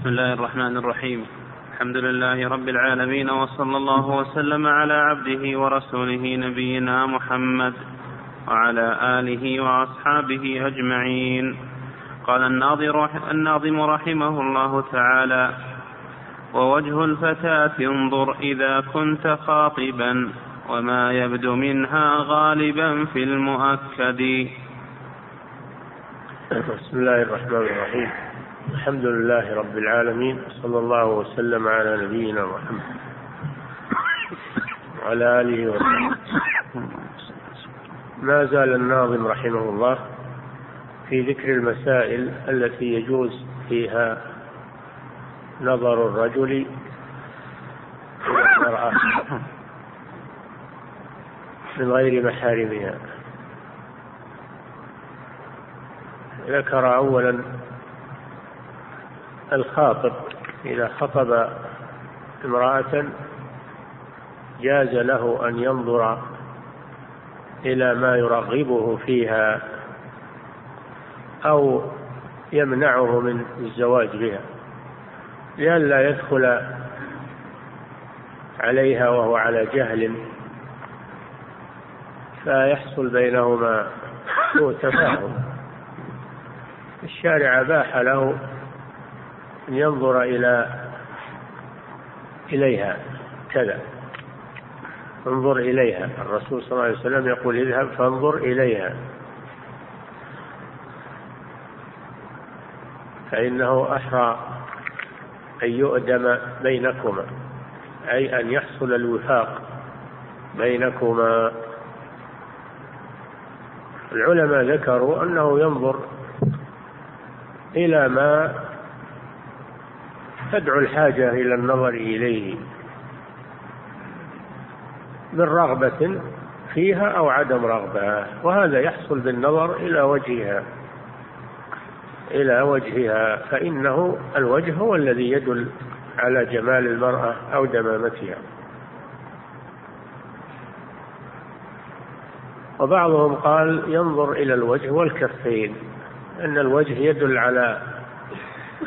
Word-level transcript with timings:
بسم 0.00 0.08
الله 0.08 0.32
الرحمن 0.32 0.76
الرحيم. 0.76 1.26
الحمد 1.72 1.96
لله 1.96 2.48
رب 2.48 2.68
العالمين 2.68 3.30
وصلى 3.30 3.76
الله 3.76 4.06
وسلم 4.16 4.66
على 4.66 4.94
عبده 4.94 5.58
ورسوله 5.60 6.36
نبينا 6.36 7.06
محمد 7.06 7.74
وعلى 8.48 8.86
آله 9.18 9.60
وأصحابه 9.60 10.66
أجمعين. 10.66 11.56
قال 12.26 12.42
الناظم 13.30 13.80
رحمه 13.80 14.40
الله 14.40 14.84
تعالى 14.92 15.50
ووجه 16.54 17.04
الفتاة 17.04 17.76
انظر 17.80 18.36
إذا 18.40 18.80
كنت 18.80 19.38
خاطبا 19.46 20.12
وما 20.68 21.12
يبدو 21.12 21.54
منها 21.56 22.06
غالبا 22.16 23.04
في 23.04 23.22
المؤكد. 23.22 24.20
بسم 26.50 26.94
الله 26.98 27.22
الرحمن 27.22 27.56
الرحيم. 27.68 28.29
الحمد 28.68 29.04
لله 29.04 29.54
رب 29.54 29.78
العالمين 29.78 30.42
صلى 30.62 30.78
الله 30.78 31.04
وسلم 31.04 31.68
على 31.68 32.04
نبينا 32.04 32.46
محمد. 32.46 32.82
وعلى 35.02 35.40
آله 35.40 35.70
وصحبه. 35.70 36.16
ما 38.22 38.44
زال 38.44 38.74
الناظم 38.74 39.26
رحمه 39.26 39.58
الله 39.68 39.98
في 41.08 41.20
ذكر 41.20 41.48
المسائل 41.52 42.32
التي 42.48 42.84
يجوز 42.94 43.44
فيها 43.68 44.22
نظر 45.60 46.06
الرجل 46.06 46.66
إلى 48.26 48.56
المرأة 48.56 48.92
من 51.78 51.92
غير 51.92 52.26
محارمها. 52.26 52.94
ذكر 56.48 56.96
أولا 56.96 57.59
الخاطب 59.52 60.12
إذا 60.64 60.88
خطب 60.88 61.48
امرأة 62.44 63.04
جاز 64.60 64.94
له 64.94 65.48
أن 65.48 65.58
ينظر 65.58 66.18
إلى 67.64 67.94
ما 67.94 68.16
يرغبه 68.16 68.96
فيها 68.96 69.60
أو 71.44 71.82
يمنعه 72.52 73.20
من 73.20 73.44
الزواج 73.58 74.08
بها 74.16 74.40
لئلا 75.58 76.08
يدخل 76.08 76.60
عليها 78.60 79.08
وهو 79.08 79.36
على 79.36 79.66
جهل 79.74 80.14
فيحصل 82.44 83.08
بينهما 83.08 83.86
سوء 84.52 84.72
تفاهم. 84.72 85.34
الشارع 87.02 87.60
أباح 87.60 87.96
له 87.96 88.38
أن 89.70 89.74
ينظر 89.76 90.22
إلى 90.22 90.66
إليها 92.52 92.96
كذا. 93.50 93.78
انظر 95.26 95.56
إليها. 95.56 96.08
الرسول 96.18 96.62
صلى 96.62 96.72
الله 96.72 96.82
عليه 96.82 96.98
وسلم 96.98 97.28
يقول 97.28 97.56
اذهب 97.56 97.88
فانظر 97.88 98.36
إليها. 98.36 98.94
فإنه 103.30 103.96
أحرى 103.96 104.38
أن 105.62 105.70
يؤدم 105.70 106.36
بينكما 106.62 107.26
أي 108.10 108.40
أن 108.40 108.50
يحصل 108.50 108.92
الوفاق 108.92 109.62
بينكما. 110.58 111.52
العلماء 114.12 114.62
ذكروا 114.62 115.22
أنه 115.22 115.60
ينظر 115.60 116.00
إلى 117.76 118.08
ما 118.08 118.69
تدعو 120.52 120.78
الحاجة 120.78 121.30
إلى 121.30 121.54
النظر 121.54 121.88
إليه 121.88 122.54
من 125.32 125.44
رغبة 125.44 126.20
فيها 126.74 127.08
أو 127.08 127.28
عدم 127.28 127.64
رغبة 127.64 128.26
وهذا 128.42 128.80
يحصل 128.80 129.20
بالنظر 129.20 129.76
إلى 129.76 130.00
وجهها 130.00 130.62
إلى 132.30 132.62
وجهها 132.62 133.36
فإنه 133.36 134.18
الوجه 134.36 134.74
هو 134.74 134.94
الذي 134.94 135.30
يدل 135.30 135.68
على 136.18 136.44
جمال 136.44 136.86
المرأة 136.86 137.34
أو 137.54 137.64
دمامتها. 137.64 138.36
وبعضهم 142.78 143.34
قال 143.34 143.82
ينظر 143.88 144.32
إلى 144.32 144.54
الوجه 144.54 144.90
والكفين 144.90 145.74
أن 146.40 146.58
الوجه 146.58 146.92
يدل 146.92 147.38
على 147.38 147.82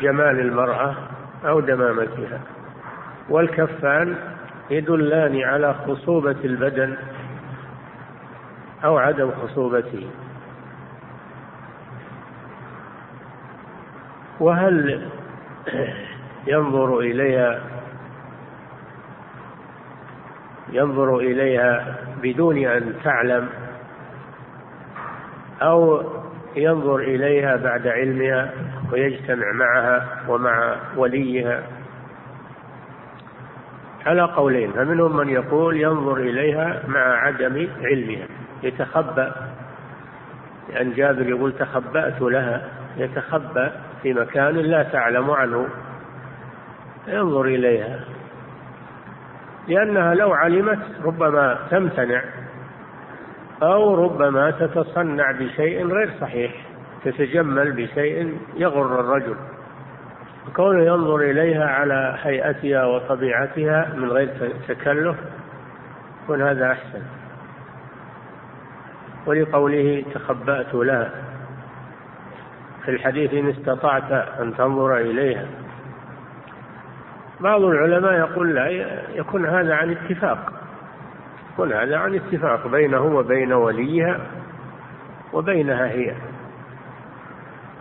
جمال 0.01 0.39
المرأة 0.39 0.95
أو 1.45 1.59
دمامتها. 1.59 2.39
والكفان 3.29 4.15
يدلان 4.69 5.41
على 5.41 5.73
خصوبة 5.73 6.35
البدن 6.43 6.95
أو 8.85 8.97
عدم 8.97 9.31
خصوبته. 9.31 10.07
وهل 14.39 15.07
ينظر 16.47 16.99
إليها 16.99 17.61
ينظر 20.71 21.17
إليها 21.17 21.97
بدون 22.21 22.57
أن 22.57 22.93
تعلم 23.03 23.49
أو 25.61 26.03
ينظر 26.55 26.95
إليها 26.95 27.55
بعد 27.55 27.87
علمها؟ 27.87 28.49
ويجتمع 28.93 29.51
معها 29.51 30.07
ومع 30.27 30.75
وليها. 30.97 31.63
على 34.05 34.21
قولين 34.21 34.71
فمنهم 34.71 35.17
من 35.17 35.29
يقول 35.29 35.81
ينظر 35.81 36.17
إليها 36.17 36.83
مع 36.87 36.99
عدم 36.99 37.67
علمها 37.81 38.27
يتخبأ. 38.63 39.33
لأن 40.69 40.93
جابر 40.93 41.29
يقول 41.29 41.53
تخبأت 41.53 42.21
لها 42.21 42.69
يتخبأ 42.97 43.71
في 44.03 44.13
مكان 44.13 44.55
لا 44.55 44.83
تعلم 44.83 45.31
عنه. 45.31 45.67
ينظر 47.07 47.45
إليها. 47.45 47.99
لأنها 49.67 50.15
لو 50.15 50.33
علمت 50.33 50.79
ربما 51.03 51.57
تمتنع 51.71 52.23
أو 53.63 54.05
ربما 54.05 54.51
تتصنع 54.51 55.31
بشيء 55.31 55.87
غير 55.87 56.09
صحيح. 56.21 56.72
تتجمل 57.03 57.71
بشيء 57.71 58.37
يغر 58.55 58.99
الرجل. 58.99 59.35
كونه 60.55 60.83
ينظر 60.83 61.15
إليها 61.15 61.67
على 61.67 62.17
هيئتها 62.21 62.85
وطبيعتها 62.85 63.93
من 63.95 64.11
غير 64.11 64.29
تكلف 64.67 65.17
يكون 66.23 66.41
هذا 66.41 66.71
أحسن. 66.71 67.01
ولقوله 69.25 70.05
تخبأت 70.13 70.73
لها 70.73 71.11
في 72.85 72.91
الحديث 72.91 73.33
إن 73.33 73.49
استطعت 73.49 74.11
أن 74.11 74.53
تنظر 74.57 74.97
إليها. 74.97 75.45
بعض 77.39 77.61
العلماء 77.61 78.13
يقول 78.13 78.55
لا 78.55 78.67
يكون 79.15 79.45
هذا 79.45 79.75
عن 79.75 79.91
اتفاق. 79.91 80.53
يكون 81.53 81.73
هذا 81.73 81.97
عن 81.97 82.15
اتفاق 82.15 82.67
بينه 82.67 83.01
وبين 83.01 83.53
وليها 83.53 84.19
وبينها 85.33 85.87
هي. 85.87 86.15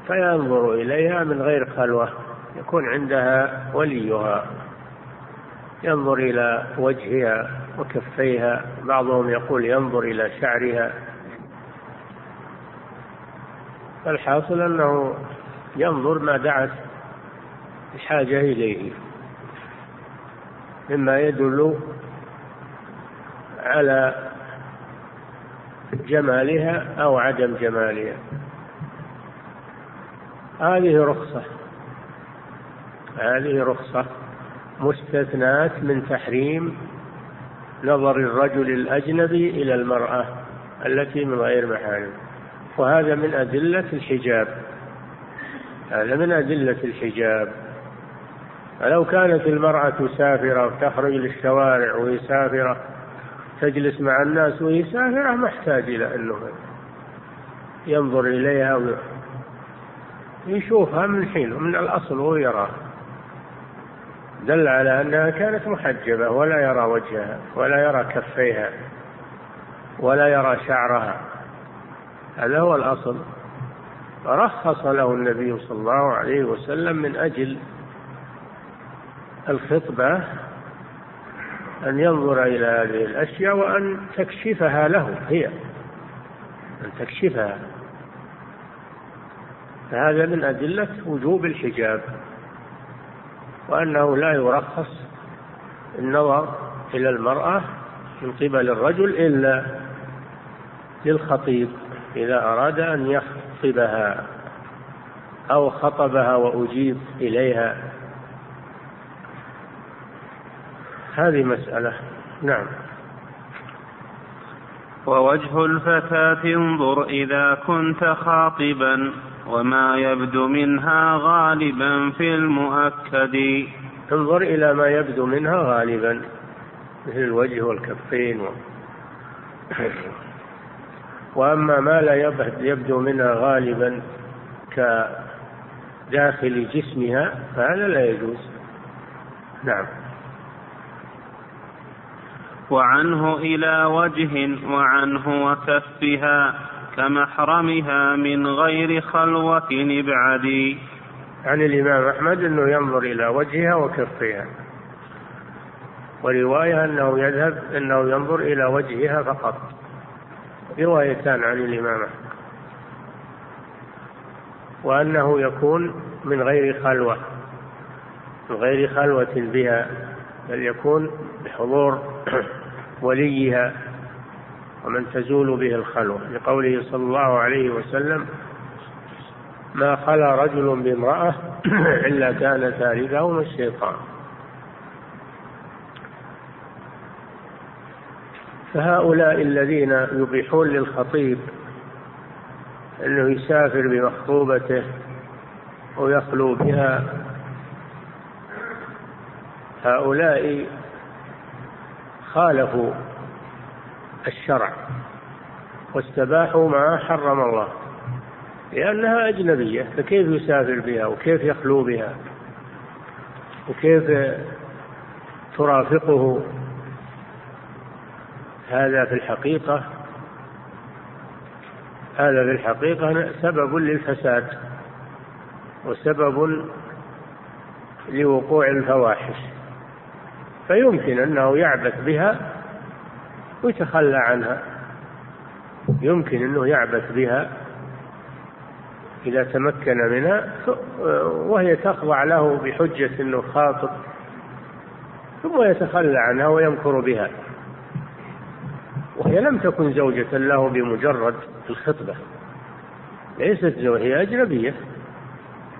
فينظر 0.06 0.74
إليها 0.74 1.24
من 1.24 1.42
غير 1.42 1.70
خلوة 1.76 2.08
يكون 2.56 2.88
عندها 2.88 3.64
وليها. 3.74 4.44
ينظر 5.82 6.14
إلى 6.14 6.66
وجهها 6.78 7.50
وكفيها 7.78 8.64
بعضهم 8.84 9.28
يقول 9.28 9.64
ينظر 9.64 9.98
إلى 9.98 10.30
شعرها. 10.40 10.92
فالحاصل 14.04 14.60
أنه 14.60 15.14
ينظر 15.76 16.18
ما 16.18 16.36
دعت 16.36 16.70
الحاجة 17.94 18.40
إليه 18.40 18.92
مما 20.90 21.20
يدل 21.20 21.78
على 23.64 24.14
جمالها 25.92 27.02
أو 27.02 27.18
عدم 27.18 27.56
جمالها. 27.60 28.16
هذه 30.62 31.04
رخصة. 31.04 31.42
هذه 33.18 33.62
رخصة 33.62 34.06
مستثنات 34.80 35.82
من 35.82 36.06
تحريم 36.08 36.76
نظر 37.84 38.16
الرجل 38.16 38.70
الأجنبي 38.70 39.50
إلى 39.50 39.74
المرأة 39.74 40.26
التي 40.86 41.24
من 41.24 41.38
غير 41.38 41.66
محارم. 41.66 42.10
وهذا 42.78 43.14
من 43.14 43.34
أدلة 43.34 43.84
الحجاب. 43.92 44.48
هذا 45.90 46.16
من 46.16 46.32
أدلة 46.32 46.78
الحجاب. 46.84 47.52
فلو 48.80 49.04
كانت 49.04 49.46
المرأة 49.46 50.08
سافرة 50.18 50.66
وتخرج 50.66 51.12
للشوارع 51.12 51.94
وهي 51.94 52.18
سافرة 52.18 52.76
تجلس 53.60 54.00
مع 54.00 54.22
الناس 54.22 54.62
وهي 54.62 54.84
سافرة 54.84 55.36
ما 55.36 55.46
أحتاج 55.46 55.82
إلى 55.84 56.14
أنه 56.14 56.36
ينظر 57.86 58.20
إليها 58.20 58.76
يشوفها 60.46 61.06
من 61.06 61.28
حين 61.28 61.52
من 61.62 61.76
الأصل 61.76 62.18
وهو 62.18 62.36
يراها 62.36 62.92
دل 64.46 64.68
على 64.68 65.00
أنها 65.00 65.30
كانت 65.30 65.68
محجبة 65.68 66.30
ولا 66.30 66.60
يرى 66.60 66.84
وجهها 66.84 67.38
ولا 67.54 67.82
يرى 67.82 68.04
كفيها 68.04 68.70
ولا 69.98 70.28
يرى 70.28 70.58
شعرها. 70.66 71.20
هذا 72.36 72.60
هو 72.60 72.76
الأصل. 72.76 73.16
رخص 74.26 74.86
له 74.86 75.12
النبي 75.12 75.58
صلى 75.58 75.78
الله 75.78 76.12
عليه 76.12 76.44
وسلم 76.44 76.96
من 76.96 77.16
أجل 77.16 77.58
الخطبة 79.48 80.14
أن 81.86 81.98
ينظر 81.98 82.42
إلى 82.42 82.66
هذه 82.66 83.04
الأشياء 83.04 83.56
وأن 83.56 84.00
تكشفها 84.16 84.88
له 84.88 85.14
هي 85.28 85.46
أن 86.84 86.90
تكشفها. 86.98 87.58
فهذا 89.92 90.26
من 90.26 90.44
أدلة 90.44 90.88
وجوب 91.06 91.44
الحجاب 91.44 92.00
وأنه 93.68 94.16
لا 94.16 94.32
يرخص 94.32 94.88
النظر 95.98 96.48
إلى 96.94 97.08
المرأة 97.08 97.62
من 98.22 98.32
قبل 98.32 98.70
الرجل 98.70 99.10
إلا 99.10 99.64
للخطيب 101.04 101.68
إذا 102.16 102.44
أراد 102.44 102.80
أن 102.80 103.06
يخطبها 103.06 104.26
أو 105.50 105.70
خطبها 105.70 106.36
وأجيب 106.36 106.98
إليها. 107.20 107.76
هذه 111.14 111.42
مسألة. 111.42 111.92
نعم. 112.42 112.66
ووجه 115.06 115.64
الفتاة 115.64 116.44
انظر 116.44 117.04
إذا 117.04 117.54
كنت 117.66 118.04
خاطبا. 118.04 119.12
وما 119.46 119.96
يبدو 119.96 120.48
منها 120.48 121.16
غالبا 121.16 122.10
في 122.10 122.34
المؤكد. 122.34 123.66
انظر 124.12 124.42
إلى 124.42 124.74
ما 124.74 124.86
يبدو 124.86 125.26
منها 125.26 125.56
غالبا 125.56 126.22
مثل 127.06 127.18
الوجه 127.18 127.62
والكفين 127.62 128.40
و... 128.40 128.48
وأما 131.36 131.80
ما 131.80 132.00
لا 132.00 132.14
يبدو 132.60 133.00
منها 133.00 133.34
غالبا 133.34 134.02
كداخل 134.70 136.68
جسمها 136.74 137.34
فهذا 137.56 137.88
لا 137.88 138.04
يجوز. 138.06 138.38
نعم. 139.64 139.86
وعنه 142.70 143.36
إلى 143.36 143.84
وجه 143.84 144.58
وعنه 144.70 145.46
وكفها. 145.46 146.54
كمحرمها 146.96 148.16
من 148.16 148.46
غير 148.46 149.00
خلوة 149.00 149.68
ابعدي 149.72 150.78
عن 151.44 151.62
الإمام 151.62 152.08
أحمد 152.08 152.44
أنه 152.44 152.68
ينظر 152.72 152.98
إلى 152.98 153.26
وجهها 153.26 153.74
وكفها. 153.74 154.46
ورواية 156.22 156.84
أنه 156.84 157.18
يذهب 157.18 157.62
أنه 157.76 158.10
ينظر 158.10 158.40
إلى 158.40 158.64
وجهها 158.64 159.22
فقط. 159.22 159.56
روايتان 160.78 161.44
عن 161.44 161.56
الإمام 161.56 162.00
أحمد. 162.00 162.32
وأنه 164.84 165.40
يكون 165.40 166.02
من 166.24 166.42
غير 166.42 166.82
خلوة 166.82 167.16
من 168.50 168.56
غير 168.56 168.88
خلوة 168.88 169.34
بها 169.36 169.86
بل 170.48 170.62
يكون 170.62 171.10
بحضور 171.44 171.98
وليها. 173.02 173.91
ومن 174.84 175.06
تزول 175.14 175.56
به 175.56 175.74
الخلوة. 175.74 176.30
لقوله 176.32 176.82
صلى 176.82 177.02
الله 177.02 177.38
عليه 177.38 177.70
وسلم 177.70 178.26
ما 179.74 179.96
خلا 179.96 180.34
رجل 180.34 180.82
بامرأة 180.82 181.34
إلا 182.08 182.32
كان 182.32 182.70
ثالثهما 182.70 183.40
الشيطان. 183.40 183.94
فهؤلاء 188.74 189.42
الذين 189.42 190.06
يبيحون 190.12 190.68
للخطيب 190.68 191.38
أنه 193.04 193.30
يسافر 193.30 193.88
بمخطوبته 193.88 194.82
ويخلو 195.96 196.54
بها 196.54 197.04
هؤلاء 199.84 200.66
خالفوا 202.32 202.92
الشرع. 204.26 204.72
واستباحوا 205.94 206.68
ما 206.68 206.96
حرم 206.96 207.40
الله. 207.40 207.68
لأنها 208.72 209.28
أجنبية 209.28 209.86
فكيف 209.96 210.28
يسافر 210.28 210.80
بها؟ 210.80 211.06
وكيف 211.06 211.42
يخلو 211.44 211.84
بها؟ 211.84 212.14
وكيف 213.68 214.34
ترافقه؟ 215.56 216.42
هذا 218.70 219.04
في 219.04 219.14
الحقيقة 219.14 219.84
هذا 222.16 222.44
في 222.44 222.50
الحقيقة 222.50 223.30
سبب 223.42 223.76
للفساد 223.76 224.48
وسبب 225.84 226.66
لوقوع 228.08 228.68
الفواحش. 228.68 229.36
فيمكن 230.68 231.18
أنه 231.18 231.56
يعبث 231.56 232.04
بها 232.04 232.51
ويتخلى 233.62 234.16
عنها. 234.16 234.62
يمكن 236.00 236.36
أنه 236.36 236.66
يعبث 236.66 237.12
بها 237.12 237.50
إذا 239.26 239.44
تمكن 239.44 239.96
منها 239.96 240.52
وهي 241.26 241.76
تخضع 241.76 242.24
له 242.24 242.56
بحجة 242.56 243.10
أنه 243.20 243.42
خاطب 243.42 243.90
ثم 245.42 245.62
يتخلى 245.62 246.18
عنها 246.18 246.46
ويمكر 246.46 247.00
بها. 247.00 247.30
وهي 249.16 249.40
لم 249.40 249.58
تكن 249.58 249.92
زوجة 249.92 250.38
له 250.38 250.68
بمجرد 250.68 251.34
الخطبة. 251.70 252.14
ليست 253.38 253.78
زوجة 253.78 254.02
هي 254.02 254.22
أجنبية. 254.22 254.74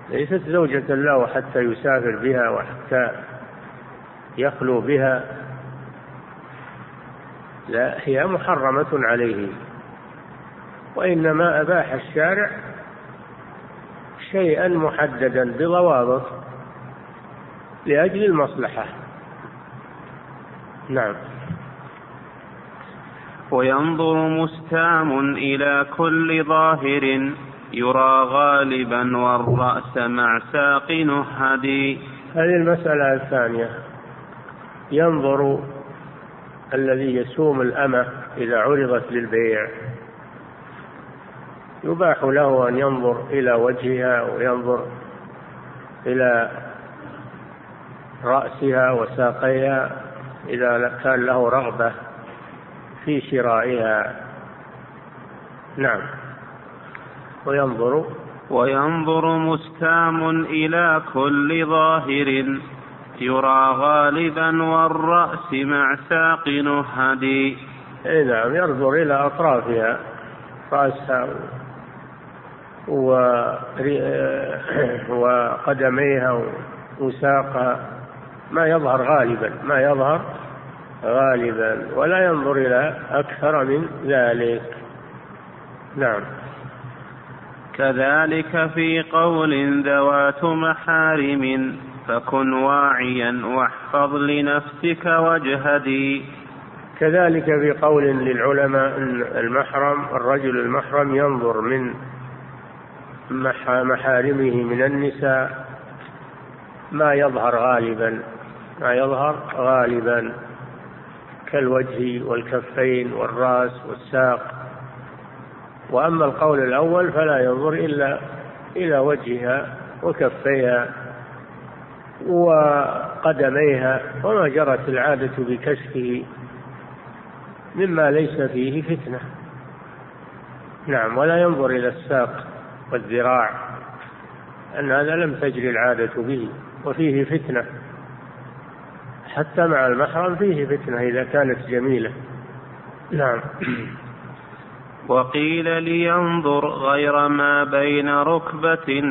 ليست 0.09 0.41
زوجة 0.47 0.95
له 0.95 1.27
حتى 1.27 1.59
يسافر 1.59 2.15
بها 2.15 2.49
وحتى 2.49 3.11
يخلو 4.37 4.81
بها. 4.81 5.42
لا 7.73 7.95
هي 8.03 8.25
محرمة 8.25 8.87
عليه. 8.93 9.47
وإنما 10.95 11.61
أباح 11.61 11.93
الشارع 11.93 12.49
شيئا 14.31 14.67
محددا 14.67 15.51
بضوابط 15.51 16.25
لأجل 17.85 18.25
المصلحة. 18.25 18.85
نعم. 20.89 21.15
وينظر 23.51 24.27
مستام 24.27 25.19
إلى 25.35 25.85
كل 25.97 26.43
ظاهر 26.43 27.03
يرى 27.73 28.23
غالبا 28.23 29.17
والرأس 29.17 29.97
مع 29.97 30.39
ساق 30.51 30.91
نهدي 30.91 31.99
هذه 32.35 32.55
المسألة 32.55 33.13
الثانية. 33.13 33.69
ينظر 34.91 35.59
الذي 36.73 37.15
يسوم 37.15 37.61
الأمة 37.61 38.05
إذا 38.37 38.57
عرضت 38.59 39.11
للبيع. 39.11 39.67
يباح 41.83 42.23
له 42.23 42.69
أن 42.69 42.77
ينظر 42.77 43.25
إلى 43.29 43.53
وجهها 43.53 44.21
وينظر 44.21 44.85
إلى 46.05 46.51
رأسها 48.23 48.91
وساقيها 48.91 50.01
إذا 50.49 50.99
كان 51.03 51.25
له 51.25 51.49
رغبة 51.49 51.91
في 53.05 53.21
شرائها. 53.21 54.15
نعم. 55.77 56.01
وينظر. 57.45 58.05
وينظر 58.49 59.37
مستام 59.37 60.29
إلى 60.45 61.01
كل 61.13 61.65
ظاهر. 61.65 62.57
يرى 63.25 63.75
غالبا 63.77 64.63
والرأس 64.63 65.53
مع 65.53 65.95
ساق 66.09 66.47
نهدي 66.47 67.57
اي 68.05 68.23
نعم 68.23 68.55
ينظر 68.55 68.89
إلى 68.93 69.13
أطرافها 69.13 69.99
رأسها 70.71 71.27
وقدميها 75.09 76.41
وساقها 76.99 77.79
ما 78.51 78.67
يظهر 78.67 79.01
غالبا 79.01 79.51
ما 79.63 79.81
يظهر 79.81 80.21
غالبا 81.05 81.87
ولا 81.95 82.25
ينظر 82.25 82.51
إلى 82.51 82.95
أكثر 83.11 83.63
من 83.63 83.87
ذلك. 84.05 84.61
نعم. 85.95 86.21
كذلك 87.73 88.69
في 88.73 89.03
قول 89.11 89.83
ذوات 89.83 90.43
محارم. 90.43 91.75
فكن 92.07 92.53
واعيا 92.53 93.45
واحفظ 93.45 94.15
لنفسك 94.15 95.05
واجهدي 95.05 96.25
كذلك 96.99 97.45
في 97.45 97.71
قول 97.81 98.03
للعلماء 98.03 98.97
إن 98.97 99.21
المحرم 99.21 100.05
الرجل 100.15 100.59
المحرم 100.59 101.15
ينظر 101.15 101.61
من 101.61 101.93
محارمه 103.69 104.63
من 104.63 104.83
النساء 104.83 105.65
ما 106.91 107.13
يظهر 107.13 107.55
غالبا 107.55 108.19
ما 108.81 108.93
يظهر 108.93 109.35
غالبا 109.55 110.33
كالوجه 111.51 112.23
والكفين 112.23 113.13
والراس 113.13 113.71
والساق. 113.89 114.53
وأما 115.89 116.25
القول 116.25 116.59
الأول 116.59 117.11
فلا 117.11 117.43
ينظر 117.43 117.73
إلا 117.73 118.19
إلى 118.75 118.97
وجهها 118.97 119.77
وكفيها. 120.03 121.02
وقدميها 122.27 124.01
وما 124.23 124.47
جرت 124.47 124.89
العادة 124.89 125.31
بكشفه 125.37 126.23
مما 127.75 128.11
ليس 128.11 128.41
فيه 128.51 128.81
فتنة. 128.81 129.19
نعم 130.87 131.17
ولا 131.17 131.41
ينظر 131.41 131.65
إلى 131.65 131.87
الساق 131.87 132.47
والذراع 132.91 133.49
أن 134.79 134.91
هذا 134.91 135.15
لم 135.15 135.35
تجري 135.35 135.69
العادة 135.69 136.11
به 136.17 136.49
وفيه 136.85 137.23
فتنة. 137.23 137.65
حتى 139.35 139.67
مع 139.67 139.87
المحرم 139.87 140.35
فيه 140.35 140.65
فتنة 140.65 141.01
إذا 141.01 141.23
كانت 141.23 141.67
جميلة. 141.67 142.11
نعم. 143.11 143.39
وقيل 145.07 145.83
لينظر 145.83 146.67
غير 146.67 147.27
ما 147.27 147.63
بين 147.63 148.09
ركبة 148.09 149.03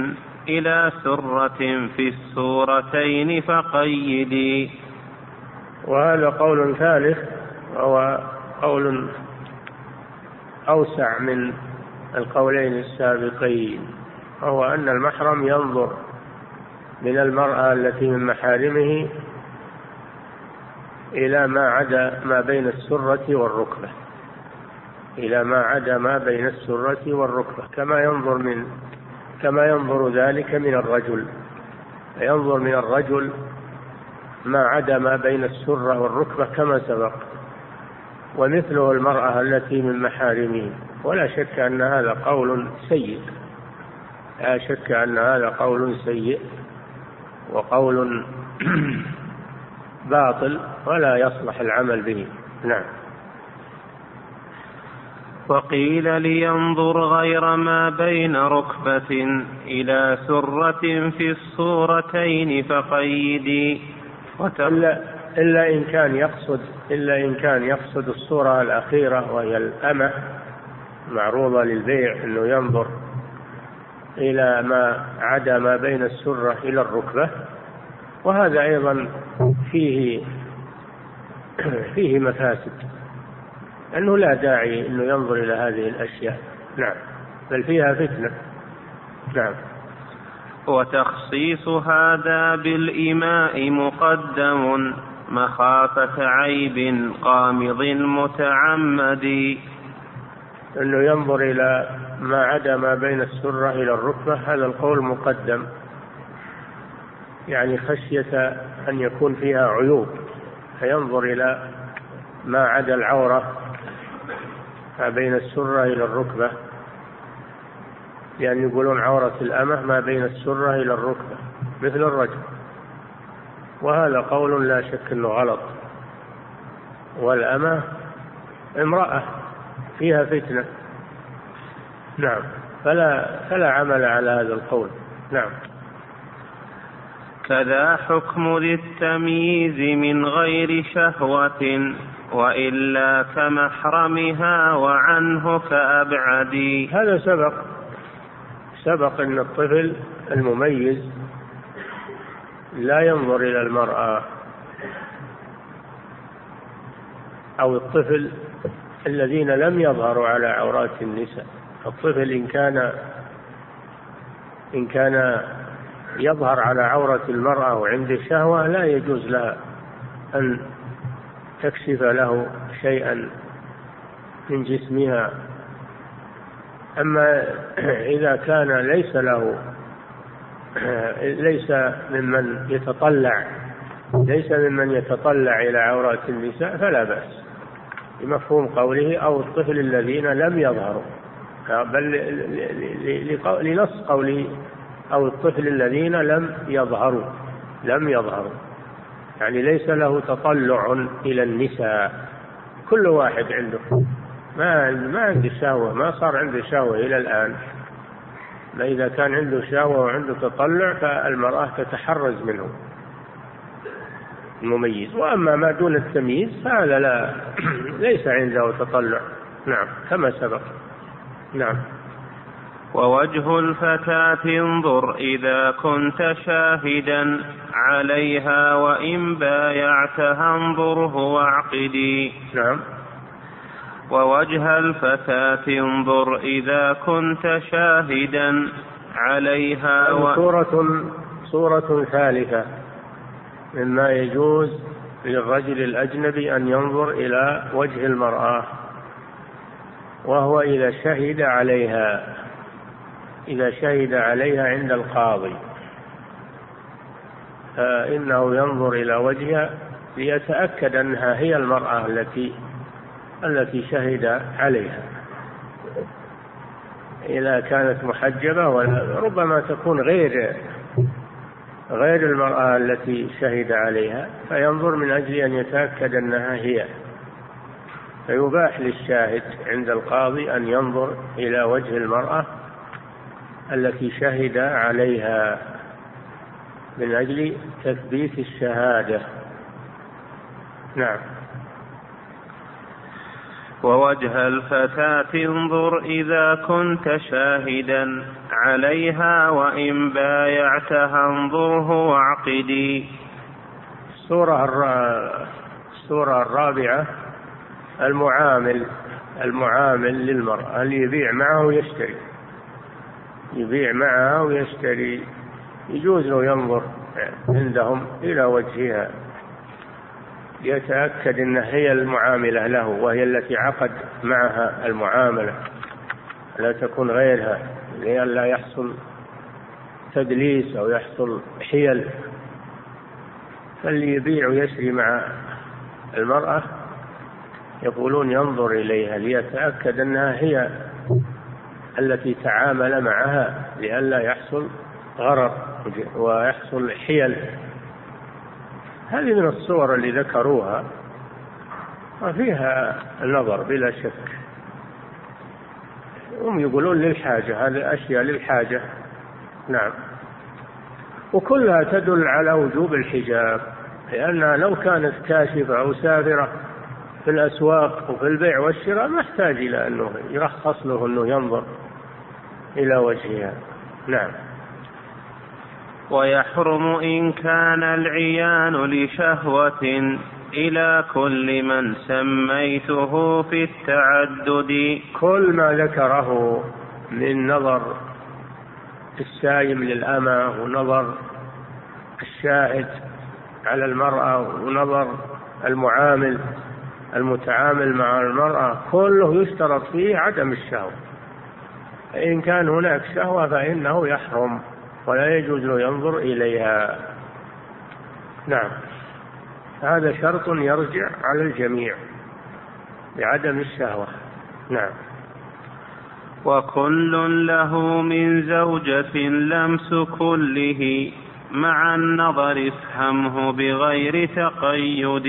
إلى 0.49 0.92
سرة 1.04 1.88
في 1.96 2.08
السورتين 2.08 3.40
فقيدي. 3.40 4.70
وهذا 5.84 6.28
قول 6.28 6.76
ثالث 6.78 7.18
وهو 7.75 8.18
قول 8.62 9.08
أوسع 10.68 11.18
من 11.18 11.52
القولين 12.14 12.72
السابقين 12.72 13.80
وهو 14.42 14.64
أن 14.64 14.88
المحرم 14.88 15.46
ينظر 15.49 15.96
من 17.02 17.18
المرأة 17.18 17.72
التي 17.72 18.11
من 18.11 18.26
محارمه 18.26 19.08
إلى 21.12 21.46
ما 21.46 21.68
عدا 21.68 22.20
ما 22.25 22.40
بين 22.40 22.68
السرة 22.68 23.37
والركبة 23.37 23.88
إلى 25.18 25.44
ما 25.44 25.56
عدا 25.56 25.99
ما 25.99 26.18
بين 26.18 26.46
السرة 26.46 27.12
والركبة 27.14 27.64
كما 27.72 28.02
ينظر 28.02 28.38
من 28.38 28.66
كما 29.42 29.66
ينظر 29.66 30.08
ذلك 30.08 30.54
من 30.54 30.75
الرجل 30.75 31.26
ينظر 32.20 32.58
من 32.58 32.75
الرجل 32.75 33.30
ما 34.44 34.58
عدا 34.58 34.99
ما 34.99 35.16
بين 35.16 35.44
السرة 35.44 35.99
والركبة 36.00 36.44
كما 36.44 36.78
سبق 36.78 37.12
ومثله 38.37 38.92
المرأة 38.92 39.40
التي 39.40 39.82
من 39.82 40.02
محارمه. 40.02 40.70
ولا 41.04 41.26
شك 41.28 41.58
أن 41.58 41.82
هذا 41.82 42.16
قول 42.25 42.68
سيء 42.88 43.20
لا 44.40 44.58
شك 44.58 44.92
أن 44.92 45.18
هذا 45.18 45.49
قول 45.49 45.96
سيء 46.04 46.40
وقول 47.52 48.25
باطل 50.11 50.61
ولا 50.87 51.16
يصلح 51.16 51.61
العمل 51.61 52.02
به. 52.02 52.26
نعم. 52.64 53.01
وقيل 55.49 56.22
لينظر 56.22 57.00
غير 57.00 57.56
ما 57.56 57.90
بين 57.90 58.37
ركبة 58.37 59.42
إلى 59.66 60.18
سرة 60.26 61.11
في 61.11 61.30
الصورتين 61.30 62.62
فقيدي 62.62 63.80
إلا, 64.61 65.02
إلا 65.38 65.68
إن 65.68 65.84
كان 65.84 66.16
يقصد 66.16 66.61
إلا 66.90 67.25
إن 67.25 67.34
كان 67.34 67.64
يقصد 67.64 68.08
الصورة 68.08 68.62
الأخيرة 68.62 69.32
وهي 69.32 69.56
الأمة 69.56 70.11
معروضة 71.11 71.64
للبيع 71.64 72.25
أنه 72.25 72.46
ينظر 72.46 72.87
إلى 74.18 74.62
ما 74.62 75.06
عدا 75.20 75.58
ما 75.58 75.76
بين 75.76 76.02
السرة 76.02 76.56
إلى 76.64 76.80
الركبة. 76.80 77.30
وهذا 78.25 78.61
أيضا 78.61 79.08
فيه 79.70 80.22
فيه 81.94 82.18
مفاسد. 82.18 82.91
أنه 83.96 84.18
لا 84.18 84.34
داعي 84.34 84.87
أنه 84.87 85.04
ينظر 85.04 85.34
إلى 85.34 85.52
هذه 85.52 85.88
الأشياء. 85.88 86.38
نعم. 86.76 86.94
بل 87.50 87.62
فيها 87.62 87.94
فتنة. 87.94 88.30
نعم. 89.34 89.54
وتخصيص 90.66 91.68
هذا 91.68 92.56
بالإماء 92.56 93.70
مقدم 93.70 94.94
مخافة 95.28 96.26
عيب 96.26 97.12
قامض 97.22 97.82
متعمد. 97.82 99.56
أنه 100.80 101.02
ينظر 101.02 101.37
إلى 101.37 101.88
ما 102.20 102.44
عدا 102.44 102.76
ما 102.76 102.94
بين 102.94 103.20
السرة 103.20 103.70
إلى 103.70 103.94
الركبة 103.94 104.34
هذا 104.34 104.66
القول 104.66 105.02
مقدم. 105.02 105.62
يعني 107.49 107.78
خشية 107.78 108.56
أن 108.88 109.00
يكون 109.00 109.34
فيها 109.34 109.68
عيوب 109.68 110.08
فينظر 110.80 111.18
إلى 111.18 111.68
ما 112.44 112.64
عدا 112.66 112.94
العورة. 112.94 113.62
ما 114.99 115.08
بين 115.08 115.34
السرة 115.34 115.84
إلى 115.84 116.04
الركبة. 116.04 116.50
لأن 118.40 118.68
يقولون 118.68 119.00
عورة 119.00 119.34
الأمة 119.40 119.80
ما 119.80 120.00
بين 120.00 120.25
السرة 120.25 120.75
إلى 120.75 120.94
الركبة 120.94 121.37
مثل 121.82 122.02
الرجل. 122.02 122.38
وهذا 123.82 124.20
قول 124.20 124.68
لا 124.68 124.82
شك 124.82 125.12
أنه 125.12 125.28
غلط. 125.28 125.61
والأمة 127.20 127.82
امرأة 128.78 129.22
فيها 129.99 130.25
فتنة. 130.25 130.64
نعم. 132.18 132.42
فلا 132.84 133.38
فلا 133.50 133.70
عمل 133.70 134.04
على 134.04 134.30
هذا 134.30 134.54
القول. 134.54 134.88
نعم. 135.30 135.50
كذا 137.44 137.96
حكم 137.96 138.58
ذي 138.58 138.75
التمييز 138.75 139.99
من 139.99 140.26
غير 140.26 140.84
شهوة. 140.94 141.94
وإلا 142.35 143.25
كمحرمها 143.35 144.75
وعنه 144.75 145.59
كأبعد 145.59 146.55
هذا 146.93 147.19
سبق. 147.19 147.55
سبق 148.85 149.21
أن 149.21 149.39
الطفل 149.39 149.97
المميز 150.31 151.11
لا 152.77 153.01
ينظر 153.01 153.37
إلى 153.37 153.62
المرأة 153.62 154.23
أو 157.61 157.77
الطفل 157.77 158.31
الذين 159.07 159.51
لم 159.51 159.81
يظهروا 159.81 160.29
على 160.29 160.47
عورات 160.47 161.03
النساء. 161.03 161.47
الطفل 161.87 162.31
إن 162.31 162.47
كان 162.47 162.93
إن 164.75 164.87
كان 164.87 165.41
يظهر 166.19 166.61
على 166.61 166.83
عورة 166.83 167.23
المرأة 167.29 167.75
وعنده 167.75 168.19
شهوة 168.29 168.67
لا 168.67 168.85
يجوز 168.85 169.27
لها 169.27 169.57
أن 170.35 170.61
تكشف 171.62 172.02
له 172.02 172.47
شيئا 172.81 173.28
من 174.50 174.64
جسمها. 174.64 175.31
أما 177.00 177.45
إذا 177.87 178.37
كان 178.37 178.76
ليس 178.76 179.16
له 179.16 179.59
ليس 181.23 181.71
ممن 182.11 182.66
يتطلع 182.69 183.47
ليس 184.14 184.52
ممن 184.52 184.90
يتطلع 184.90 185.61
إلى 185.61 185.78
عورات 185.78 186.28
النساء 186.28 186.76
فلا 186.76 187.04
بأس 187.04 187.42
بمفهوم 188.21 188.66
قوله 188.66 189.16
أو 189.16 189.40
الطفل 189.40 189.78
الذين 189.78 190.26
لم 190.26 190.59
يظهروا. 190.59 191.02
بل 191.69 192.04
لنص 193.61 194.00
قوله 194.09 194.47
أو 195.12 195.26
الطفل 195.26 195.69
الذين 195.69 196.16
لم 196.16 196.54
يظهروا 196.69 197.25
لم 197.85 198.09
يظهروا. 198.09 198.52
يعني 199.42 199.62
ليس 199.62 199.88
له 199.88 200.20
تطلع 200.20 201.06
إلى 201.26 201.42
النساء. 201.42 202.12
كل 202.90 203.06
واحد 203.06 203.52
عنده. 203.52 203.78
ما 204.58 204.90
ما 204.90 205.20
عنده 205.20 205.50
شهوة. 205.61 205.94
ما 205.94 206.11
صار 206.11 206.37
عنده 206.37 206.62
شهوة 206.62 206.96
إلى 206.96 207.16
الآن. 207.16 207.54
ما 208.75 208.84
إذا 208.84 209.08
كان 209.08 209.34
عنده 209.34 209.64
شهوة 209.70 210.00
وعنده 210.00 210.34
تطلع 210.34 210.94
فالمرأة 210.94 211.68
تتحرز 211.76 212.42
منه. 212.42 212.68
المميز. 214.62 215.14
وأما 215.14 215.56
ما 215.56 215.72
دون 215.72 215.96
التمييز 215.96 216.50
فهذا 216.64 216.99
لا 216.99 217.34
ليس 218.06 218.28
عنده 218.28 218.72
تطلع. 218.78 219.20
نعم. 219.66 219.87
كما 220.11 220.30
سبق. 220.30 220.61
نعم. 221.54 221.76
ووجه 222.94 223.58
الفتاة 223.58 224.44
انظر 224.44 225.14
إذا 225.14 225.70
كنت 225.70 226.34
شاهدا 226.46 227.40
عليها 227.75 228.75
وإن 228.75 229.34
بايعتها 229.34 230.56
انظره 230.56 231.16
واعقدي. 231.16 232.32
نعم. 232.54 232.80
ووجه 234.11 234.78
الفتاة 234.78 235.68
انظر 235.68 236.37
إذا 236.37 236.96
كنت 237.06 237.61
شاهدا 237.70 238.68
عليها 239.16 240.12
و... 240.12 240.34
صورة 240.34 241.04
صورة 241.44 242.04
ثالثة. 242.12 242.64
مما 243.75 244.11
يجوز 244.11 244.82
للرجل 245.25 245.82
الأجنبي 245.82 246.56
أن 246.56 246.68
ينظر 246.68 247.11
إلى 247.11 247.62
وجه 247.75 248.06
المرأة 248.06 248.64
وهو 250.25 250.61
إذا 250.61 250.90
شهد 250.90 251.40
عليها. 251.40 252.41
إذا 253.49 253.70
شهد 253.70 254.14
عليها 254.14 254.68
عند 254.68 254.92
القاضي. 254.92 255.56
فإنه 257.76 258.56
ينظر 258.56 258.92
إلى 258.92 259.14
وجهها 259.14 259.70
ليتأكد 260.16 260.96
أنها 260.96 261.38
هي 261.38 261.56
المرأة 261.56 262.06
التي 262.06 262.52
التي 263.44 263.87
شهد 263.90 264.40
عليها. 264.58 265.02
إذا 267.28 267.61
كانت 267.61 268.04
محجبة 268.04 268.68
وربما 268.68 269.61
تكون 269.61 270.00
غير 270.00 270.56
غير 271.90 272.22
المرأة 272.30 272.76
التي 272.76 273.28
شهد 273.40 273.72
عليها 273.72 274.28
فينظر 274.49 274.96
من 274.96 275.11
أجل 275.11 275.34
أن 275.34 275.52
يتأكد 275.52 276.14
أنها 276.14 276.54
هي. 276.54 276.87
فيباح 278.26 278.80
للشاهد 278.80 279.42
عند 279.66 279.90
القاضي 279.90 280.56
أن 280.56 280.68
ينظر 280.68 281.16
إلى 281.38 281.62
وجه 281.62 281.96
المرأة 281.96 282.46
التي 283.73 284.11
شهد 284.21 284.59
عليها 284.59 285.59
من 286.99 287.14
أجل 287.14 287.57
تثبيت 287.85 288.38
الشهادة. 288.38 289.21
نعم. 290.97 291.19
ووجه 293.83 294.49
الفتاة 294.49 295.35
انظر 295.35 295.99
إذا 295.99 296.54
كنت 296.54 297.16
شاهدا 297.31 298.25
عليها 298.52 299.49
وإن 299.49 300.11
بايعتها 300.11 301.26
انظره 301.26 302.07
واعقدي 302.09 303.07
السورة 304.14 304.64
السورة 305.92 306.42
الرابعة 306.42 307.07
المعامل 308.00 308.87
المعامل 309.45 310.26
للمرأة 310.26 310.83
اللي 310.83 310.97
يبيع 310.97 311.33
معه 311.33 311.66
ويشتري. 311.66 312.32
يبيع 313.54 313.92
معها 313.92 314.40
ويشتري. 314.40 315.25
يجوز 315.88 316.26
له 316.26 316.44
ينظر 316.44 316.82
عندهم 317.49 318.06
إلى 318.23 318.44
وجهها. 318.44 319.11
يتأكد 320.62 321.38
أن 321.38 321.56
هي 321.56 321.92
المعاملة 321.92 322.66
له 322.66 322.88
وهي 322.88 323.23
التي 323.23 323.56
عقد 323.56 323.90
معها 324.23 324.87
المعاملة. 324.87 325.54
لا 326.59 326.73
تكون 326.73 327.11
غيرها. 327.11 327.59
لئلا 328.00 328.47
يحصل 328.47 328.94
تدليس 330.14 330.76
أو 330.76 330.90
يحصل 330.90 331.40
حيل. 331.71 332.09
فاللي 333.82 334.14
يبيع 334.14 334.49
ويشري 334.49 334.92
مع 334.92 335.23
المرأة. 336.16 336.62
يقولون 337.82 338.32
ينظر 338.32 338.71
إليها 338.71 339.18
ليتأكد 339.18 340.00
أنها 340.00 340.32
هي 340.32 340.71
التي 341.99 342.37
تعامل 342.44 343.00
معها 343.00 343.64
لئلا 343.80 344.20
يحصل 344.20 344.68
غرر 345.18 345.52
ويحصل 346.16 346.90
حيل. 346.90 347.37
هذه 349.08 349.34
من 349.34 349.46
الصور 349.46 349.94
اللي 349.94 350.20
ذكروها 350.20 350.84
وفيها 352.22 353.02
النظر 353.22 353.62
بلا 353.62 353.90
شك. 353.90 354.12
هم 356.40 356.61
يقولون 356.61 356.96
للحاجة 356.96 357.66
هذه 357.66 357.94
أشياء 357.94 358.22
للحاجة. 358.22 358.80
نعم. 359.68 359.92
وكلها 361.32 361.84
تدل 361.84 362.28
على 362.28 362.52
وجوب 362.52 362.94
الحجاب 362.94 363.61
لأنها 364.12 364.56
لو 364.56 364.76
كانت 364.76 365.14
كاشفة 365.28 365.78
أو 365.78 365.94
سافرة 365.94 366.49
في 367.25 367.30
الأسواق 367.30 368.11
وفي 368.11 368.26
البيع 368.26 368.58
والشراء 368.58 369.08
ما 369.08 369.20
يحتاج 369.20 369.56
إلى 369.56 369.87
أنه 369.87 370.12
يرخص 370.30 370.87
له 370.87 371.06
أنه 371.06 371.28
ينظر. 371.28 371.64
إلى 372.76 372.97
وجهها. 372.97 373.55
نعم. 374.07 374.31
ويحرم 376.11 376.87
إن 376.97 377.33
كان 377.33 377.83
العيان 377.83 378.76
لشهوة 378.76 380.19
إلى 380.55 381.05
كل 381.14 381.62
من 381.62 381.94
سميته 381.94 383.42
في 383.42 383.64
التعدد. 383.64 385.01
كل 385.20 385.53
ما 385.53 385.73
ذكره 385.73 386.64
من 387.11 387.46
نظر 387.46 387.96
السايم 389.20 389.85
للأمة 389.85 390.62
ونظر 390.62 391.14
الشاهد 392.23 392.88
على 393.66 393.85
المرأة 393.85 394.38
ونظر 394.40 395.09
المعامل 395.64 396.38
المتعامل 397.16 397.94
مع 397.94 398.20
المرأة 398.20 398.79
كله 398.92 399.35
يشترط 399.35 399.83
فيه 399.92 400.16
عدم 400.16 400.53
الشهوة. 400.53 401.12
إن 402.16 402.40
كان 402.40 402.68
هناك 402.68 403.03
شهوة 403.14 403.48
فإنه 403.48 404.09
يحرم 404.09 404.61
ولا 405.07 405.37
يجوز 405.37 405.64
له 405.64 405.81
ينظر 405.81 406.18
إليها. 406.18 406.98
نعم. 408.46 408.70
هذا 409.83 410.12
شرط 410.20 410.48
يرجع 410.48 411.11
على 411.25 411.42
الجميع 411.42 411.94
بعدم 413.18 413.59
الشهوة. 413.59 414.07
نعم. 414.70 414.90
وكل 416.44 417.46
له 417.46 418.03
من 418.03 418.42
زوجة 418.42 419.18
لمس 419.29 419.94
كله. 420.18 421.12
مع 421.53 421.94
النظر 421.94 422.68
افهمه 422.68 423.53
بغير 423.53 424.27
تقيد. 424.27 425.27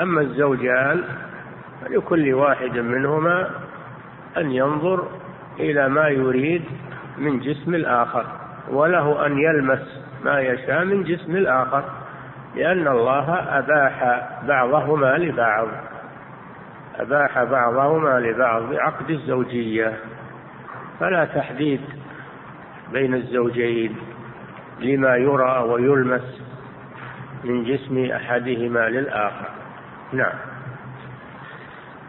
أما 0.00 0.20
الزوجان 0.20 1.04
فلكل 1.80 2.34
واحد 2.34 2.78
منهما 2.78 3.50
أن 4.36 4.50
ينظر 4.52 5.08
إلى 5.60 5.88
ما 5.88 6.08
يريد 6.08 6.62
من 7.18 7.40
جسم 7.40 7.74
الآخر 7.74 8.26
وله 8.70 9.26
أن 9.26 9.38
يلمس 9.38 10.00
ما 10.24 10.40
يشاء 10.40 10.84
من 10.84 11.04
جسم 11.04 11.36
الآخر 11.36 11.84
لأن 12.56 12.88
الله 12.88 13.34
أباح 13.58 14.28
بعضهما 14.48 15.16
لبعض. 15.18 15.68
أباح 16.96 17.44
بعضهما 17.44 18.20
لبعض 18.20 18.62
بعقد 18.62 19.10
الزوجية. 19.10 19.92
فلا 21.00 21.24
تحديد 21.24 21.80
بين 22.92 23.14
الزوجين 23.14 23.96
لما 24.80 25.16
يرى 25.16 25.64
ويلمس 25.68 26.42
من 27.44 27.64
جسم 27.64 28.10
أحدهما 28.12 28.88
للآخر. 28.88 29.48
نعم. 30.12 30.53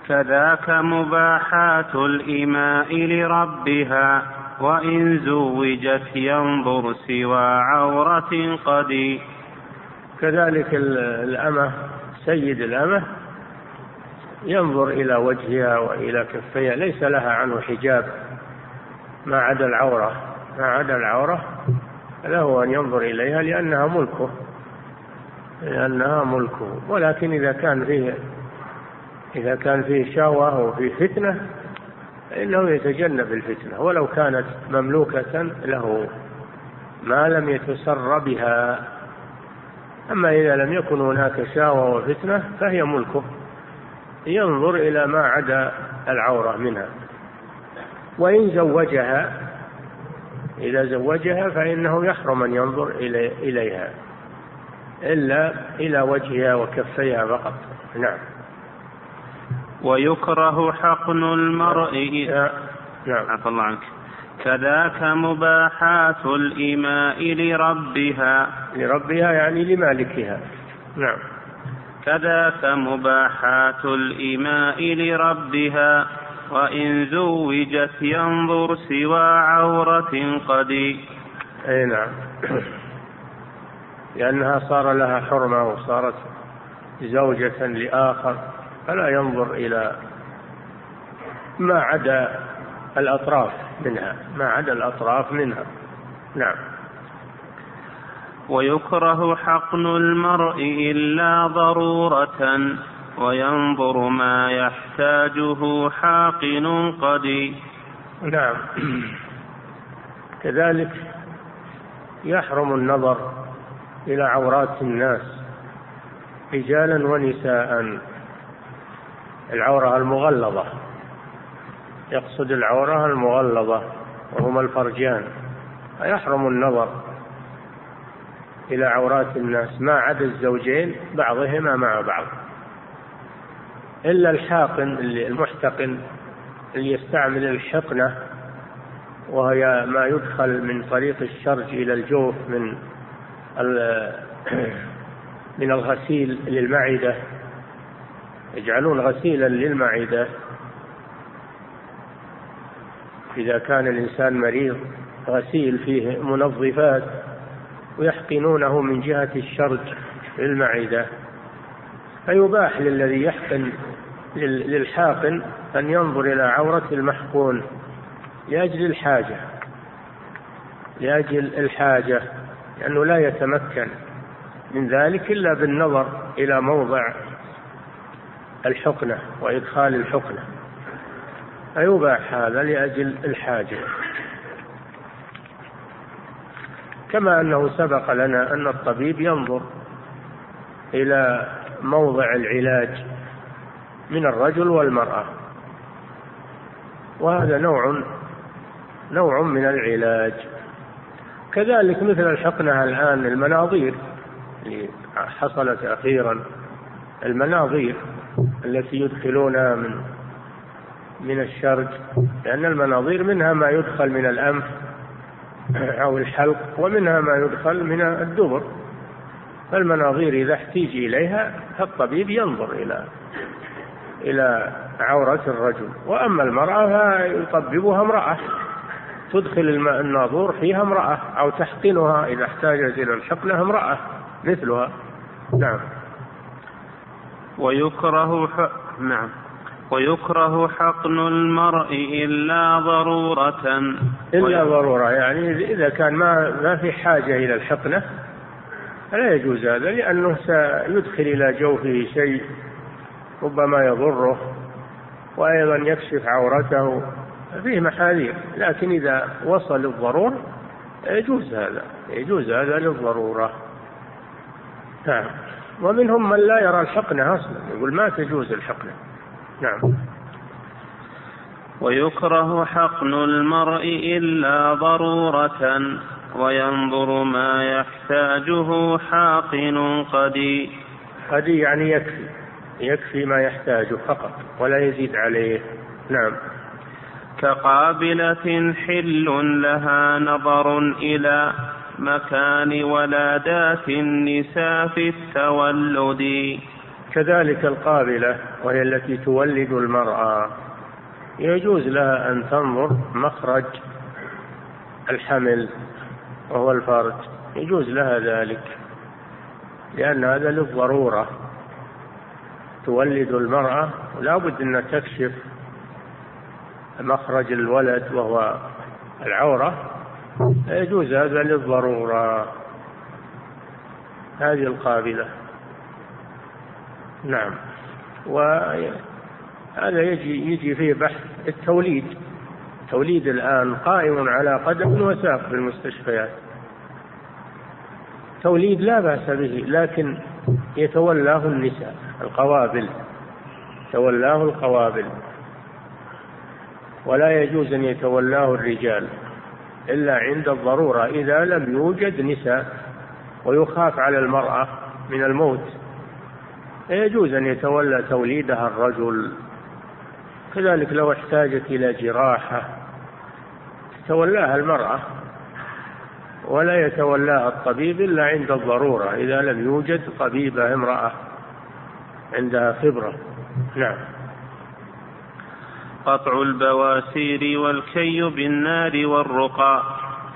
كذاك 0.07 0.69
مباحات 0.69 1.95
الإماء 1.95 2.95
لربها 2.95 4.23
وإن 4.59 5.19
زوجت 5.19 6.15
ينظر 6.15 6.93
سوى 6.93 7.45
عورة 7.61 8.57
قد. 8.65 9.19
كذلك 10.21 10.67
الأمة 10.73 11.71
سيد 12.25 12.61
الأمة 12.61 13.03
ينظر 14.45 14.87
إلى 14.87 15.15
وجهها 15.15 15.77
وإلى 15.77 16.25
كفيها 16.33 16.75
ليس 16.75 17.03
لها 17.03 17.31
عنه 17.31 17.61
حجاب. 17.61 18.05
ما 19.25 19.37
عدا 19.37 19.65
العورة 19.65 20.11
ما 20.59 20.65
عدا 20.65 20.95
العورة 20.95 21.45
له 22.25 22.63
أن 22.63 22.71
ينظر 22.71 23.01
إليها 23.01 23.41
لأنها 23.41 23.87
ملكه 23.87 24.29
لأنها 25.61 26.23
ملكه. 26.23 26.79
ولكن 26.89 27.31
إذا 27.31 27.51
كان 27.51 27.85
فيه 27.85 28.13
إذا 29.35 29.55
كان 29.55 29.83
فيه 29.83 30.15
شهوة 30.15 30.59
وفيه 30.59 30.93
فتنة 30.93 31.47
فإنه 32.29 32.69
يتجنب 32.69 33.31
الفتنة 33.31 33.81
ولو 33.81 34.07
كانت 34.07 34.45
مملوكة 34.69 35.41
له 35.65 36.07
ما 37.03 37.29
لم 37.29 37.49
يتسر 37.49 38.17
بها. 38.17 38.87
أما 40.11 40.31
إذا 40.31 40.55
لم 40.55 40.73
يكن 40.73 41.01
هناك 41.01 41.47
شهوة 41.55 41.95
وفتنة 41.95 42.43
فهي 42.59 42.83
ملكه. 42.83 43.23
ينظر 44.27 44.75
إلى 44.75 45.07
ما 45.07 45.27
عدا 45.27 45.71
العورة 46.07 46.57
منها. 46.57 46.87
وإن 48.19 48.49
زوجها 48.49 49.31
إذا 50.57 50.85
زوجها 50.85 51.49
فإنه 51.49 52.05
يحرم 52.05 52.43
أن 52.43 52.55
ينظر 52.55 52.89
إليها 53.39 53.89
إلا 55.03 55.53
إلى 55.79 56.01
وجهها 56.01 56.55
وكفيها 56.55 57.25
فقط. 57.25 57.53
نعم. 57.95 58.17
ويكره 59.85 60.71
حقن 60.71 61.23
المرء 61.23 61.95
نعم. 63.05 63.29
عفى 63.29 63.49
الله 63.49 63.63
عنك. 63.63 63.83
كذاك 64.43 65.03
مباحات 65.03 66.25
الإماء 66.25 67.33
لربها. 67.33 68.47
لربها 68.75 69.31
يعني 69.31 69.75
لمالكها. 69.75 70.39
نعم. 70.97 71.17
كذاك 72.05 72.65
مباحات 72.65 73.85
الإماء 73.85 74.93
لربها. 74.95 76.07
وإن 76.51 77.05
زوجت 77.05 78.01
ينظر 78.01 78.75
سوى 78.75 79.23
عورة 79.23 80.39
قد. 80.47 80.71
أي 81.67 81.85
نعم. 81.85 82.09
لأنها 84.15 84.59
صار 84.59 84.93
لها 84.93 85.19
حرمة 85.19 85.63
وصارت 85.63 86.15
زوجة 87.01 87.67
لآخر. 87.67 88.54
فلا 88.87 89.09
ينظر 89.09 89.53
إلى 89.53 89.95
ما 91.59 91.79
عدا 91.79 92.39
الأطراف 92.97 93.51
منها 93.85 94.15
ما 94.37 94.45
عدا 94.45 94.73
الأطراف 94.73 95.31
منها. 95.31 95.65
نعم. 96.35 96.55
ويكره 98.49 99.35
حقن 99.35 99.85
المرء 99.85 100.61
إلا 100.91 101.47
ضرورة 101.47 102.59
وينظر 103.17 103.97
ما 103.97 104.51
يحتاجه 104.51 105.89
حاقن 105.89 106.91
قدي 107.01 107.55
نعم. 108.21 108.55
كذلك 110.43 110.91
يحرم 112.23 112.73
النظر 112.73 113.33
إلى 114.07 114.23
عورات 114.23 114.81
الناس 114.81 115.21
رجالا 116.53 117.07
ونساء. 117.07 117.99
العورة 119.53 119.97
المغلظة. 119.97 120.65
يقصد 122.11 122.51
العورة 122.51 123.05
المغلظة 123.05 123.83
وهما 124.33 124.61
الفرجان. 124.61 125.23
فيحرم 125.97 126.47
النظر 126.47 126.89
إلى 128.71 128.85
عورات 128.85 129.37
الناس. 129.37 129.81
ما 129.81 129.93
عدا 129.93 130.25
الزوجين 130.25 130.95
بعضهما 131.13 131.75
مع 131.75 132.01
بعض. 132.01 132.25
إلا 134.05 134.29
الحاقن 134.29 134.97
المحتقن 135.01 135.99
اللي 136.75 136.91
يستعمل 136.91 137.45
الحقنة 137.45 138.15
وهي 139.29 139.85
ما 139.85 140.07
يدخل 140.07 140.63
من 140.63 140.83
طريق 140.83 141.15
الشرج 141.21 141.63
إلى 141.63 141.93
الجوف 141.93 142.35
من 142.47 142.75
من 145.59 145.71
الغسيل 145.71 146.39
للمعدة. 146.47 147.15
يجعلون 148.55 148.99
غسيلا 148.99 149.47
للمعدة. 149.47 150.27
إذا 153.37 153.57
كان 153.57 153.87
الإنسان 153.87 154.39
مريض 154.39 154.77
غسيل 155.27 155.77
فيه 155.77 156.23
منظفات 156.23 157.03
ويحقنونه 157.97 158.81
من 158.81 159.01
جهة 159.01 159.31
الشرج 159.35 159.79
للمعدة. 160.37 161.05
فيباح 162.25 162.81
للذي 162.81 163.23
يحقن 163.23 163.71
للحاقن 164.35 165.41
أن 165.75 165.89
ينظر 165.89 166.21
إلى 166.21 166.43
عورة 166.43 166.87
المحقون 166.91 167.63
لأجل 168.49 168.85
الحاجة 168.85 169.37
لأجل 171.01 171.51
الحاجة 171.57 172.21
لأنه 172.79 173.05
لا 173.05 173.17
يتمكن 173.27 173.87
من 174.71 174.87
ذلك 174.87 175.31
إلا 175.31 175.53
بالنظر 175.53 176.33
إلى 176.37 176.61
موضع 176.61 177.13
الحقنة 178.65 179.19
وإدخال 179.41 179.95
الحقنة. 179.95 180.43
فيباح 181.73 182.33
هذا 182.33 182.63
لأجل 182.63 183.15
الحاجة. 183.25 183.77
كما 187.11 187.41
أنه 187.41 187.69
سبق 187.77 188.11
لنا 188.11 188.53
أن 188.53 188.67
الطبيب 188.67 189.21
ينظر 189.21 189.61
إلى 190.93 191.47
موضع 191.81 192.33
العلاج 192.35 193.05
من 194.09 194.25
الرجل 194.25 194.67
والمرأة. 194.67 195.25
وهذا 197.19 197.57
نوع 197.57 198.03
نوع 199.11 199.41
من 199.41 199.65
العلاج. 199.65 200.33
كذلك 201.53 202.03
مثل 202.03 202.31
الحقنة 202.31 202.83
الآن 202.83 203.25
المناظير. 203.25 203.95
اللي 204.65 204.89
حصلت 205.15 205.83
أخيرا. 205.83 206.43
المناظير 207.25 207.95
التي 208.65 208.99
يدخلونها 208.99 209.75
من 209.75 210.01
من 211.21 211.41
الشرج 211.41 211.87
لأن 212.45 212.65
المناظير 212.65 213.23
منها 213.23 213.53
ما 213.53 213.69
يدخل 213.69 214.09
من 214.09 214.25
الأنف 214.25 214.63
أو 215.75 216.17
الحلق 216.17 216.57
ومنها 216.77 217.21
ما 217.21 217.35
يدخل 217.35 217.83
من 217.83 218.01
الدبر. 218.01 218.63
فالمناظير 219.71 220.33
إذا 220.33 220.53
احتيج 220.53 220.89
إليها 220.89 221.53
فالطبيب 221.77 222.29
ينظر 222.29 222.71
إلى 222.71 223.05
إلى 224.21 224.71
عورة 224.99 225.41
الرجل. 225.47 225.89
وأما 226.05 226.43
المرأة 226.43 227.17
فيطببها 227.17 228.01
امرأة. 228.01 228.37
تدخل 229.33 229.61
الناظور 229.99 230.51
فيها 230.51 230.81
امرأة 230.81 231.17
أو 231.37 231.49
تحقنها 231.49 232.25
إذا 232.27 232.45
احتاجت 232.45 232.97
إلى 232.97 233.13
الحقنة 233.13 233.61
امرأة 233.61 233.97
مثلها. 234.43 234.91
نعم. 235.59 235.79
ويكره 237.57 238.47
ح... 238.47 238.69
نعم. 238.99 239.29
ويكره 239.91 240.67
حقن 240.67 241.19
المرء 241.19 241.93
إلا 242.25 242.79
ضرورة. 242.79 243.79
إلا 244.33 244.63
ضرورة. 244.63 245.11
يعني 245.11 245.51
إذا 245.73 245.89
كان 245.89 246.13
ما 246.13 246.61
ما 246.63 246.75
في 246.75 246.91
حاجة 246.91 247.35
إلى 247.35 247.53
الحقنة 247.53 248.03
فلا 249.11 249.33
يجوز 249.33 249.65
هذا 249.65 249.91
لأنه 249.91 250.35
سيدخل 250.35 251.23
إلى 251.23 251.53
جوفه 251.59 252.07
شيء 252.13 252.43
ربما 253.43 253.85
يضره 253.85 254.55
وأيضا 255.37 255.75
يكشف 255.75 256.27
عورته. 256.27 257.03
فيه 257.63 257.79
محاذير. 257.79 258.35
لكن 258.57 258.91
إذا 258.91 259.27
وصل 259.45 259.85
الضرورة 259.85 260.39
يجوز 261.07 261.53
هذا. 261.53 261.83
يجوز 262.09 262.49
هذا 262.49 262.79
للضرورة. 262.79 263.51
نعم. 265.07 265.25
ومنهم 265.81 266.29
من 266.29 266.39
لا 266.39 266.61
يرى 266.61 266.81
الحقنة 266.81 267.35
أصلا 267.35 267.57
يقول 267.75 267.93
ما 267.93 268.09
تجوز 268.09 268.51
الحقنة 268.51 268.91
نعم. 269.61 269.93
ويكره 271.81 272.65
حقن 272.65 273.13
المرء 273.13 273.83
إلا 274.17 274.73
ضرورة 274.73 275.81
وينظر 276.35 277.23
ما 277.23 277.63
يحتاجه 277.63 278.97
حاقن 278.97 280.03
قدي 280.13 280.69
قدي 281.31 281.57
يعني 281.57 281.91
يكفي 281.91 282.25
يكفي 282.79 283.25
ما 283.25 283.41
يحتاجه 283.41 283.95
فقط 284.07 284.31
ولا 284.59 284.79
يزيد 284.79 285.15
عليه. 285.15 285.59
نعم. 286.09 286.31
كقابلة 287.37 288.73
حل 288.87 289.25
لها 289.61 290.19
نظر 290.19 290.77
إلى 290.79 291.53
مكان 291.99 292.83
ولادات 292.83 293.89
النساء 293.89 294.87
في 294.87 295.09
التولد. 295.09 296.59
كذلك 297.13 297.65
القابلة 297.65 298.37
وهي 298.63 298.81
التي 298.81 299.17
تولد 299.17 299.71
المرأة. 299.71 300.49
يجوز 301.39 301.87
لها 301.87 302.31
أن 302.31 302.43
تنظر 302.51 302.97
مخرج 303.13 303.65
الحمل 305.09 305.69
وهو 306.49 306.71
الفرج. 306.71 307.13
يجوز 307.55 307.89
لها 307.89 308.19
ذلك 308.19 308.63
لأن 309.95 310.23
هذا 310.23 310.51
للضرورة. 310.51 311.29
تولد 312.85 313.31
المرأة 313.31 313.89
ولا 314.17 314.37
بد 314.37 314.61
أن 314.61 314.83
تكشف 314.91 315.31
مخرج 316.99 317.51
الولد 317.51 318.13
وهو 318.13 318.57
العورة. 319.25 319.94
يجوز 320.67 321.13
هذا 321.13 321.43
للضرورة. 321.43 322.47
هذه 324.39 324.63
القابلة. 324.63 325.25
نعم. 327.23 327.51
وهذا 328.27 330.01
يجي 330.01 330.53
يجي 330.53 330.75
فيه 330.75 330.93
بحث 330.93 331.21
التوليد. 331.47 332.05
التوليد 332.83 333.27
الآن 333.27 333.75
قائم 333.75 334.29
على 334.29 334.55
قدم 334.65 335.01
وساق 335.01 335.41
في 335.49 335.55
المستشفيات. 335.55 336.29
توليد 338.43 338.81
لا 338.81 338.99
بأس 338.99 339.29
به 339.29 339.63
لكن 339.67 340.17
يتولاه 340.77 341.45
النساء 341.45 341.95
القوابل. 342.21 342.89
تولاه 343.93 344.43
القوابل. 344.43 345.05
ولا 347.05 347.43
يجوز 347.43 347.73
أن 347.73 347.83
يتولاه 347.83 348.53
الرجال. 348.53 349.07
إلا 349.89 350.15
عند 350.15 350.49
الضرورة 350.49 351.05
إذا 351.05 351.45
لم 351.45 351.73
يوجد 351.73 352.21
نساء 352.21 352.65
ويخاف 353.45 353.99
على 353.99 354.19
المرأة 354.19 354.67
من 355.09 355.23
الموت. 355.23 355.67
يجوز 356.89 357.33
أن 357.33 357.45
يتولى 357.45 358.03
توليدها 358.09 358.67
الرجل. 358.67 359.31
كذلك 360.55 360.93
لو 360.93 361.11
احتاجت 361.11 361.65
إلى 361.69 361.93
جراحة 361.93 362.61
تولاها 364.07 364.55
المرأة. 364.55 364.99
ولا 366.47 366.85
يتولاها 366.85 367.47
الطبيب 367.47 368.01
إلا 368.01 368.25
عند 368.25 368.51
الضرورة 368.51 369.13
إذا 369.13 369.41
لم 369.41 369.65
يوجد 369.65 370.01
طبيبة 370.19 370.73
امرأة 370.73 371.11
عندها 372.33 372.73
خبرة. 372.73 373.13
نعم. 373.75 373.97
قطع 376.05 376.41
البواسير 376.41 377.59
والكي 377.59 378.21
بالنار 378.21 379.07
والرقى 379.07 379.83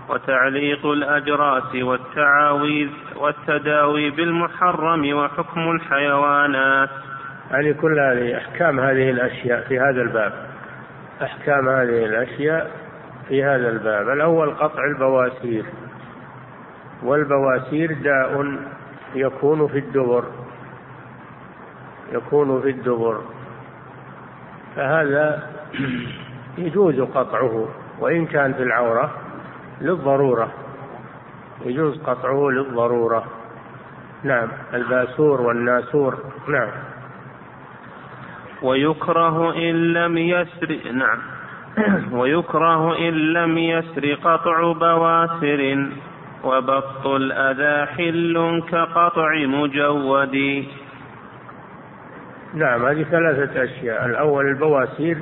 وتعليق 0.10 0.86
الأجراس 0.86 1.76
والتعاويذ 1.76 2.90
والتداوي 3.16 4.10
بالمحرم 4.10 5.14
وحكم 5.14 5.72
الحيوانات. 5.72 6.90
يعني 7.52 7.74
كل 7.74 8.00
هذه 8.00 8.38
أحكام 8.38 8.80
هذه 8.80 9.10
الأشياء 9.10 9.62
في 9.62 9.80
هذا 9.80 10.02
الباب. 10.02 10.34
أحكام 11.22 11.70
هذه 11.70 12.06
الأشياء 12.06 12.72
في 13.28 13.44
هذا 13.44 13.70
الباب. 13.70 14.10
الأول 14.10 14.50
قطع 14.50 14.84
البواسير. 14.86 15.66
والبواسير 17.04 17.94
داء 17.94 18.58
يكون 19.16 19.68
في 19.68 19.78
الدبر. 19.78 20.24
يكون 22.12 22.62
في 22.62 22.70
الدبر. 22.70 23.22
فهذا 24.76 25.59
يجوز 26.58 27.00
قطعه 27.02 27.68
وإن 28.00 28.26
كان 28.26 28.54
في 28.54 28.64
العورة 28.64 29.12
للضرورة. 29.82 30.52
يجوز 31.66 32.02
قطعه 32.02 32.50
للضرورة. 32.50 33.24
نعم 34.24 34.48
الباسور 34.74 35.42
والناسور. 35.42 36.18
نعم. 36.48 36.70
ويكره 38.62 39.54
إن 39.56 39.94
لم 39.94 40.18
يسر 40.18 40.80
نعم. 40.94 41.20
ويكره 42.12 42.98
إن 42.98 43.14
لم 43.14 43.58
يسر 43.58 44.14
قطع 44.14 44.72
بواسر 44.72 45.90
وبط 46.44 47.08
الأذى 47.08 47.92
حل 47.92 48.64
كقطع 48.72 49.46
مجود. 49.46 50.66
نعم 52.54 52.86
هذه 52.86 53.04
ثلاثة 53.04 53.64
أشياء. 53.64 54.06
الأول 54.06 54.46
البواسير 54.46 55.18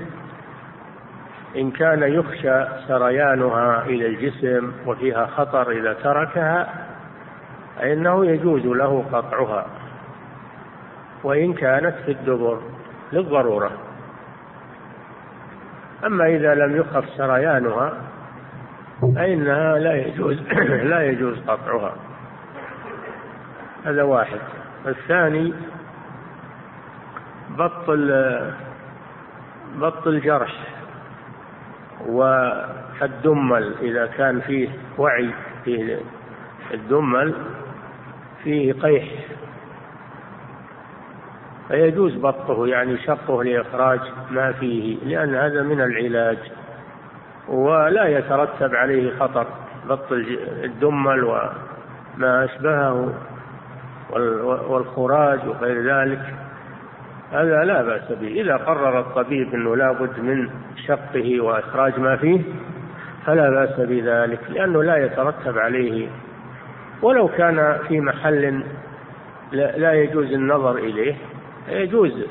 إن 1.56 1.72
كان 1.72 2.04
يخشى 2.04 2.66
سريانها 2.88 3.84
إلى 3.86 4.06
الجسم 4.06 4.72
وفيها 4.86 5.26
خطر 5.26 5.72
إذا 5.72 5.94
تركها 5.94 6.68
فإنه 7.78 8.26
يجوز 8.26 8.66
له 8.66 9.06
قطعها. 9.12 9.66
وإن 11.24 11.54
كانت 11.54 11.96
في 12.06 12.12
الدبر 12.12 12.62
للضرورة. 13.14 13.72
أما 16.06 16.26
إذا 16.26 16.56
لم 16.56 16.76
يخف 16.76 17.10
سريانها 17.18 17.94
فإنها 19.16 19.80
لا 19.80 19.96
يجوز 19.96 20.42
لا 20.92 21.04
يجوز 21.04 21.40
قطعها. 21.48 21.96
هذا 23.86 24.04
واحد. 24.04 24.40
الثاني 24.88 25.54
بط 27.50 27.90
بط 29.80 30.08
الجرح. 30.08 30.77
والدمل 32.06 33.76
إذا 33.82 34.06
كان 34.06 34.42
فيه 34.42 34.70
وعي 34.98 35.30
فيه 35.66 36.00
الدمل 36.74 37.34
فيه 38.44 38.74
قيح. 38.74 39.06
فيجوز 41.68 42.16
بطه 42.16 42.68
يعني 42.68 42.98
شقه 42.98 43.44
لإخراج 43.44 44.00
ما 44.32 44.52
فيه 44.52 44.98
لأن 45.06 45.36
هذا 45.36 45.64
من 45.64 45.82
العلاج. 45.82 46.38
ولا 47.48 48.06
يترتب 48.08 48.76
عليه 48.76 49.20
خطر 49.20 49.48
بط 49.90 50.12
الدمل 50.12 51.24
وما 51.24 52.46
أشبهه 52.46 53.14
والخراج 54.70 55.40
وغير 55.48 55.82
ذلك. 55.82 56.47
هذا 57.32 57.64
لا 57.64 57.82
بأس 57.82 58.12
به. 58.12 58.28
إذا 58.28 58.56
قرر 58.56 59.00
الطبيب 59.00 59.54
أنه 59.54 59.76
لا 59.76 59.92
بد 59.92 60.20
من 60.20 60.50
شقه 60.88 61.42
وإخراج 61.42 62.00
ما 62.00 62.16
فيه 62.16 62.42
فلا 63.26 63.50
بأس 63.50 63.80
بذلك 63.80 64.40
لأنه 64.50 64.84
لا 64.84 64.98
يترتب 64.98 65.58
عليه. 65.58 66.08
ولو 67.02 67.28
كان 67.28 67.78
في 67.88 68.02
محل 68.02 68.64
لا 69.52 69.94
يجوز 69.94 70.34
النظر 70.34 70.76
إليه 70.76 71.16
يجوز 71.70 72.26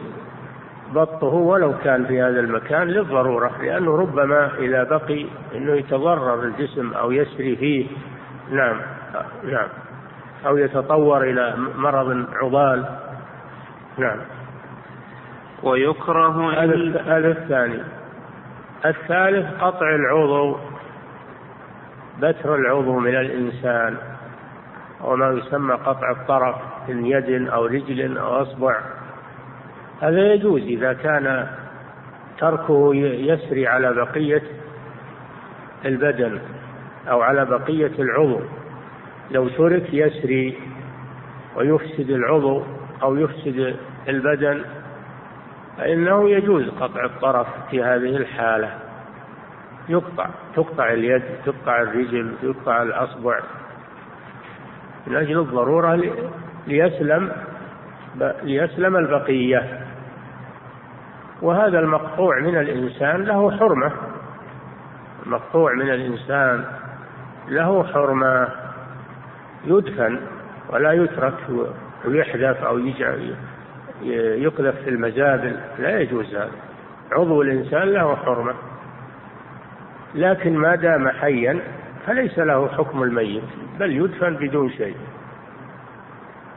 بطه 0.94 1.26
ولو 1.26 1.74
كان 1.84 2.04
في 2.04 2.22
هذا 2.22 2.40
المكان 2.40 2.88
للضرورة 2.88 3.50
لأنه 3.62 3.96
ربما 3.96 4.50
إذا 4.58 4.84
بقي 4.84 5.26
أنه 5.54 5.72
يتضرر 5.72 6.44
الجسم 6.44 6.92
أو 6.92 7.12
يسري 7.12 7.56
فيه. 7.56 7.86
نعم 8.50 8.76
نعم. 9.44 9.68
أو 10.46 10.56
يتطور 10.56 11.22
إلى 11.22 11.54
مرض 11.76 12.26
عضال. 12.42 12.84
نعم. 13.98 14.18
ويكره 15.62 16.52
هذا 17.06 17.28
الثاني. 17.28 17.82
الثالث 18.86 19.46
قطع 19.60 19.94
العضو 19.94 20.56
بتر 22.18 22.54
العضو 22.54 22.98
من 22.98 23.14
الإنسان 23.14 23.96
وما 25.04 25.30
يسمى 25.30 25.74
قطع 25.74 26.10
الطرف 26.10 26.56
من 26.88 27.06
يد 27.06 27.48
أو 27.48 27.66
رجل 27.66 28.18
أو 28.18 28.42
أصبع. 28.42 28.80
هذا 30.00 30.32
يجوز 30.32 30.62
إذا 30.62 30.92
كان 30.92 31.46
تركه 32.38 32.94
يسري 32.94 33.66
على 33.66 33.92
بقية 33.92 34.42
البدن 35.84 36.38
أو 37.10 37.20
على 37.22 37.44
بقية 37.44 37.92
العضو. 37.98 38.40
لو 39.30 39.48
ترك 39.48 39.94
يسري 39.94 40.58
ويفسد 41.56 42.10
العضو 42.10 42.62
أو 43.02 43.16
يفسد 43.16 43.76
البدن 44.08 44.64
فإنه 45.78 46.30
يجوز 46.30 46.68
قطع 46.68 47.04
الطرف 47.04 47.46
في 47.70 47.82
هذه 47.82 48.16
الحالة. 48.16 48.70
يقطع 49.88 50.26
تقطع 50.56 50.92
اليد 50.92 51.22
تقطع 51.44 51.82
الرجل 51.82 52.34
تقطع 52.42 52.82
الأصبع. 52.82 53.40
من 55.06 55.16
أجل 55.16 55.38
الضرورة 55.38 56.00
ليسلم 56.66 57.32
ليسلم 58.42 58.96
البقية. 58.96 59.80
وهذا 61.42 61.78
المقطوع 61.78 62.40
من 62.40 62.56
الإنسان 62.56 63.24
له 63.24 63.58
حرمة. 63.58 63.92
المقطوع 65.26 65.72
من 65.72 65.90
الإنسان 65.90 66.64
له 67.48 67.84
حرمة. 67.84 68.48
يدفن 69.64 70.20
ولا 70.68 70.92
يترك 70.92 71.34
ويحذف 72.04 72.64
أو 72.64 72.78
يقذف 74.42 74.74
في 74.84 74.90
المزابل 74.90 75.56
لا 75.78 76.00
يجوز 76.00 76.34
هذا. 76.34 76.50
عضو 77.12 77.42
الإنسان 77.42 77.88
له 77.88 78.16
حرمة 78.16 78.54
لكن 80.14 80.56
ما 80.56 80.74
دام 80.74 81.08
حيا 81.08 81.60
فليس 82.06 82.38
له 82.38 82.68
حكم 82.68 83.02
الميت 83.02 83.42
بل 83.80 83.92
يدفن 83.92 84.36
بدون 84.36 84.70
شيء. 84.70 84.96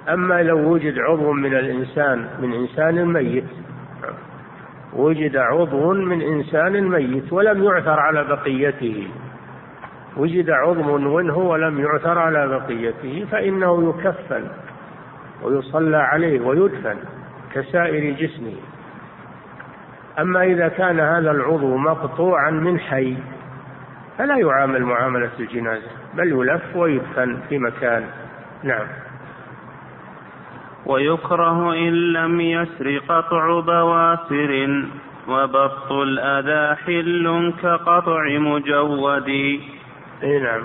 أما 0.10 0.44
لو 0.44 0.74
وجد 0.74 1.00
عضو 1.00 1.32
من 1.32 1.54
الإنسان 1.54 2.28
من 2.42 2.54
إنسان 2.54 3.06
ميت 3.06 3.46
وجد 4.94 5.38
عضو 5.38 5.94
من 5.94 6.22
إنسان 6.22 6.88
ميت 6.88 7.34
ولم 7.34 7.64
يعثر 7.64 8.00
على 8.00 8.24
بقيته 8.24 9.08
وجد 10.18 10.50
عضو 10.50 10.98
منه 10.98 11.38
ولم 11.38 11.80
يعثر 11.80 12.20
على 12.20 12.48
بقيته 12.48 13.26
فإنه 13.32 13.90
يكفن 13.90 14.48
ويصلى 15.44 15.98
عليه 15.98 16.42
ويدفن. 16.42 16.98
كسائر 17.54 18.14
جسمه 18.14 18.56
أما 20.20 20.44
إذا 20.44 20.68
كان 20.68 21.00
هذا 21.00 21.32
العضو 21.32 21.78
مقطوعا 21.78 22.52
من 22.52 22.80
حي 22.80 23.18
فلا 24.18 24.38
يعامل 24.38 24.84
معاملة 24.84 25.30
الجنازة 25.40 25.88
بل 26.14 26.28
يلف 26.28 26.76
ويدفن 26.76 27.38
في 27.50 27.58
مكان. 27.58 28.06
نعم. 28.64 28.88
ويكره 30.86 31.74
إن 31.74 31.94
لم 32.14 32.42
يسر 32.42 32.98
قطع 32.98 33.60
بواسر 33.60 34.84
وبط 35.28 35.92
الأذى 35.92 36.76
حل 36.76 37.54
كقطع 37.64 38.40
مجود. 38.40 39.30
إي 40.24 40.40
نعم 40.40 40.62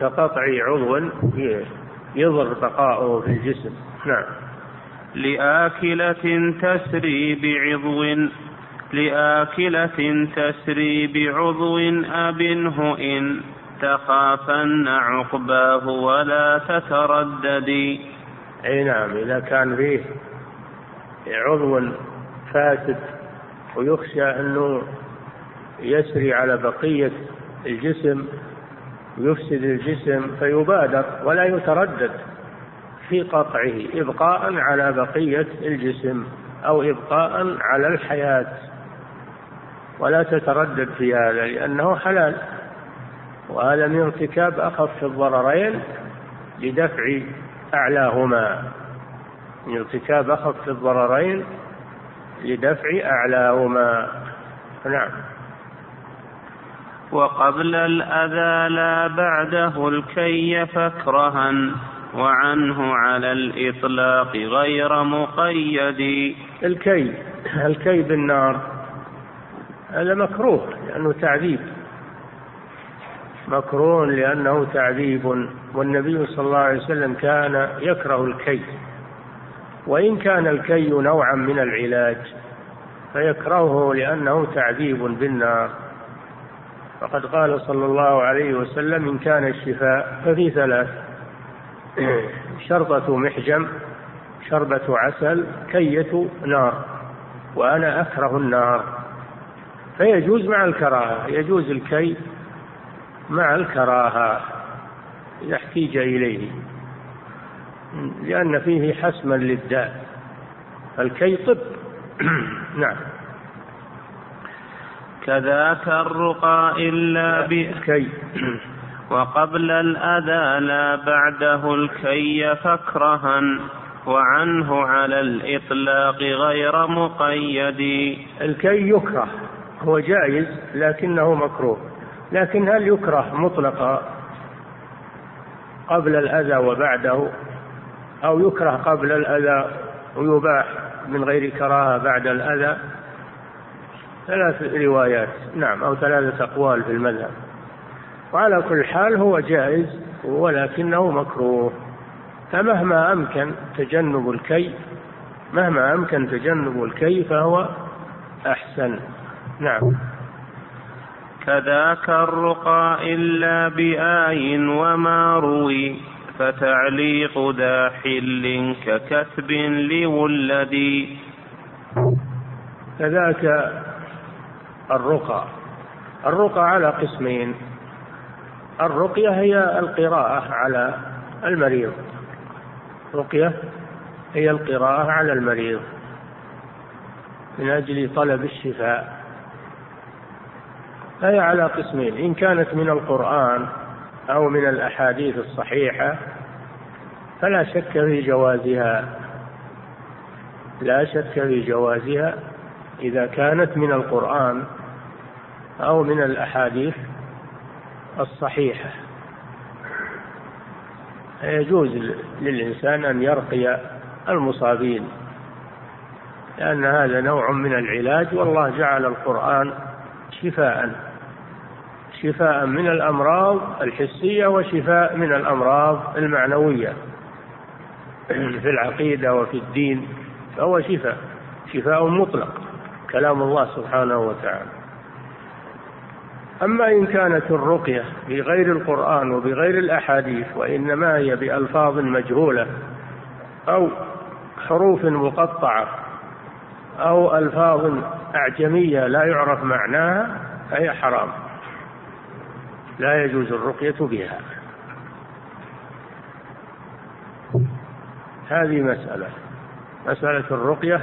كقطع 0.00 0.42
عضو 0.66 0.96
يضر 2.14 2.52
بقاؤه 2.52 3.20
في 3.20 3.30
الجسم. 3.30 3.74
نعم. 4.06 4.49
لآكلة 5.14 6.52
تسري 6.62 7.34
بعضو 7.34 8.30
لآكلة 8.92 10.26
تسري 10.36 11.06
بعضو 11.06 11.78
أبنه 12.04 12.96
إن 12.98 13.40
تخافن 13.82 14.88
عقباه 14.88 15.88
ولا 15.88 16.60
تترددي 16.68 18.00
أي 18.64 18.84
نعم 18.84 19.16
إذا 19.16 19.40
كان 19.40 19.76
فيه 19.76 20.00
عضو 21.26 21.80
فاسد 22.54 22.96
ويخشى 23.76 24.22
أنه 24.22 24.82
يسري 25.82 26.34
على 26.34 26.56
بقية 26.56 27.12
الجسم 27.66 28.24
ويفسد 29.18 29.64
الجسم 29.64 30.36
فيبادر 30.38 31.04
ولا 31.24 31.44
يتردد. 31.44 32.10
في 33.10 33.22
قطعه 33.22 33.72
إبقاء 33.94 34.54
على 34.54 34.92
بقية 34.92 35.46
الجسم 35.62 36.26
أو 36.66 36.82
إبقاء 36.82 37.56
على 37.60 37.86
الحياة. 37.86 38.46
ولا 39.98 40.22
تتردد 40.22 40.88
في 40.98 41.14
هذا 41.14 41.46
لأنه 41.46 41.96
حلال. 41.96 42.36
وهذا 43.48 43.86
من 43.86 44.00
ارتكاب 44.00 44.60
أخف 44.60 45.04
الضررين 45.04 45.80
لدفع 46.60 47.20
أعلاهما. 47.74 48.62
من 49.66 49.76
ارتكاب 49.76 50.30
أخف 50.30 50.68
الضررين 50.68 51.44
لدفع 52.44 52.88
أعلاهما. 53.04 54.08
نعم. 54.84 55.10
وقبل 57.12 57.74
الأذى 57.74 58.74
لا 58.74 59.06
بعده 59.06 59.88
الكي 59.88 60.66
فاكرهن 60.66 61.52
وعنه 62.14 62.94
على 62.94 63.32
الإطلاق 63.32 64.36
غير 64.36 65.02
مقيد. 65.02 66.34
الكي 66.62 67.14
الكي 67.66 68.02
بالنار 68.02 68.60
هذا 69.90 70.14
مكروه 70.14 70.68
لأنه 70.88 71.12
تعذيب. 71.12 71.60
مكروه 73.48 74.06
لأنه 74.06 74.66
تعذيب 74.74 75.46
والنبي 75.74 76.26
صلى 76.26 76.46
الله 76.46 76.58
عليه 76.58 76.78
وسلم 76.78 77.14
كان 77.14 77.68
يكره 77.80 78.24
الكي 78.24 78.60
وإن 79.86 80.16
كان 80.16 80.46
الكي 80.46 80.90
نوعا 80.90 81.34
من 81.34 81.58
العلاج 81.58 82.16
فيكرهه 83.12 83.94
لأنه 83.94 84.46
تعذيب 84.54 84.98
بالنار. 85.02 85.70
فقد 87.00 87.26
قال 87.26 87.60
صلى 87.60 87.84
الله 87.84 88.22
عليه 88.22 88.54
وسلم 88.54 89.08
إن 89.08 89.18
كان 89.18 89.46
الشفاء 89.46 90.20
ففي 90.24 90.50
ثلاث. 90.50 90.88
شربة 92.68 93.16
محجم 93.16 93.66
شربة 94.50 94.98
عسل 94.98 95.46
كية 95.72 96.28
نار 96.46 96.84
وأنا 97.56 98.00
أكره 98.00 98.36
النار. 98.36 98.84
فيجوز 99.98 100.46
مع 100.46 100.64
الكراهة 100.64 101.26
يجوز 101.26 101.70
الكي 101.70 102.16
مع 103.30 103.54
الكراهة 103.54 104.40
إذا 105.42 105.56
احتيج 105.56 105.96
إليه. 105.96 106.50
لأن 108.22 108.60
فيه 108.60 108.94
حسما 108.94 109.34
للداء. 109.34 110.04
الكي 110.98 111.36
طب. 111.36 111.58
نعم. 112.82 112.96
كذاك 115.26 115.88
الرقى 115.88 116.74
إلا 116.78 117.46
بكي 117.46 118.08
وقبل 119.10 119.70
الأذى 119.70 120.66
لا 120.66 120.96
بعده 120.96 121.74
الكي 121.74 122.54
فاكرهن 122.54 123.42
وعنه 124.06 124.82
على 124.86 125.20
الإطلاق 125.20 126.16
غير 126.22 126.86
مقيد. 126.86 127.80
الكي 128.40 128.90
يكره 128.90 129.28
هو 129.82 129.98
جائز 129.98 130.46
لكنه 130.74 131.34
مكروه. 131.34 131.78
لكن 132.32 132.68
هل 132.68 132.88
يكره 132.88 133.34
مطلقا 133.34 134.02
قبل 135.88 136.16
الأذى 136.16 136.56
وبعده؟ 136.56 137.28
أو 138.24 138.48
يكره 138.48 138.70
قبل 138.70 139.12
الأذى 139.12 139.70
ويباح 140.16 140.66
من 141.08 141.24
غير 141.24 141.50
كراهة 141.50 141.98
بعد 141.98 142.26
الأذى؟ 142.26 142.76
ثلاث 144.26 144.62
روايات 144.62 145.28
نعم 145.54 145.84
أو 145.84 145.94
ثلاثة 145.94 146.44
أقوال 146.44 146.84
في 146.84 146.90
المذهب. 146.90 147.49
وعلى 148.32 148.62
كل 148.68 148.84
حال 148.84 149.16
هو 149.16 149.40
جائز 149.40 150.00
ولكنه 150.24 151.10
مكروه. 151.10 151.72
فمهما 152.52 153.12
أمكن 153.12 153.50
تجنب 153.76 154.30
الكي 154.30 154.74
مهما 155.52 155.94
أمكن 155.94 156.28
تجنب 156.28 156.84
الكي 156.84 157.24
فهو 157.24 157.68
أحسن. 158.46 158.98
نعم. 159.60 159.96
كذاك 161.46 162.10
الرقى 162.10 162.98
إلا 163.14 163.68
بآي 163.68 164.58
وما 164.58 165.36
روي 165.36 165.96
فتعليق 166.38 167.50
ذا 167.56 167.90
حل 167.90 168.74
ككتب 168.86 169.50
لولد 169.90 171.16
كذاك 172.98 173.72
الرقى. 174.90 175.44
الرقى 176.26 176.70
على 176.70 176.86
قسمين. 176.86 177.54
الرقية 178.80 179.30
هي 179.30 179.78
القراءة 179.78 180.52
على 180.52 180.94
المريض. 181.44 181.92
رقية 183.14 183.52
هي 184.34 184.50
القراءة 184.50 185.10
على 185.10 185.32
المريض 185.32 185.80
من 187.58 187.70
أجل 187.70 188.10
طلب 188.16 188.44
الشفاء. 188.44 189.20
فهي 191.20 191.38
على 191.38 191.62
قسمين 191.62 192.16
إن 192.16 192.34
كانت 192.34 192.74
من 192.74 192.88
القرآن 192.88 193.66
أو 194.30 194.48
من 194.48 194.68
الأحاديث 194.68 195.38
الصحيحة 195.38 196.16
فلا 197.40 197.64
شك 197.64 197.92
في 197.92 198.22
جوازها. 198.22 199.04
لا 200.80 201.04
شك 201.04 201.32
في 201.32 201.60
جوازها 201.60 202.34
إذا 203.00 203.26
كانت 203.26 203.76
من 203.76 203.92
القرآن 203.92 204.64
أو 205.80 206.02
من 206.02 206.22
الأحاديث 206.22 206.94
الصحيحة. 208.18 208.90
يجوز 211.42 211.88
للإنسان 212.40 213.04
أن 213.04 213.22
يرقي 213.22 213.80
المصابين 214.28 215.08
لأن 216.58 216.84
هذا 216.84 217.20
نوع 217.20 217.50
من 217.52 217.74
العلاج 217.74 218.34
والله 218.34 218.70
جعل 218.78 219.06
القرآن 219.06 219.72
شفاء 220.42 220.90
شفاء 222.22 222.66
من 222.66 222.86
الأمراض 222.86 223.82
الحسية 223.82 224.46
وشفاء 224.46 225.16
من 225.16 225.34
الأمراض 225.34 226.16
المعنوية 226.16 226.92
في 228.28 228.70
العقيدة 228.70 229.34
وفي 229.34 229.56
الدين 229.56 230.08
فهو 230.56 230.80
شفاء 230.80 231.16
شفاء 231.72 232.06
مطلق 232.06 232.60
كلام 233.12 233.42
الله 233.42 233.68
سبحانه 233.76 234.18
وتعالى. 234.18 234.79
أما 236.62 236.88
إن 236.88 237.06
كانت 237.06 237.50
الرقية 237.50 238.04
بغير 238.28 238.72
القرآن 238.72 239.30
وبغير 239.32 239.78
الأحاديث 239.78 240.46
وإنما 240.56 241.16
هي 241.16 241.36
بألفاظ 241.36 241.98
مجهولة 241.98 242.66
أو 243.68 243.88
حروف 244.66 245.04
مقطعة 245.04 245.88
أو 246.98 247.38
ألفاظ 247.38 247.92
أعجمية 248.34 249.06
لا 249.06 249.24
يعرف 249.24 249.64
معناها 249.64 250.40
فهي 250.70 250.92
حرام. 250.92 251.28
لا 252.98 253.24
يجوز 253.24 253.52
الرقية 253.52 253.94
بها. 254.00 254.38
هذه 258.48 258.82
مسألة. 258.82 259.28
مسألة 260.06 260.44
الرقية 260.50 261.00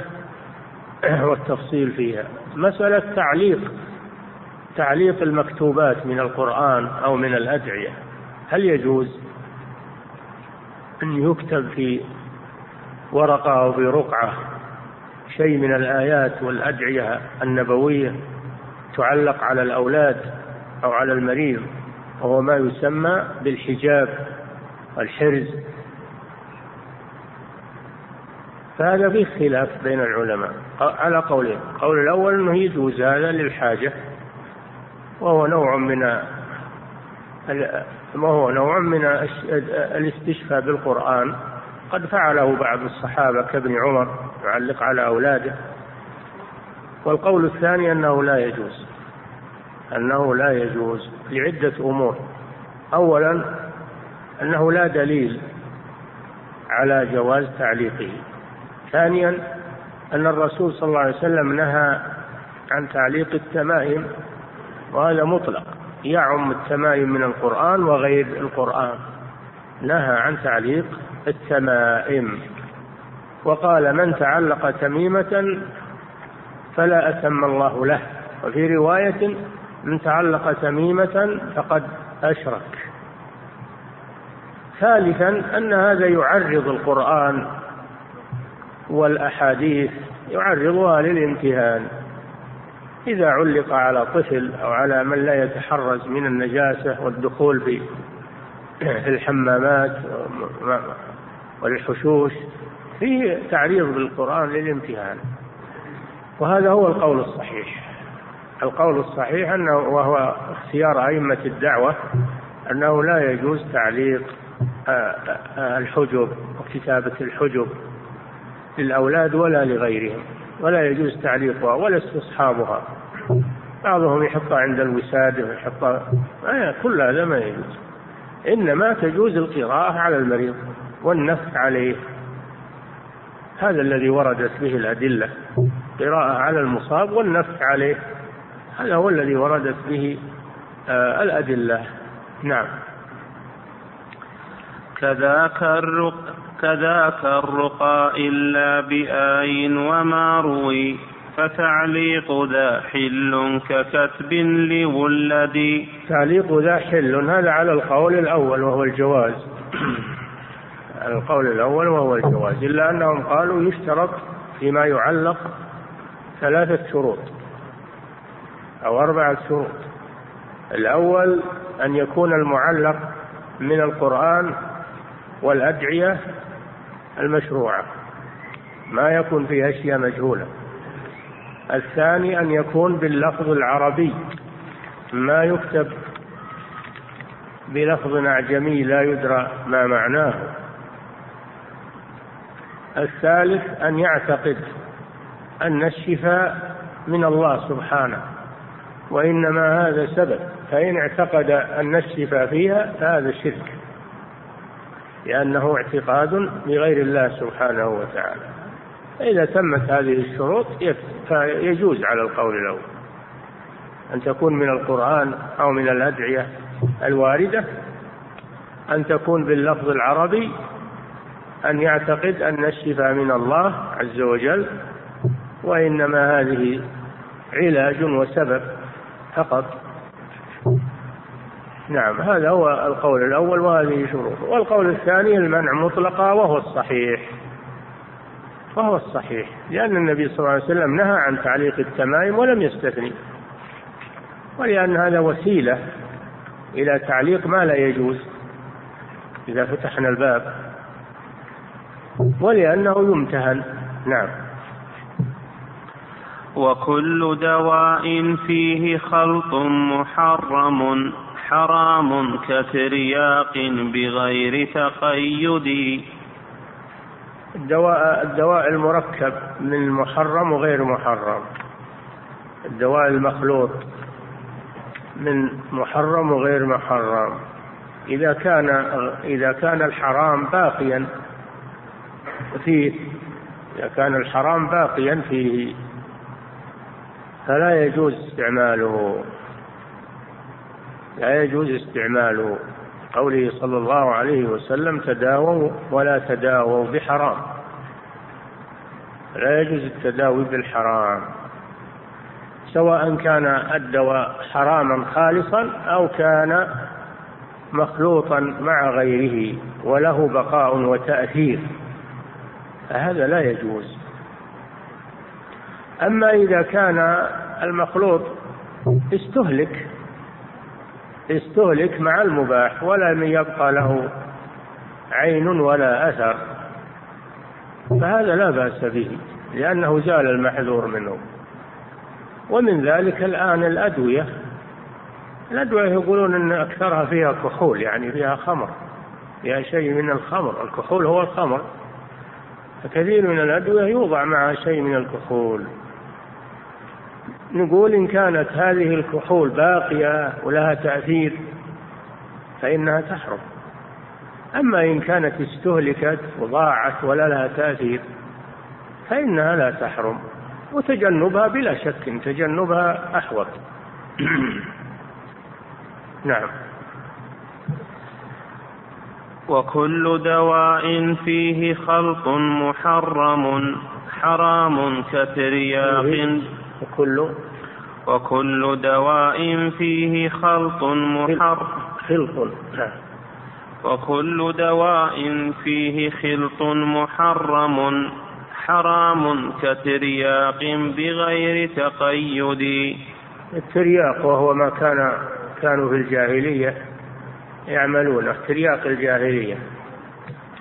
والتفصيل 1.22 1.90
فيها. 1.90 2.24
مسألة 2.56 3.14
تعليق. 3.14 3.72
تعليق 4.76 5.22
المكتوبات 5.22 6.06
من 6.06 6.20
القرآن 6.20 6.86
أو 6.86 7.16
من 7.16 7.34
الأدعية 7.34 7.90
هل 8.48 8.64
يجوز؟ 8.64 9.20
أن 11.02 11.30
يكتب 11.30 11.68
في 11.68 12.00
ورقة 13.12 13.60
أو 13.62 13.72
في 13.72 13.80
رقعة 13.80 14.32
شيء 15.36 15.58
من 15.58 15.74
الآيات 15.74 16.42
والأدعية 16.42 17.20
النبوية 17.42 18.14
تعلق 18.96 19.44
على 19.44 19.62
الأولاد 19.62 20.16
أو 20.84 20.92
على 20.92 21.12
المريض 21.12 21.62
وهو 22.20 22.40
ما 22.40 22.56
يسمى 22.56 23.24
بالحجاب 23.42 24.08
الحرز. 24.98 25.46
فهذا 28.78 29.08
فيه 29.08 29.24
خلاف 29.24 29.68
بين 29.84 30.00
العلماء. 30.00 30.52
على 30.80 31.18
قولين. 31.18 31.58
القول 31.74 31.98
الأول 31.98 32.34
أنه 32.34 32.58
يجوز 32.58 33.00
هذا 33.00 33.32
للحاجة. 33.32 33.92
وهو 35.20 35.46
نوع 35.46 35.76
من 35.76 36.02
وهو 38.14 38.50
نوع 38.50 38.78
من 38.78 39.04
الاستشفاء 39.94 40.60
بالقرآن. 40.60 41.34
قد 41.90 42.06
فعله 42.06 42.56
بعض 42.56 42.82
الصحابة 42.82 43.42
كابن 43.42 43.76
عمر 43.76 44.08
يعلق 44.44 44.82
على 44.82 45.06
أولاده. 45.06 45.54
والقول 47.04 47.44
الثاني 47.44 47.92
أنه 47.92 48.22
لا 48.22 48.38
يجوز. 48.38 48.86
أنه 49.96 50.34
لا 50.34 50.52
يجوز 50.52 51.10
لعدة 51.30 51.72
أمور. 51.80 52.16
أولا 52.94 53.44
أنه 54.42 54.72
لا 54.72 54.86
دليل 54.86 55.40
على 56.70 57.06
جواز 57.12 57.46
تعليقه. 57.58 58.10
ثانيا 58.92 59.34
أن 60.14 60.26
الرسول 60.26 60.72
صلى 60.72 60.88
الله 60.88 61.00
عليه 61.00 61.16
وسلم 61.16 61.52
نهى 61.52 62.00
عن 62.70 62.88
تعليق 62.88 63.34
التمائم 63.34 64.06
وهذا 64.92 65.24
مطلق. 65.24 65.62
يعم 66.04 66.50
التمائم 66.50 67.10
من 67.10 67.22
القرآن 67.22 67.82
وغير 67.82 68.26
القرآن. 68.26 68.98
نهى 69.82 70.16
عن 70.16 70.36
تعليق 70.44 70.84
التمائم. 71.28 72.38
وقال 73.44 73.96
من 73.96 74.16
تعلق 74.16 74.70
تميمة 74.70 75.58
فلا 76.76 77.08
أتم 77.08 77.44
الله 77.44 77.86
له. 77.86 78.00
وفي 78.44 78.76
رواية 78.76 79.36
من 79.84 80.00
تعلق 80.00 80.52
تميمة 80.52 81.40
فقد 81.56 81.82
أشرك. 82.22 82.88
ثالثا 84.80 85.56
أن 85.56 85.72
هذا 85.72 86.06
يعرض 86.06 86.68
القرآن 86.68 87.46
والأحاديث 88.90 89.90
يعرضها 90.30 91.02
للامتهان. 91.02 91.86
إذا 93.08 93.26
علق 93.26 93.72
على 93.72 94.06
طفل 94.06 94.52
أو 94.62 94.70
على 94.70 95.04
من 95.04 95.18
لا 95.18 95.44
يتحرز 95.44 96.06
من 96.06 96.26
النجاسة 96.26 97.04
والدخول 97.04 97.60
في 97.60 97.82
الحمامات 99.12 99.96
والحشوش 101.62 102.32
فيه 103.00 103.38
تعريض 103.50 103.94
بالقرآن 103.94 104.48
للامتهان. 104.48 105.16
وهذا 106.40 106.70
هو 106.70 106.86
القول 106.88 107.20
الصحيح. 107.20 107.88
القول 108.62 108.98
الصحيح 108.98 109.52
أنه 109.52 109.76
وهو 109.76 110.36
اختيار 110.52 111.06
أئمة 111.06 111.38
الدعوة 111.44 111.94
أنه 112.70 113.04
لا 113.04 113.30
يجوز 113.30 113.64
تعليق 113.72 114.22
آه، 114.88 114.90
آه، 115.58 115.78
الحجب 115.78 116.28
وكتابة 116.60 117.12
الحجب 117.20 117.66
للأولاد 118.78 119.34
ولا 119.34 119.64
لغيرهم. 119.64 120.37
ولا 120.60 120.86
يجوز 120.86 121.22
تعليقها 121.22 121.74
ولا 121.74 121.96
استصحابها. 121.96 122.82
بعضهم 123.84 124.22
يحطها 124.22 124.58
عند 124.58 124.80
الوسادة 124.80 125.44
ويحطها 125.44 126.12
آه 126.46 126.74
كل 126.82 127.00
هذا 127.00 127.24
ما 127.24 127.38
يجوز. 127.38 127.78
إنما 128.48 128.92
تجوز 128.92 129.36
القراءة 129.36 129.92
على 129.92 130.16
المريض 130.16 130.54
والنفس 131.02 131.56
عليه. 131.56 131.96
هذا 133.58 133.80
الذي 133.80 134.10
وردت 134.10 134.50
به 134.60 134.76
الأدلة. 134.76 135.30
قراءة 136.00 136.32
على 136.38 136.60
المصاب 136.60 137.12
والنفس 137.12 137.62
عليه. 137.62 137.96
هذا 138.78 138.94
هو 138.94 139.08
الذي 139.08 139.36
وردت 139.36 139.76
به 139.88 140.18
آه 140.88 141.22
الأدلة. 141.22 141.84
نعم. 142.42 142.66
كذاك 145.00 145.62
الرق 145.62 146.14
كذاك 146.60 147.24
الرقى 147.24 148.12
إلا 148.16 148.80
بآي 148.80 149.76
وما 149.76 150.40
روي 150.40 150.96
فتعليق 151.36 152.44
ذا 152.44 152.80
حل 152.80 153.60
ككتب 153.68 154.32
لولد. 154.32 155.86
تعليق 156.08 156.58
ذا 156.58 156.76
حل 156.76 157.14
هذا 157.14 157.50
على 157.50 157.72
القول 157.72 158.18
الأول 158.18 158.62
وهو 158.62 158.84
الجواز. 158.84 159.34
القول 161.06 161.46
الأول 161.46 161.88
وهو 161.88 162.16
الجواز 162.16 162.64
إلا 162.64 162.90
أنهم 162.90 163.22
قالوا 163.22 163.68
يشترط 163.68 164.10
فيما 164.60 164.86
يعلق 164.86 165.36
ثلاثة 166.40 166.90
شروط 166.92 167.18
أو 168.84 169.00
أربعة 169.00 169.36
شروط. 169.48 169.78
الأول 170.74 171.40
أن 171.84 171.94
يكون 171.94 172.32
المعلق 172.32 172.96
من 173.60 173.80
القرآن 173.80 174.54
والأدعية 175.42 176.16
المشروعة. 177.18 177.84
ما 178.90 179.10
يكون 179.10 179.46
فيها 179.46 179.68
أشياء 179.68 179.98
مجهولة. 179.98 180.46
الثاني 181.72 182.40
أن 182.40 182.50
يكون 182.50 182.96
باللفظ 182.96 183.50
العربي. 183.50 184.14
ما 185.12 185.44
يكتب 185.44 185.92
بلفظ 187.68 188.14
أعجمي 188.14 188.82
لا 188.82 189.02
يدرى 189.02 189.50
ما 189.66 189.86
معناه. 189.86 190.34
الثالث 192.96 193.82
أن 193.82 193.98
يعتقد 193.98 194.56
أن 195.62 195.84
الشفاء 195.84 196.76
من 197.06 197.24
الله 197.24 197.68
سبحانه 197.68 198.22
وإنما 199.10 199.88
هذا 199.88 200.06
سبب. 200.06 200.40
فإن 200.70 200.96
اعتقد 200.96 201.50
أن 201.50 201.94
الشفاء 201.94 202.46
فيها 202.46 202.92
فهذا 203.00 203.32
شرك. 203.32 203.77
لأنه 205.28 205.76
اعتقاد 205.76 206.50
بغير 206.66 207.02
الله 207.02 207.28
سبحانه 207.28 207.88
وتعالى. 207.88 208.46
فإذا 209.18 209.44
تمت 209.44 209.90
هذه 209.90 210.20
الشروط 210.20 210.66
فيجوز 211.28 212.04
على 212.04 212.22
القول 212.22 212.56
الأول. 212.56 212.80
أن 214.14 214.22
تكون 214.22 214.54
من 214.54 214.68
القرآن 214.68 215.34
أو 215.60 215.70
من 215.70 215.88
الأدعية 215.88 216.46
الواردة. 217.02 217.64
أن 218.90 219.06
تكون 219.06 219.44
باللفظ 219.44 219.88
العربي. 219.88 220.50
أن 221.64 221.80
يعتقد 221.80 222.42
أن 222.42 222.64
الشفاء 222.64 223.12
من 223.12 223.30
الله 223.30 223.74
عز 223.96 224.20
وجل. 224.20 224.66
وإنما 225.64 226.40
هذه 226.40 226.80
علاج 227.52 228.04
وسبب 228.04 228.62
فقط. 229.34 229.64
نعم. 231.88 232.20
هذا 232.20 232.50
هو 232.50 232.70
القول 232.70 233.22
الأول 233.22 233.60
وهذه 233.60 234.06
شروط 234.12 234.40
والقول 234.40 234.90
الثاني 234.90 235.36
المنع 235.36 235.72
مطلقا 235.72 236.32
وهو 236.32 236.56
الصحيح. 236.56 237.20
وهو 238.76 238.96
الصحيح. 238.96 239.48
لأن 239.70 239.96
النبي 239.96 240.28
صلى 240.28 240.38
الله 240.38 240.50
عليه 240.50 240.64
وسلم 240.64 240.96
نهى 240.96 241.16
عن 241.16 241.42
تعليق 241.42 241.78
التمائم 241.78 242.38
ولم 242.38 242.62
يستثني. 242.62 243.12
ولأن 244.58 244.96
هذا 244.96 245.18
وسيلة 245.18 245.78
إلى 246.74 246.98
تعليق 246.98 247.46
ما 247.46 247.64
لا 247.64 247.74
يجوز 247.74 248.16
إذا 249.48 249.64
فتحنا 249.64 250.08
الباب. 250.08 250.54
ولأنه 252.40 252.98
يمتهن. 252.98 253.62
نعم. 254.06 254.28
وكل 256.56 257.38
دواء 257.40 258.36
فيه 258.46 258.98
خلط 258.98 259.54
محرم. 259.90 261.12
حرام 261.48 262.38
كترياق 262.38 263.54
بغير 263.94 264.68
تقيد. 264.74 265.68
الدواء 267.54 268.22
الدواء 268.22 268.68
المركب 268.68 269.32
من 269.60 269.74
المحرم 269.74 270.52
وغير 270.52 270.84
محرم. 270.84 271.42
الدواء 272.64 273.08
المخلوط 273.08 273.70
من 275.16 275.48
محرم 275.72 276.32
وغير 276.32 276.66
محرم. 276.66 277.34
إذا 278.08 278.32
كان 278.32 278.68
إذا 279.24 279.52
كان 279.52 279.82
الحرام 279.82 280.44
باقيا 280.44 281.06
فيه 282.64 282.92
إذا 283.78 283.88
كان 283.96 284.14
الحرام 284.14 284.66
باقيا 284.66 285.22
فيه 285.28 285.74
فلا 287.46 287.84
يجوز 287.84 288.14
استعماله. 288.14 289.24
لا 291.18 291.42
يجوز 291.42 291.70
استعماله 291.70 292.58
قوله 293.12 293.50
صلى 293.50 293.76
الله 293.76 294.14
عليه 294.14 294.48
وسلم 294.48 294.98
تداووا 294.98 295.70
ولا 295.90 296.18
تداووا 296.18 296.86
بحرام. 296.92 297.36
لا 299.36 299.60
يجوز 299.60 299.82
التداوي 299.84 300.44
بالحرام. 300.44 301.20
سواء 302.72 303.14
كان 303.14 303.46
الدواء 303.74 304.36
حراما 304.52 305.04
خالصا 305.04 305.70
أو 305.86 306.08
كان 306.08 306.68
مخلوطا 307.72 308.40
مع 308.40 308.90
غيره 308.90 309.58
وله 309.84 310.28
بقاء 310.28 310.76
وتأثير. 310.76 311.58
فهذا 312.88 313.26
لا 313.26 313.40
يجوز. 313.40 313.98
أما 316.02 316.30
إذا 316.30 316.62
كان 316.62 317.26
المخلوط 317.62 318.22
استهلك 319.12 319.86
استهلك 321.30 322.00
مع 322.00 322.22
المباح 322.22 322.82
ولم 322.82 323.22
يبقى 323.22 323.72
له 323.72 324.08
عين 325.12 325.48
ولا 325.48 326.08
أثر. 326.08 326.36
فهذا 328.00 328.36
لا 328.36 328.50
بأس 328.50 328.84
به 328.84 329.18
لأنه 329.54 330.00
زال 330.00 330.26
المحذور 330.26 330.86
منه. 330.86 331.18
ومن 332.50 332.84
ذلك 332.84 333.24
الآن 333.24 333.64
الأدوية. 333.64 334.26
الأدوية 335.50 335.92
يقولون 335.92 336.34
أن 336.34 336.52
أكثرها 336.52 337.04
فيها 337.04 337.32
كحول 337.32 337.82
يعني 337.82 338.12
فيها 338.12 338.36
خمر 338.36 338.68
فيها 339.42 339.62
شيء 339.62 340.02
من 340.02 340.10
الخمر 340.10 340.64
الكحول 340.64 341.06
هو 341.06 341.20
الخمر. 341.20 341.60
فكثير 342.84 343.28
من 343.28 343.40
الأدوية 343.40 343.84
يوضع 343.84 344.24
معها 344.24 344.54
شيء 344.54 344.80
من 344.80 344.96
الكحول. 344.96 345.64
نقول 347.52 347.94
إن 347.94 348.06
كانت 348.06 348.52
هذه 348.52 348.94
الكحول 348.94 349.48
باقية 349.48 350.32
ولها 350.44 350.74
تأثير 350.74 351.32
فإنها 352.62 353.00
تحرم. 353.00 353.38
أما 354.54 354.84
إن 354.84 355.00
كانت 355.00 355.40
استهلكت 355.40 356.20
وضاعت 356.40 357.04
ولا 357.04 357.28
لها 357.28 357.46
تأثير 357.46 358.00
فإنها 359.10 359.56
لا 359.56 359.70
تحرم 359.70 360.18
وتجنبها 360.72 361.48
بلا 361.48 361.74
شك 361.84 362.20
تجنبها 362.24 363.18
أحوط. 363.18 363.46
نعم. 366.24 366.48
وكل 369.48 370.20
دواء 370.24 371.14
فيه 371.24 371.74
خلط 371.74 372.28
محرم 372.28 373.76
حرام 374.20 375.02
كترياق. 375.02 376.40
وكل 376.82 377.28
وكل 378.06 378.78
دواء 378.82 379.70
فيه 379.78 380.28
خلط 380.28 380.84
محر. 380.84 381.66
خلط 382.08 382.48
نعم. 382.76 382.90
وكل 383.84 384.54
دواء 384.58 385.50
فيه 385.64 386.10
خلط 386.10 386.62
محرم 386.62 388.10
حرام 388.54 389.52
كترياق 389.62 390.60
بغير 390.96 391.68
تقيد. 391.76 392.96
الترياق 393.52 394.26
وهو 394.26 394.54
ما 394.54 394.70
كان 394.70 395.12
كانوا 395.62 395.88
في 395.88 395.94
الجاهلية 395.94 396.74
يعملونه 397.68 398.36
ترياق 398.48 398.86
الجاهلية. 398.86 399.58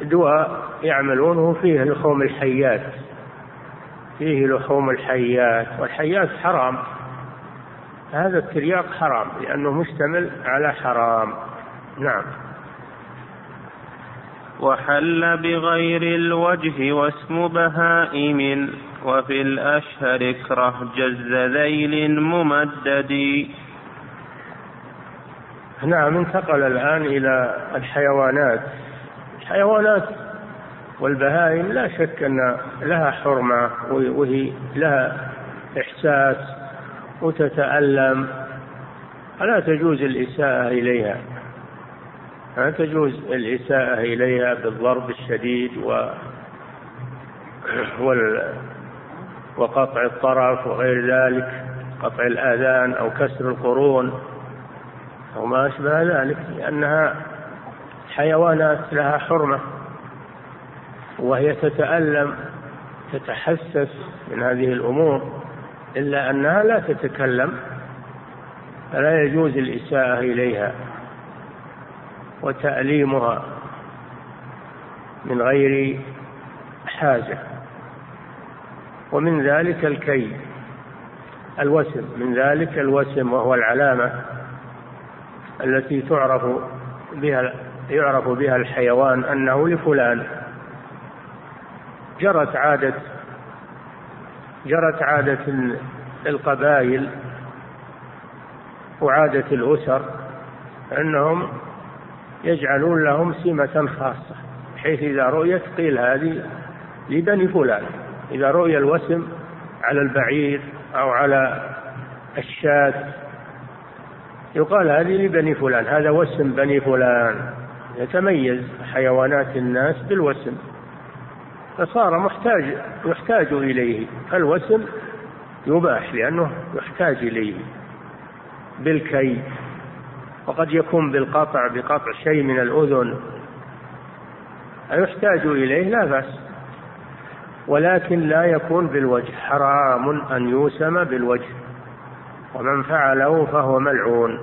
دواء 0.01 0.61
يعملونه 0.83 1.55
فيه 1.61 1.83
لحوم 1.83 2.21
الحيات. 2.21 3.06
فيه 4.19 4.47
لحوم 4.47 4.89
الحيات 4.89 5.67
والحيات 5.79 6.29
حرام. 6.43 6.77
هذا 8.13 8.37
الترياق 8.37 8.85
حرام 8.99 9.27
لأنه 9.41 9.71
مشتمل 9.71 10.29
على 10.45 10.73
حرام. 10.73 11.33
نعم. 11.99 12.23
وحل 14.59 15.37
بغير 15.37 16.01
الوجه 16.01 16.91
واسم 16.93 17.47
بهائم 17.47 18.69
وفي 19.05 19.41
الأشهر 19.41 20.29
اكره 20.29 20.91
جز 20.95 21.33
ذيل 21.33 22.21
ممدد. 22.21 23.47
نعم 25.83 26.17
انتقل 26.17 26.63
الآن 26.63 27.01
إلى 27.01 27.55
الحيوانات. 27.75 28.61
الحيوانات 29.41 30.03
والبهائم 30.99 31.71
لا 31.71 31.87
شك 31.87 32.23
أن 32.23 32.57
لها 32.81 33.11
حرمة 33.11 33.69
وهي 33.91 34.51
لها 34.75 35.29
إحساس 35.77 36.37
وتتألم. 37.21 38.27
فلا 39.39 39.59
تجوز 39.59 40.01
الإساءة 40.01 40.67
إليها. 40.67 41.17
لا 42.57 42.71
تجوز 42.71 43.13
الإساءة 43.31 43.99
إليها 43.99 44.53
بالضرب 44.53 45.09
الشديد 45.09 45.71
و 45.77 46.09
وال 47.99 48.53
وقطع 49.57 50.05
الطرف 50.05 50.67
وغير 50.67 51.05
ذلك 51.05 51.63
قطع 52.03 52.23
الآذان 52.23 52.93
أو 52.93 53.09
كسر 53.09 53.49
القرون 53.49 54.19
أو 55.35 55.45
ما 55.45 55.67
أشبه 55.67 56.03
ذلك 56.03 56.37
لأنها 56.57 57.15
حيوانات 58.15 58.79
لها 58.91 59.17
حرمة. 59.17 59.59
وهي 61.19 61.55
تتألم 61.55 62.35
تتحسس 63.13 63.89
من 64.31 64.43
هذه 64.43 64.73
الأمور 64.73 65.41
إلا 65.95 66.29
أنها 66.29 66.63
لا 66.63 66.79
تتكلم 66.79 67.53
فلا 68.93 69.23
يجوز 69.23 69.57
الإساءة 69.57 70.19
إليها 70.19 70.73
وتأليمها 72.41 73.45
من 75.25 75.41
غير 75.41 75.99
حاجة. 76.85 77.37
ومن 79.11 79.47
ذلك 79.47 79.85
الكي 79.85 80.31
الوسم 81.59 82.05
من 82.17 82.33
ذلك 82.33 82.77
الوسم 82.79 83.33
وهو 83.33 83.53
العلامة 83.53 84.11
التي 85.63 86.01
تعرف 86.01 86.45
بها 87.13 87.53
يعرف 87.89 88.27
بها 88.27 88.55
الحيوان 88.55 89.23
أنه 89.23 89.67
لفلان. 89.67 90.36
جرت 92.19 92.55
عادة 92.55 92.93
جرت 94.65 95.03
عادة 95.03 95.39
القبائل 96.25 97.09
وعادة 99.01 99.45
الأسر 99.51 100.01
أنهم 100.97 101.49
يجعلون 102.43 103.03
لهم 103.03 103.33
سمة 103.33 103.87
خاصة 103.99 104.35
بحيث 104.75 104.99
إذا 105.03 105.23
رؤيت 105.23 105.61
قيل 105.77 105.99
هذه 105.99 106.43
لبني 107.09 107.47
فلان 107.47 107.83
إذا 108.31 108.51
رؤي 108.51 108.77
الوسم 108.77 109.27
على 109.83 110.01
البعير 110.01 110.61
أو 110.95 111.09
على 111.09 111.69
الشاة 112.37 112.93
يقال 114.55 114.89
هذه 114.89 115.25
لبني 115.25 115.55
فلان 115.55 115.85
هذا 115.85 116.09
وسم 116.09 116.51
بني 116.51 116.79
فلان 116.79 117.35
يتميز 117.97 118.63
حيوانات 118.93 119.57
الناس 119.57 119.95
بالوسم. 120.09 120.57
فصار 121.77 122.19
محتاج 122.19 122.77
يحتاج 123.05 123.53
إليه. 123.53 124.07
الوسم 124.33 124.85
يباح 125.67 126.13
لأنه 126.13 126.51
يحتاج 126.75 127.17
إليه. 127.17 127.55
بالكي 128.79 129.41
وقد 130.47 130.71
يكون 130.71 131.11
بالقطع 131.11 131.67
بقطع 131.67 132.11
شيء 132.23 132.43
من 132.43 132.59
الأذن. 132.59 133.19
يحتاج 134.91 135.45
إليه؟ 135.45 135.89
لا 135.89 136.05
بأس. 136.05 136.39
ولكن 137.67 138.19
لا 138.19 138.43
يكون 138.43 138.87
بالوجه. 138.87 139.31
حرام 139.31 140.21
أن 140.21 140.49
يوسم 140.49 141.03
بالوجه. 141.03 141.55
ومن 142.55 142.83
فعله 142.83 143.45
فهو 143.45 143.79
ملعون. 143.79 144.39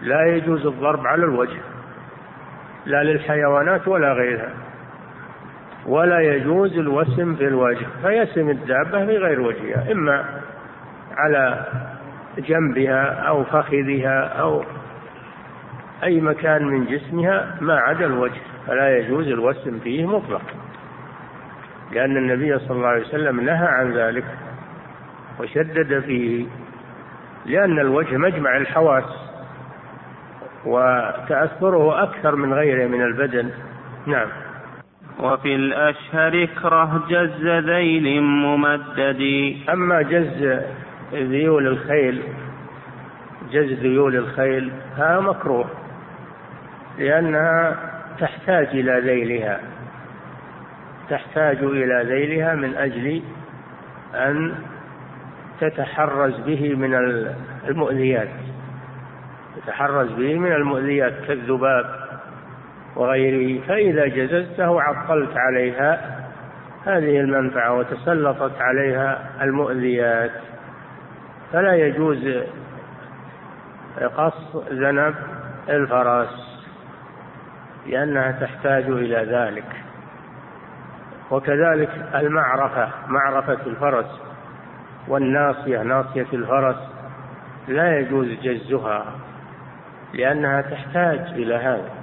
لا 0.00 0.26
يجوز 0.26 0.66
الضرب 0.66 1.06
على 1.06 1.24
الوجه. 1.24 1.60
لا 2.86 3.04
للحيوانات 3.04 3.88
ولا 3.88 4.12
غيرها. 4.12 4.67
ولا 5.88 6.20
يجوز 6.20 6.78
الوسم 6.78 7.34
بالوجه 7.34 7.86
فيسم 8.02 8.50
الدابة 8.50 9.04
بغير 9.04 9.40
وجهها 9.40 9.92
إما 9.92 10.24
على 11.16 11.64
جنبها 12.38 13.04
أو 13.04 13.44
فخذها 13.44 14.20
أو 14.20 14.64
أي 16.04 16.20
مكان 16.20 16.64
من 16.64 16.84
جسمها 16.84 17.56
ما 17.60 17.78
عدا 17.78 18.06
الوجه 18.06 18.40
فلا 18.66 18.98
يجوز 18.98 19.26
الوسم 19.26 19.78
فيه 19.78 20.06
مطلق 20.06 20.42
لأن 21.92 22.16
النبي 22.16 22.58
صلى 22.58 22.76
الله 22.76 22.88
عليه 22.88 23.06
وسلم 23.06 23.40
نهى 23.40 23.66
عن 23.66 23.92
ذلك 23.92 24.24
وشدد 25.40 26.00
فيه 26.00 26.46
لأن 27.46 27.78
الوجه 27.78 28.16
مجمع 28.16 28.56
الحواس 28.56 29.28
وتأثره 30.64 32.02
أكثر 32.02 32.36
من 32.36 32.54
غيره 32.54 32.86
من 32.88 33.02
البدن. 33.02 33.50
نعم. 34.06 34.28
وفي 35.20 35.54
الأشهر 35.54 36.42
اكره 36.42 37.06
جز 37.08 37.46
ذيل 37.46 38.22
ممدد. 38.22 39.22
أما 39.72 40.02
جز 40.02 40.60
ذيول 41.12 41.66
الخيل 41.66 42.22
جز 43.52 43.72
ذيول 43.72 44.16
الخيل 44.16 44.72
هذا 44.96 45.20
مكروه 45.20 45.70
لأنها 46.98 47.76
تحتاج 48.18 48.66
إلى 48.66 49.00
ذيلها 49.00 49.60
تحتاج 51.10 51.56
إلى 51.56 52.04
ذيلها 52.06 52.54
من 52.54 52.74
أجل 52.74 53.22
أن 54.14 54.54
تتحرز 55.60 56.40
به 56.40 56.74
من 56.74 56.94
المؤذيات 57.68 58.28
تتحرز 59.56 60.12
به 60.12 60.34
من 60.34 60.52
المؤذيات 60.52 61.14
كالذباب. 61.26 62.07
وغيره 62.98 63.60
فإذا 63.66 64.06
جززته 64.06 64.82
عطلت 64.82 65.36
عليها 65.36 66.20
هذه 66.86 67.20
المنفعة 67.20 67.74
وتسلطت 67.74 68.60
عليها 68.60 69.30
المؤذيات. 69.42 70.30
فلا 71.52 71.74
يجوز 71.74 72.44
قص 74.16 74.56
ذنب 74.70 75.14
الفرس 75.68 76.60
لأنها 77.86 78.32
تحتاج 78.32 78.84
إلى 78.84 79.16
ذلك. 79.16 79.76
وكذلك 81.30 81.90
المعرفة 82.14 82.88
معرفة 83.06 83.66
الفرس 83.66 84.20
والناصية 85.08 85.82
ناصية 85.82 86.26
الفرس 86.32 86.76
لا 87.68 87.98
يجوز 87.98 88.26
جزها 88.42 89.04
لأنها 90.14 90.60
تحتاج 90.60 91.18
إلى 91.18 91.54
هذا. 91.54 91.97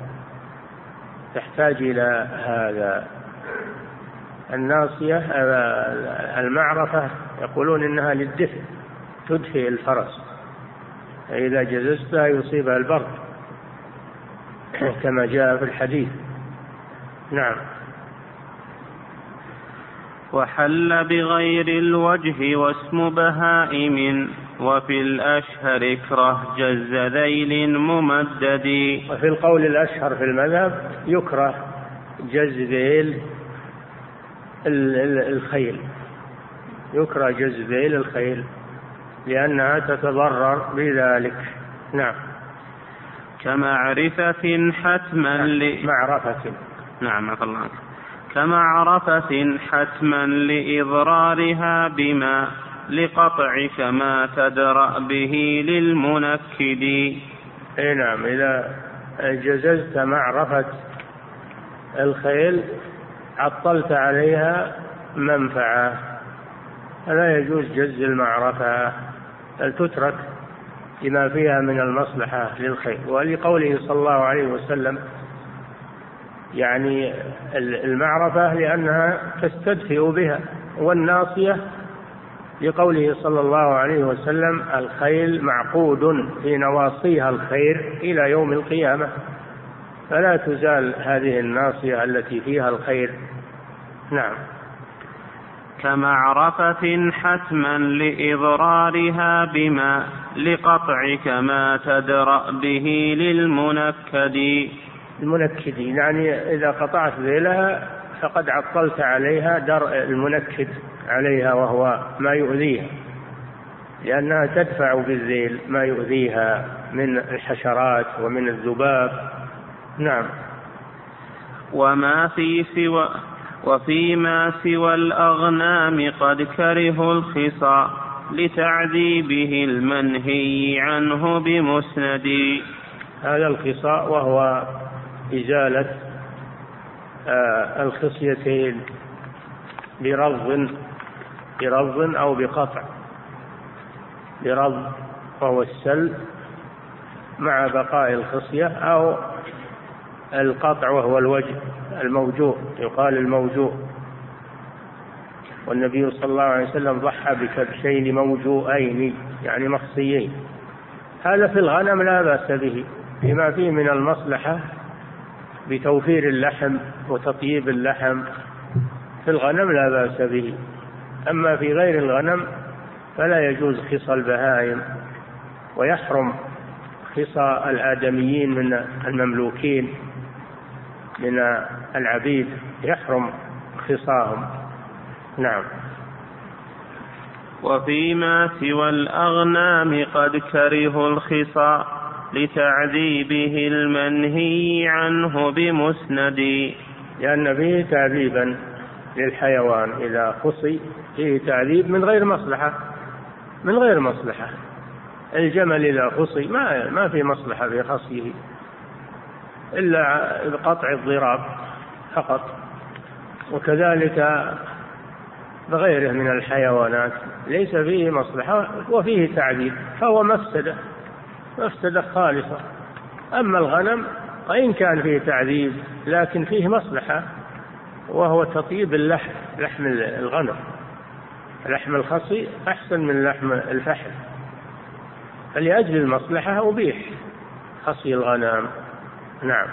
تحتاج 1.35 1.75
إلى 1.75 2.27
هذا. 2.45 3.07
الناصية 4.53 5.17
المعرفة 6.39 7.09
يقولون 7.41 7.83
إنها 7.83 8.13
للدفء 8.13 8.61
تدفئ 9.29 9.67
الفرس. 9.67 10.21
فإذا 11.29 11.63
جززتها 11.63 12.27
يصيبها 12.27 12.77
البرد 12.77 13.07
كما 15.03 15.25
جاء 15.25 15.57
في 15.57 15.65
الحديث. 15.65 16.09
نعم. 17.31 17.55
وحل 20.33 21.03
بغير 21.07 21.67
الوجه 21.67 22.55
واسم 22.55 23.09
بهائم. 23.09 24.29
وفي 24.59 25.01
الأشهر 25.01 25.93
اكره 25.93 26.55
جز 26.57 26.93
ذيل 26.93 27.77
ممدد. 27.77 28.67
وفي 29.09 29.27
القول 29.27 29.65
الأشهر 29.65 30.15
في 30.15 30.23
المذهب 30.23 30.91
يكره 31.07 31.55
جز 32.31 32.57
ذيل 32.57 33.21
الخيل. 34.67 35.79
يكره 36.93 37.31
جز 37.31 37.61
ذيل 37.61 37.95
الخيل 37.95 38.43
لأنها 39.27 39.79
تتضرر 39.79 40.73
بذلك. 40.75 41.37
نعم. 41.93 42.15
كمعرفة 43.43 44.71
حتما 44.83 45.47
ل... 45.47 45.85
معرفة. 45.85 46.51
نعم 47.01 47.29
عفى 47.29 47.43
الله 47.43 47.69
كمعرفة 48.35 49.57
حتما 49.71 50.25
لإضرارها 50.25 51.87
بما 51.87 52.47
لقطع 52.89 53.67
كما 53.77 54.29
تدرأ 54.35 54.99
به 54.99 55.63
للمنكد. 55.67 56.83
إي 57.79 57.93
نعم 57.93 58.25
إذا 58.25 58.75
جززت 59.21 59.97
معرفة 59.97 60.65
الخيل 61.99 62.63
عطلت 63.37 63.91
عليها 63.91 64.75
منفعة. 65.15 65.93
فلا 67.05 67.37
يجوز 67.37 67.65
جز 67.65 68.01
المعرفة 68.01 68.91
بل 69.59 69.73
تترك 69.73 70.15
لما 71.01 71.29
فيها 71.29 71.61
من 71.61 71.79
المصلحة 71.79 72.49
للخير 72.59 72.99
ولقوله 73.07 73.77
صلى 73.77 73.99
الله 73.99 74.11
عليه 74.11 74.47
وسلم 74.47 74.99
يعني 76.53 77.13
المعرفة 77.55 78.53
لأنها 78.53 79.19
تستدفئ 79.41 80.11
بها 80.11 80.39
والناصية 80.77 81.57
لقوله 82.61 83.15
صلى 83.23 83.39
الله 83.39 83.73
عليه 83.73 84.03
وسلم 84.03 84.63
الخيل 84.75 85.43
معقود 85.43 86.29
في 86.43 86.57
نواصيها 86.57 87.29
الخير 87.29 87.99
إلى 88.01 88.31
يوم 88.31 88.53
القيامة. 88.53 89.09
فلا 90.09 90.37
تزال 90.37 90.93
هذه 90.97 91.39
الناصية 91.39 92.03
التي 92.03 92.41
فيها 92.41 92.69
الخير. 92.69 93.11
نعم. 94.11 94.35
كمعرفة 95.85 97.11
حتما 97.11 97.77
لإضرارها 97.77 99.45
بما 99.45 100.05
لقطع 100.35 101.15
كما 101.25 101.79
تدرأ 101.85 102.51
به 102.51 103.15
للمنكد 103.17 104.67
المنكد 105.19 105.77
يعني 105.77 106.33
إذا 106.55 106.71
قطعت 106.71 107.19
ذيلها 107.19 107.87
فقد 108.21 108.49
عطلت 108.49 108.99
عليها 108.99 109.59
درء 109.59 110.03
المنكد 110.03 110.67
عليها 111.07 111.53
وهو 111.53 111.99
ما 112.19 112.31
يؤذيها 112.31 112.85
لأنها 114.05 114.45
تدفع 114.45 114.93
بالذيل 114.93 115.59
ما 115.67 115.83
يؤذيها 115.83 116.65
من 116.93 117.17
الحشرات 117.17 118.05
ومن 118.21 118.47
الذباب. 118.47 119.11
نعم. 119.97 120.25
وما 121.73 122.27
في 122.27 122.65
سوى 122.75 123.09
وفيما 123.63 124.53
سوى 124.63 124.95
الأغنام 124.95 126.11
قد 126.19 126.41
كرهوا 126.41 127.13
الخصا 127.13 127.91
لتعذيبه 128.31 129.63
المنهي 129.69 130.79
عنه 130.79 131.39
بمسند. 131.39 132.27
هذا 133.23 133.47
الخصاء 133.47 134.11
وهو 134.11 134.63
إزالة 135.33 136.04
الخصيتين 137.27 138.81
برض 140.01 140.69
برض 141.61 142.15
أو 142.15 142.35
بقطع. 142.35 142.81
برض 144.45 144.91
وهو 145.41 145.61
السل 145.61 146.13
مع 147.39 147.67
بقاء 147.67 148.13
الخصية 148.13 148.67
أو 148.67 149.15
القطع 150.33 150.89
وهو 150.89 151.17
الوجه 151.17 151.55
الموجوع 152.01 152.55
يقال 152.79 153.17
الموجوع 153.17 153.71
والنبي 155.67 156.11
صلى 156.11 156.25
الله 156.25 156.43
عليه 156.43 156.69
وسلم 156.69 156.99
ضحى 156.99 157.35
بكبشين 157.35 158.15
موجوئين 158.15 159.15
يعني 159.43 159.67
مخصيين. 159.67 160.33
هذا 161.23 161.47
في 161.47 161.59
الغنم 161.59 162.01
لا 162.01 162.21
بأس 162.21 162.51
به 162.51 162.85
بما 163.23 163.51
فيه 163.51 163.71
من 163.71 163.89
المصلحة 163.89 164.59
بتوفير 165.69 166.29
اللحم 166.29 166.77
وتطييب 167.09 167.69
اللحم 167.69 168.21
في 169.25 169.31
الغنم 169.31 169.71
لا 169.71 169.89
بأس 169.89 170.21
به. 170.21 170.53
أما 171.29 171.55
في 171.55 171.73
غير 171.73 171.99
الغنم 171.99 172.45
فلا 173.17 173.49
يجوز 173.49 173.79
خصى 173.81 174.13
البهائم 174.13 174.81
ويحرم 175.77 176.33
خصى 177.11 177.63
الآدميين 177.69 178.55
من 178.55 178.79
المملوكين 179.07 179.93
من 181.19 181.39
العبيد 181.95 182.47
يحرم 182.83 183.29
خصاهم. 183.87 184.45
نعم. 185.37 185.63
وفيما 187.63 188.49
سوى 188.59 188.89
الأغنام 188.89 190.05
قد 190.13 190.37
كرهوا 190.37 191.07
الخصا 191.09 191.94
لتعذيبه 192.33 193.67
المنهي 193.67 194.87
عنه 194.87 195.51
بمسند. 195.51 196.39
لأن 197.19 197.55
فيه 197.55 197.85
تعذيبا 197.91 198.57
للحيوان 199.17 199.91
إذا 200.01 200.35
خصي 200.43 200.79
فيه 201.15 201.39
تعذيب 201.47 201.89
من 201.89 202.05
غير 202.05 202.25
مصلحة 202.25 202.73
من 203.63 203.77
غير 203.77 203.99
مصلحة. 203.99 204.49
الجمل 205.35 205.85
إذا 205.85 206.09
خصي 206.09 206.47
ما 206.47 206.89
ما 206.89 207.07
في 207.07 207.23
مصلحة 207.23 207.69
في 207.69 207.83
خصيه 207.83 208.31
إلا 209.73 210.31
بقطع 210.49 210.93
الضراب 210.93 211.39
فقط. 212.15 212.41
وكذلك 213.51 214.45
بغيره 215.69 216.11
من 216.11 216.27
الحيوانات 216.27 217.11
ليس 217.47 217.75
فيه 217.75 218.09
مصلحة 218.09 218.67
وفيه 218.89 219.35
تعذيب 219.35 219.73
فهو 219.99 220.23
مفسدة. 220.23 220.75
مفسدة 221.57 222.01
خالصة. 222.01 222.57
أما 223.33 223.57
الغنم 223.57 224.05
وإن 224.49 224.73
كان 224.73 225.01
فيه 225.01 225.19
تعذيب 225.19 225.73
لكن 226.07 226.45
فيه 226.45 226.67
مصلحة 226.67 227.23
وهو 228.09 228.43
تطيب 228.43 228.93
اللحم 228.93 229.31
لحم 229.59 229.85
الغنم. 229.87 230.55
لحم 231.65 231.95
الخصي 231.95 232.47
أحسن 232.67 232.99
من 232.99 233.23
لحم 233.23 233.51
الفحل 233.51 234.11
فلأجل 235.53 235.97
المصلحة 235.97 236.69
أبيح. 236.69 236.97
خصي 237.85 238.13
الغنم. 238.13 238.67
نعم. 239.43 239.67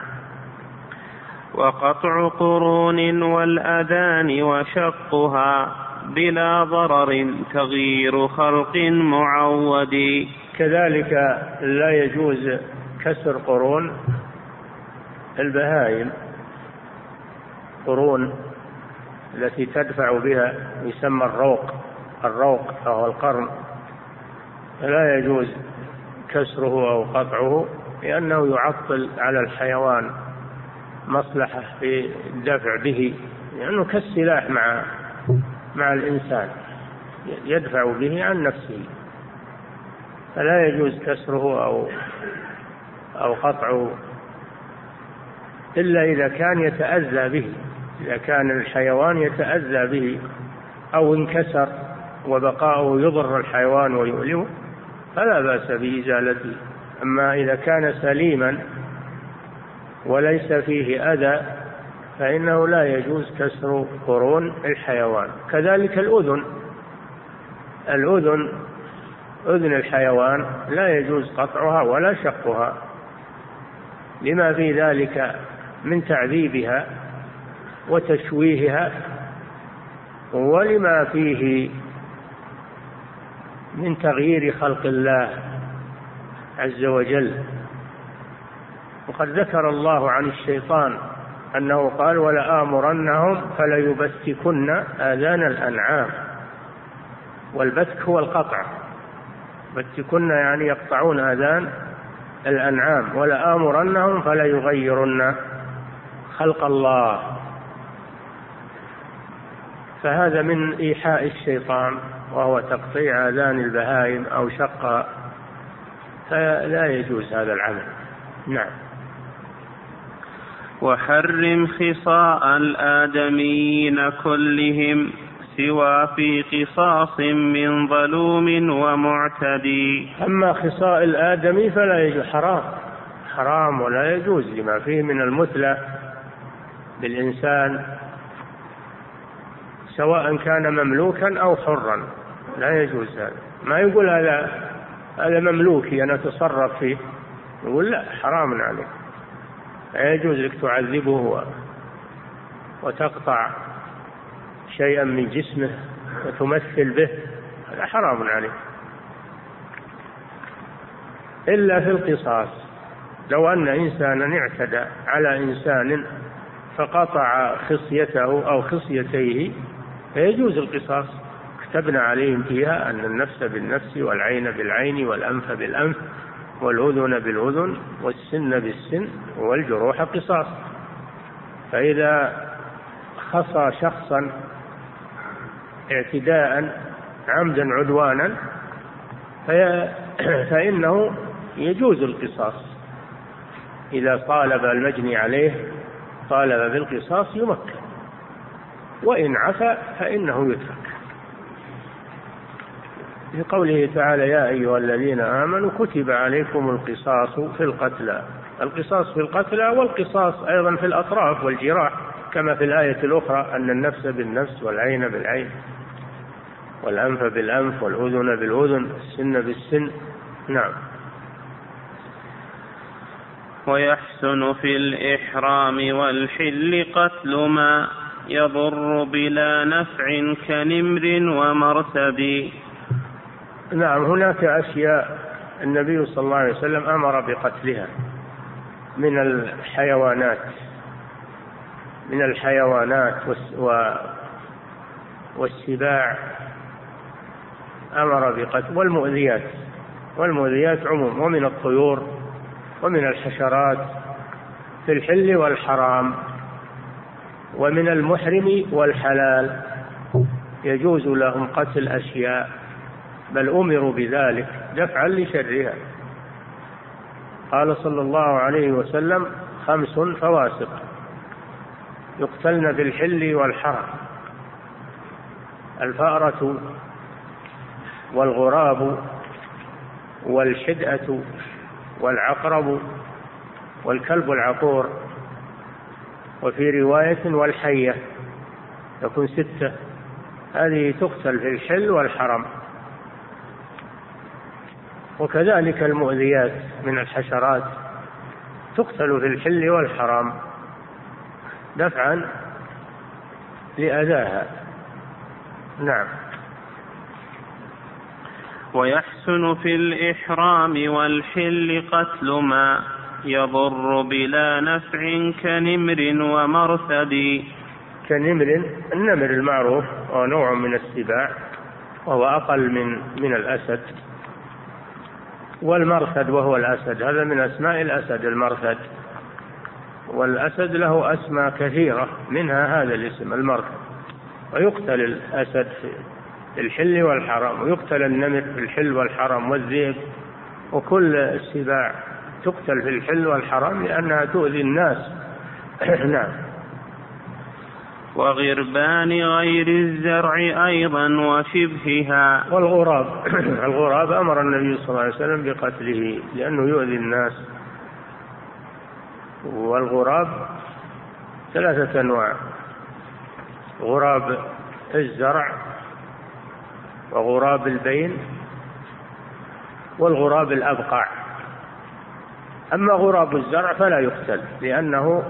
وقطع 1.54 2.28
قرون 2.28 3.22
والأذان 3.22 4.42
وشقها 4.42 5.76
بلا 6.06 6.64
ضرر 6.64 7.34
تغيير 7.52 8.28
خلق 8.28 8.76
معود. 8.90 10.26
كذلك 10.62 11.12
لا 11.60 11.90
يجوز 11.90 12.58
كسر 13.04 13.36
قرون 13.36 13.92
البهائم. 15.38 16.10
قرون 17.86 18.34
التي 19.34 19.66
تدفع 19.66 20.18
بها 20.18 20.54
يسمى 20.84 21.24
الروق. 21.24 21.74
الروق 22.24 22.72
فهو 22.84 23.06
القرن. 23.06 23.48
فلا 24.80 25.18
يجوز 25.18 25.48
كسره 26.28 26.90
أو 26.90 27.02
قطعه 27.02 27.66
لأنه 28.02 28.56
يعطل 28.56 29.10
على 29.18 29.40
الحيوان 29.40 30.10
مصلحة 31.08 31.62
في 31.80 32.10
الدفع 32.26 32.76
به 32.76 33.14
لأنه 33.58 33.84
كالسلاح 33.84 34.50
مع 34.50 34.82
مع 35.74 35.92
الإنسان. 35.92 36.48
يدفع 37.44 37.92
به 37.92 38.24
عن 38.24 38.42
نفسه. 38.42 38.84
فلا 40.34 40.66
يجوز 40.66 40.98
كسره 40.98 41.64
أو 41.64 41.88
أو 43.16 43.34
قطعه 43.34 43.90
إلا 45.76 46.04
إذا 46.04 46.28
كان 46.28 46.60
يتأذى 46.60 47.28
به. 47.28 47.52
إذا 48.00 48.16
كان 48.16 48.50
الحيوان 48.50 49.18
يتأذى 49.18 49.86
به 49.86 50.18
أو 50.94 51.14
انكسر 51.14 51.68
وبقاؤه 52.28 53.00
يضر 53.00 53.36
الحيوان 53.36 53.94
ويؤلمه 53.94 54.46
فلا 55.16 55.40
بأس 55.40 55.70
بإزالته. 55.70 56.56
أما 57.02 57.34
إذا 57.34 57.54
كان 57.54 57.94
سليما 58.02 58.58
وليس 60.06 60.52
فيه 60.52 61.12
أذى 61.12 61.46
فإنه 62.18 62.68
لا 62.68 62.98
يجوز 62.98 63.32
كسر 63.38 63.86
قرون 64.06 64.54
الحيوان. 64.64 65.28
كذلك 65.50 65.98
الأذن. 65.98 66.42
الأذن 67.88 68.48
أذن 69.47 69.74
الحيوان 69.74 70.47
لا 70.68 70.99
يجوز 70.99 71.30
قطعها 71.30 71.82
ولا 71.82 72.14
شقها. 72.14 72.74
لما 74.22 74.53
في 74.53 74.82
ذلك 74.82 75.36
من 75.84 76.05
تعذيبها 76.05 76.86
وتشويهها 77.88 78.93
ولما 80.32 81.05
فيه 81.05 81.70
من 83.74 83.99
تغيير 83.99 84.55
خلق 84.61 84.86
الله 84.86 85.28
عز 86.59 86.84
وجل. 86.84 87.34
وقد 89.09 89.28
ذكر 89.28 89.68
الله 89.68 90.11
عن 90.11 90.24
الشيطان 90.24 90.99
أنه 91.57 91.88
قال 91.88 92.18
ولآمرنهم 92.18 93.40
فليبتكن 93.59 94.70
آذان 95.01 95.47
الأنعام 95.47 96.09
والبتك 97.55 98.01
هو 98.03 98.18
القطع. 98.18 98.81
بتكن 99.76 100.30
يعني 100.30 100.66
يقطعون 100.66 101.20
آذان 101.20 101.68
الأنعام 102.46 103.16
ولآمرنهم 103.16 104.22
فليغيرن 104.22 105.34
خلق 106.36 106.64
الله. 106.64 107.20
فهذا 110.02 110.42
من 110.42 110.72
إيحاء 110.74 111.26
الشيطان 111.26 111.98
وهو 112.32 112.60
تقطيع 112.60 113.28
آذان 113.28 113.60
البهائم 113.60 114.24
أو 114.24 114.48
شقها 114.48 115.08
فلا 116.30 116.86
يجوز 116.86 117.32
هذا 117.32 117.52
العمل. 117.52 117.82
نعم. 118.46 118.70
وحرم 120.82 121.66
خصاء 121.66 122.56
الآدميين 122.56 124.10
كلهم. 124.10 125.12
سوى 125.57 126.07
في 126.16 126.42
قصاص 126.42 127.20
من 127.20 127.88
ظلوم 127.88 128.70
ومعتدي. 128.70 130.09
أما 130.26 130.53
خصاء 130.53 131.05
الآدمي 131.05 131.70
فلا 131.70 132.05
يجوز 132.05 132.24
حرام. 132.24 132.62
حرام 133.36 133.80
ولا 133.80 134.16
يجوز 134.16 134.48
لما 134.48 134.78
فيه 134.78 135.03
من 135.03 135.20
المثلى 135.20 135.76
بالإنسان 137.00 137.84
سواء 139.96 140.36
كان 140.36 140.72
مملوكا 140.72 141.40
أو 141.40 141.57
حرا. 141.57 142.03
لا 142.59 142.82
يجوز 142.82 143.18
هذا. 143.18 143.32
ما 143.64 143.78
يقول 143.78 144.09
هذا 144.09 144.50
هذا 145.18 145.40
مملوكي 145.40 146.03
أنا 146.03 146.14
أتصرف 146.14 146.78
فيه. 146.78 146.96
يقول 147.64 147.90
لا 147.90 148.05
حرام 148.22 148.62
عليك. 148.62 148.86
لا 149.94 150.14
يجوز 150.14 150.36
لك 150.38 150.61
تعذبه 150.61 151.44
وتقطع. 152.82 153.50
شيئا 154.76 155.04
من 155.04 155.30
جسمه 155.30 155.70
وتمثل 156.26 156.90
به 156.90 157.08
هذا 157.72 157.86
حرام 157.86 158.22
عليك 158.22 158.52
إلا 161.48 161.80
في 161.80 161.90
القصاص. 161.90 162.48
لو 163.30 163.52
أن 163.52 163.68
إنسانا 163.68 164.38
اعتدى 164.38 164.84
على 165.06 165.36
إنسان 165.36 166.04
فقطع 166.76 167.56
خصيته 167.56 168.48
أو 168.48 168.62
خصيتيه 168.62 169.50
فيجوز 170.14 170.58
القصاص. 170.58 171.06
كتبنا 171.62 172.00
عليهم 172.00 172.42
فيها 172.42 172.90
أن 172.90 173.04
النفس 173.04 173.42
بالنفس 173.42 173.96
والعين 173.96 174.50
بالعين 174.50 175.06
والأنف 175.06 175.52
بالأنف 175.52 175.96
والأذن 176.60 177.18
بالأذن 177.18 177.76
والسن 178.02 178.50
بالسن 178.50 179.08
والجروح 179.38 180.02
قصاص. 180.02 180.46
فإذا 181.72 182.42
خصى 183.30 183.70
شخصا 183.80 184.32
اعتداء 185.90 186.80
عمدا 187.28 187.68
عدوانا 187.72 188.30
فإنه 190.50 191.12
يجوز 191.56 192.02
القصاص. 192.02 192.54
إذا 193.92 194.16
طالب 194.16 194.64
المجني 194.64 195.16
عليه 195.16 195.54
طالب 196.30 196.72
بالقصاص 196.72 197.26
يمكن. 197.34 197.72
وإن 199.02 199.36
عفا 199.36 199.78
فإنه 199.98 200.52
يترك. 200.52 200.92
في 203.32 203.42
قوله 203.42 203.90
تعالى 203.94 204.28
يا 204.28 204.48
أيها 204.48 204.78
الذين 204.78 205.20
آمنوا 205.20 205.70
كتب 205.78 206.10
عليكم 206.10 206.70
القصاص 206.70 207.40
في 207.56 207.64
القتلى. 207.64 208.24
القصاص 208.60 209.14
في 209.14 209.20
القتلى 209.20 209.68
والقصاص 209.68 210.42
أيضا 210.42 210.76
في 210.76 210.86
الأطراف 210.86 211.44
والجراح. 211.44 212.11
كما 212.32 212.54
في 212.54 212.64
الآية 212.64 213.04
الأخرى 213.04 213.56
أن 213.56 213.70
النفس 213.70 214.06
بالنفس 214.06 214.62
والعين 214.62 215.08
بالعين 215.08 215.50
والأنف 216.82 217.22
بالأنف 217.22 217.82
والأذن 217.82 218.36
بالأذن 218.36 218.90
السن 219.00 219.40
بالسن. 219.40 219.90
نعم. 220.48 220.72
ويحسن 223.66 224.52
في 224.52 224.76
الإحرام 224.76 225.96
والحل 225.96 226.86
قتل 226.94 227.36
ما 227.36 227.88
يضر 228.28 229.04
بلا 229.04 229.64
نفع 229.64 230.34
كنمر 230.48 231.04
ومرتد 231.36 232.50
نعم 233.72 234.04
هناك 234.04 234.44
أشياء 234.44 235.18
النبي 235.62 236.06
صلى 236.06 236.24
الله 236.24 236.36
عليه 236.36 236.52
وسلم 236.52 236.88
أمر 236.88 237.20
بقتلها 237.20 237.86
من 238.96 239.18
الحيوانات. 239.18 240.38
من 242.12 242.22
الحيوانات 242.22 243.14
والسباع. 245.36 246.16
أمر 247.96 248.32
بقتل 248.32 248.76
والمؤذيات. 248.76 249.42
والمؤذيات 250.16 250.86
عموم 250.86 251.20
ومن 251.20 251.44
الطيور 251.44 252.08
ومن 252.82 253.06
الحشرات 253.06 253.78
في 254.86 254.92
الحل 254.92 255.36
والحرام 255.36 256.14
ومن 257.56 257.88
المحرم 257.88 258.64
والحلال. 258.72 259.60
يجوز 260.64 261.06
لهم 261.06 261.46
قتل 261.46 261.88
أشياء 261.88 262.50
بل 263.30 263.48
أمروا 263.48 263.92
بذلك 263.92 264.48
دفعا 264.76 265.08
لشرها. 265.08 265.74
قال 267.52 267.76
صلى 267.76 268.00
الله 268.00 268.38
عليه 268.38 268.72
وسلم 268.72 269.26
خمس 269.66 269.98
فواسق. 270.20 270.68
يقتلن 272.22 272.74
في 272.74 272.82
الحل 272.82 273.34
والحرم. 273.34 273.84
الفأرة 275.80 276.56
والغراب 278.14 278.98
والحدأة 280.26 281.18
والعقرب 282.00 282.80
والكلب 283.84 284.30
العقور. 284.30 284.88
وفي 286.42 286.80
رواية 286.80 287.34
والحية 287.34 287.94
تكون 289.00 289.26
ستة. 289.26 289.72
هذه 290.54 290.94
تقتل 291.00 291.38
في 291.40 291.48
الحل 291.48 291.90
والحرم. 291.90 292.44
وكذلك 295.18 295.82
المؤذيات 295.82 296.52
من 296.84 296.98
الحشرات 296.98 297.62
تقتل 298.76 299.20
في 299.20 299.26
الحل 299.26 299.70
والحرام 299.70 300.51
دفعا 301.76 302.22
لأذاها. 303.78 304.46
نعم. 305.80 306.06
ويحسن 308.74 309.54
في 309.54 309.74
الإحرام 309.74 310.88
والحل 310.88 311.84
قتل 311.92 312.30
ما 312.32 312.80
يضر 313.24 314.02
بلا 314.02 314.60
نفع 314.60 315.30
كنمر 315.42 316.22
ومرثد. 316.22 317.42
كنمر 318.08 318.64
النمر 318.92 319.30
المعروف 319.30 319.84
هو 320.10 320.26
نوع 320.26 320.54
من 320.54 320.74
السباع 320.74 321.30
وهو 322.06 322.24
أقل 322.24 322.70
من 322.70 322.98
من 323.22 323.34
الأسد. 323.34 323.80
والمرثد 325.62 326.30
وهو 326.30 326.56
الأسد 326.56 327.02
هذا 327.02 327.24
من 327.24 327.40
أسماء 327.40 327.82
الأسد 327.82 328.24
المرثد. 328.24 328.78
والأسد 330.09 330.76
له 330.76 331.14
أسماء 331.14 331.50
كثيرة 331.50 332.09
منها 332.30 332.82
هذا 332.82 332.94
الاسم 332.94 333.32
المرثد 333.32 333.82
ويقتل 334.53 335.00
الأسد 335.00 335.68
في 336.55 336.61
الحل 336.61 337.03
والحرم 337.03 337.62
ويقتل 337.62 338.03
النمر 338.03 338.40
في 338.40 338.61
الحل 338.61 338.92
والحرم 338.92 339.50
والذئب 339.50 339.94
وكل 340.72 341.16
السباع 341.16 341.94
تقتل 342.44 342.82
في 342.82 342.88
الحل 342.88 343.26
والحرم 343.26 343.82
لأنها 343.82 344.24
تؤذي 344.24 344.61
الناس. 344.61 344.98
نعم. 346.14 346.32
وغربان 348.16 349.12
غير 349.12 349.68
الزرع 349.68 350.66
أيضا 350.66 351.09
وشبهها. 351.09 352.44
والغراب 352.50 353.07
الغراب 353.66 354.12
أمر 354.12 354.40
النبي 354.40 354.76
صلى 354.76 354.88
الله 354.88 355.00
عليه 355.00 355.14
وسلم 355.14 355.42
بقتله 355.42 356.18
لأنه 356.34 356.68
يؤذي 356.68 356.96
الناس. 356.96 357.32
والغراب 359.45 360.28
ثلاثة 361.55 362.01
أنواع. 362.01 362.32
غراب 363.80 364.38
الزرع 364.95 365.53
وغراب 367.12 367.66
البين 367.66 368.18
والغراب 369.99 370.53
الأبقع. 370.53 371.07
أما 372.72 372.95
غراب 372.95 373.36
الزرع 373.36 373.72
فلا 373.72 373.99
يقتل 373.99 374.40
لأنه 374.61 375.22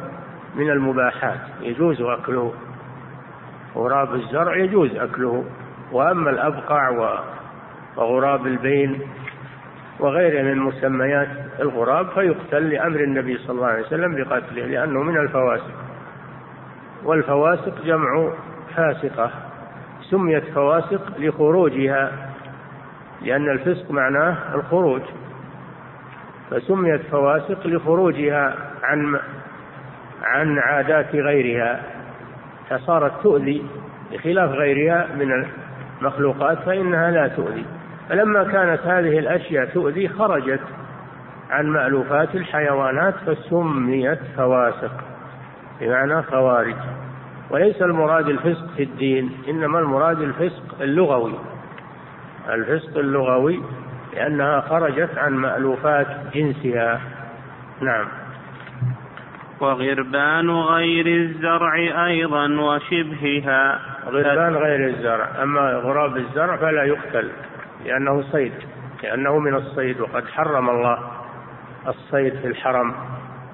من 0.55 0.71
المباحات 0.71 1.41
يجوز 1.61 2.01
أكله. 2.01 2.55
غراب 3.75 4.15
الزرع 4.15 4.57
يجوز 4.57 4.97
أكله 4.97 5.45
وأما 5.93 6.31
الأبقع 6.31 6.91
وغراب 7.97 8.47
البين 8.47 9.01
وغيره 10.01 10.43
من 10.43 10.59
مسميات 10.59 11.29
الغراب 11.61 12.09
فيقتل 12.09 12.71
لأمر 12.71 13.01
النبي 13.01 13.39
صلى 13.39 13.57
الله 13.57 13.67
عليه 13.67 13.83
وسلم 13.83 14.15
بقتله 14.15 14.67
لأنه 14.67 15.03
من 15.03 15.17
الفواسق. 15.17 15.75
والفواسق 17.05 17.85
جمع 17.85 18.33
فاسقة 18.77 19.31
سميت 20.11 20.45
فواسق 20.45 21.19
لخروجها 21.19 22.13
لأن 23.23 23.51
الفسق 23.51 23.91
معناه 23.91 24.37
الخروج. 24.55 25.03
فسميت 26.51 27.01
فواسق 27.01 27.67
لخروجها 27.67 28.57
عن 28.83 29.19
عن 30.23 30.59
عادات 30.59 31.15
غيرها 31.15 31.81
فصارت 32.71 33.23
تؤذي 33.23 33.67
بخلاف 34.13 34.51
غيرها 34.51 35.07
من 35.19 35.47
المخلوقات 36.01 36.59
فإنها 36.59 37.11
لا 37.11 37.29
تؤذي. 37.29 37.65
فلما 38.09 38.45
كانت 38.45 38.81
هذه 38.81 39.19
الأشياء 39.19 39.65
تؤذي 39.65 40.09
خرجت 40.09 40.61
عن 41.51 41.67
مألوفات 41.67 42.35
الحيوانات 42.35 43.15
فسميت 43.27 44.19
فواسق 44.37 44.93
بمعنى 45.81 46.23
خوارج. 46.23 46.77
وليس 47.51 47.83
المراد 47.83 48.29
الفسق 48.29 48.67
في 48.77 48.83
الدين 48.83 49.31
إنما 49.49 49.79
المراد 49.79 50.21
الفسق 50.21 50.81
اللغوي. 50.81 51.35
الفسق 52.49 52.99
اللغوي 52.99 53.63
لأنها 54.15 54.61
خرجت 54.61 55.19
عن 55.19 55.33
مألوفات 55.33 56.07
جنسها. 56.35 57.01
نعم. 57.81 58.07
وغربان 59.61 60.51
غير 60.51 61.07
الزرع 61.07 61.75
أيضا 62.07 62.61
وشبهها. 62.61 63.81
غربان 64.07 64.57
غير 64.57 64.89
الزرع. 64.89 65.29
أما 65.43 65.73
غراب 65.73 66.17
الزرع 66.17 66.57
فلا 66.57 66.85
يقتل. 66.85 67.29
لأنه 67.85 68.23
صيد 68.23 68.53
لأنه 69.03 69.39
من 69.39 69.55
الصيد 69.55 70.01
وقد 70.01 70.29
حرم 70.29 70.71
الله 70.71 70.99
الصيد 71.89 72.35
في 72.35 72.47
الحرم 72.47 72.95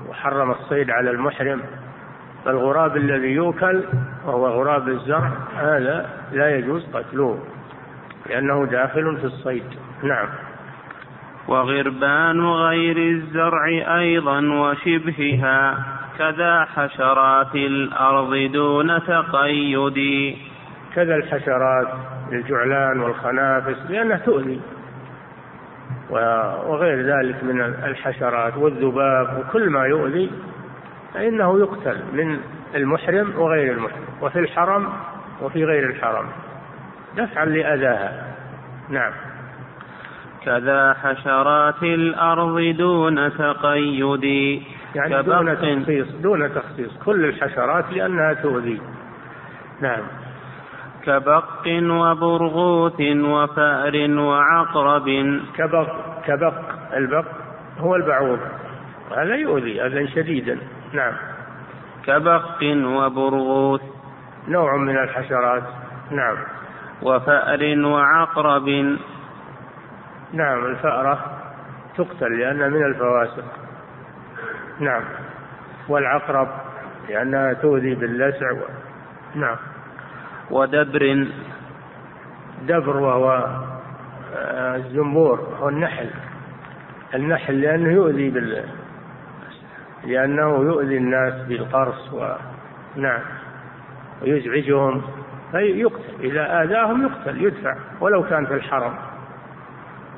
وحرم 0.08 0.50
الصيد 0.50 0.90
على 0.90 1.10
المحرم. 1.10 1.60
فالغراب 2.44 2.96
الذي 2.96 3.28
يؤكل 3.28 3.84
وهو 4.26 4.46
غراب 4.46 4.88
الزرع 4.88 5.30
هذا 5.56 6.10
لا 6.32 6.56
يجوز 6.56 6.86
قتله 6.94 7.38
لأنه 8.26 8.66
داخل 8.66 9.16
في 9.16 9.24
الصيد. 9.24 9.64
نعم. 10.02 10.28
وغربان 11.48 12.46
غير 12.46 12.96
الزرع 12.96 13.66
أيضا 13.98 14.40
وشبهها 14.40 15.78
كذا 16.18 16.64
حشرات 16.64 17.54
الأرض 17.54 18.34
دون 18.52 19.02
تقيد. 19.06 19.98
كذا 20.94 21.16
الحشرات 21.16 21.88
الجعلان 22.32 23.00
والخنافس 23.00 23.90
لأنها 23.90 24.16
تؤذي. 24.16 24.60
وغير 26.10 27.02
ذلك 27.02 27.44
من 27.44 27.60
الحشرات 27.60 28.56
والذباب 28.56 29.38
وكل 29.38 29.70
ما 29.70 29.86
يؤذي 29.86 30.30
فإنه 31.14 31.58
يقتل 31.58 32.02
من 32.12 32.40
المحرم 32.74 33.32
وغير 33.36 33.72
المحرم 33.72 34.04
وفي 34.22 34.38
الحرم 34.38 34.88
وفي 35.42 35.64
غير 35.64 35.90
الحرم. 35.90 36.26
دفعا 37.16 37.44
لأذاها. 37.44 38.24
نعم. 38.88 39.12
كذا 40.44 40.96
حشرات 41.02 41.82
الأرض 41.82 42.74
دون 42.78 43.38
تقيد. 43.38 44.24
يعني 44.94 45.22
دون 45.22 45.56
تخصيص 45.56 46.08
دون 46.22 46.54
تخصيص 46.54 46.98
كل 47.04 47.24
الحشرات 47.24 47.84
لأنها 47.92 48.32
تؤذي. 48.32 48.80
نعم. 49.80 50.02
كبق 51.08 51.66
وبرغوث 51.90 53.00
وفأر 53.00 54.10
وعقرب. 54.18 55.08
كبق 55.56 55.88
كبق 56.26 56.54
البق 56.96 57.24
هو 57.78 57.96
البعوض. 57.96 58.38
هذا 59.16 59.34
يؤذي 59.34 59.86
أذى 59.86 60.08
شديدا. 60.08 60.58
نعم. 60.92 61.12
كبق 62.04 62.62
وبرغوث. 62.84 63.80
نوع 64.48 64.76
من 64.76 64.98
الحشرات. 64.98 65.62
نعم. 66.10 66.36
وفأر 67.02 67.78
وعقرب. 67.84 68.68
نعم 70.32 70.64
الفأرة 70.64 71.18
تقتل 71.96 72.38
لأنها 72.38 72.68
من 72.68 72.84
الفواسق. 72.84 73.44
نعم. 74.80 75.02
والعقرب 75.88 76.48
لأنها 77.08 77.52
تؤذي 77.52 77.94
باللسع 77.94 78.52
و... 78.52 78.58
نعم. 79.34 79.56
ودبر. 80.50 81.26
دبر 82.68 82.96
وهو 82.96 83.46
آه، 84.36 84.76
الزنبور 84.76 85.40
هو 85.60 85.68
النحل. 85.68 86.10
النحل 87.14 87.60
لأنه 87.60 87.92
يؤذي 87.92 88.30
بال 88.30 88.64
لأنه 90.04 90.56
يؤذي 90.56 90.96
الناس 90.96 91.34
بالقرص 91.48 92.12
و 92.12 92.32
نعم 92.96 93.20
ويزعجهم. 94.22 95.02
فيقتل 95.52 96.14
إذا 96.20 96.62
آذاهم 96.62 97.02
يقتل 97.02 97.44
يدفع 97.44 97.76
ولو 98.00 98.22
كان 98.22 98.46
في 98.46 98.54
الحرم. 98.54 98.94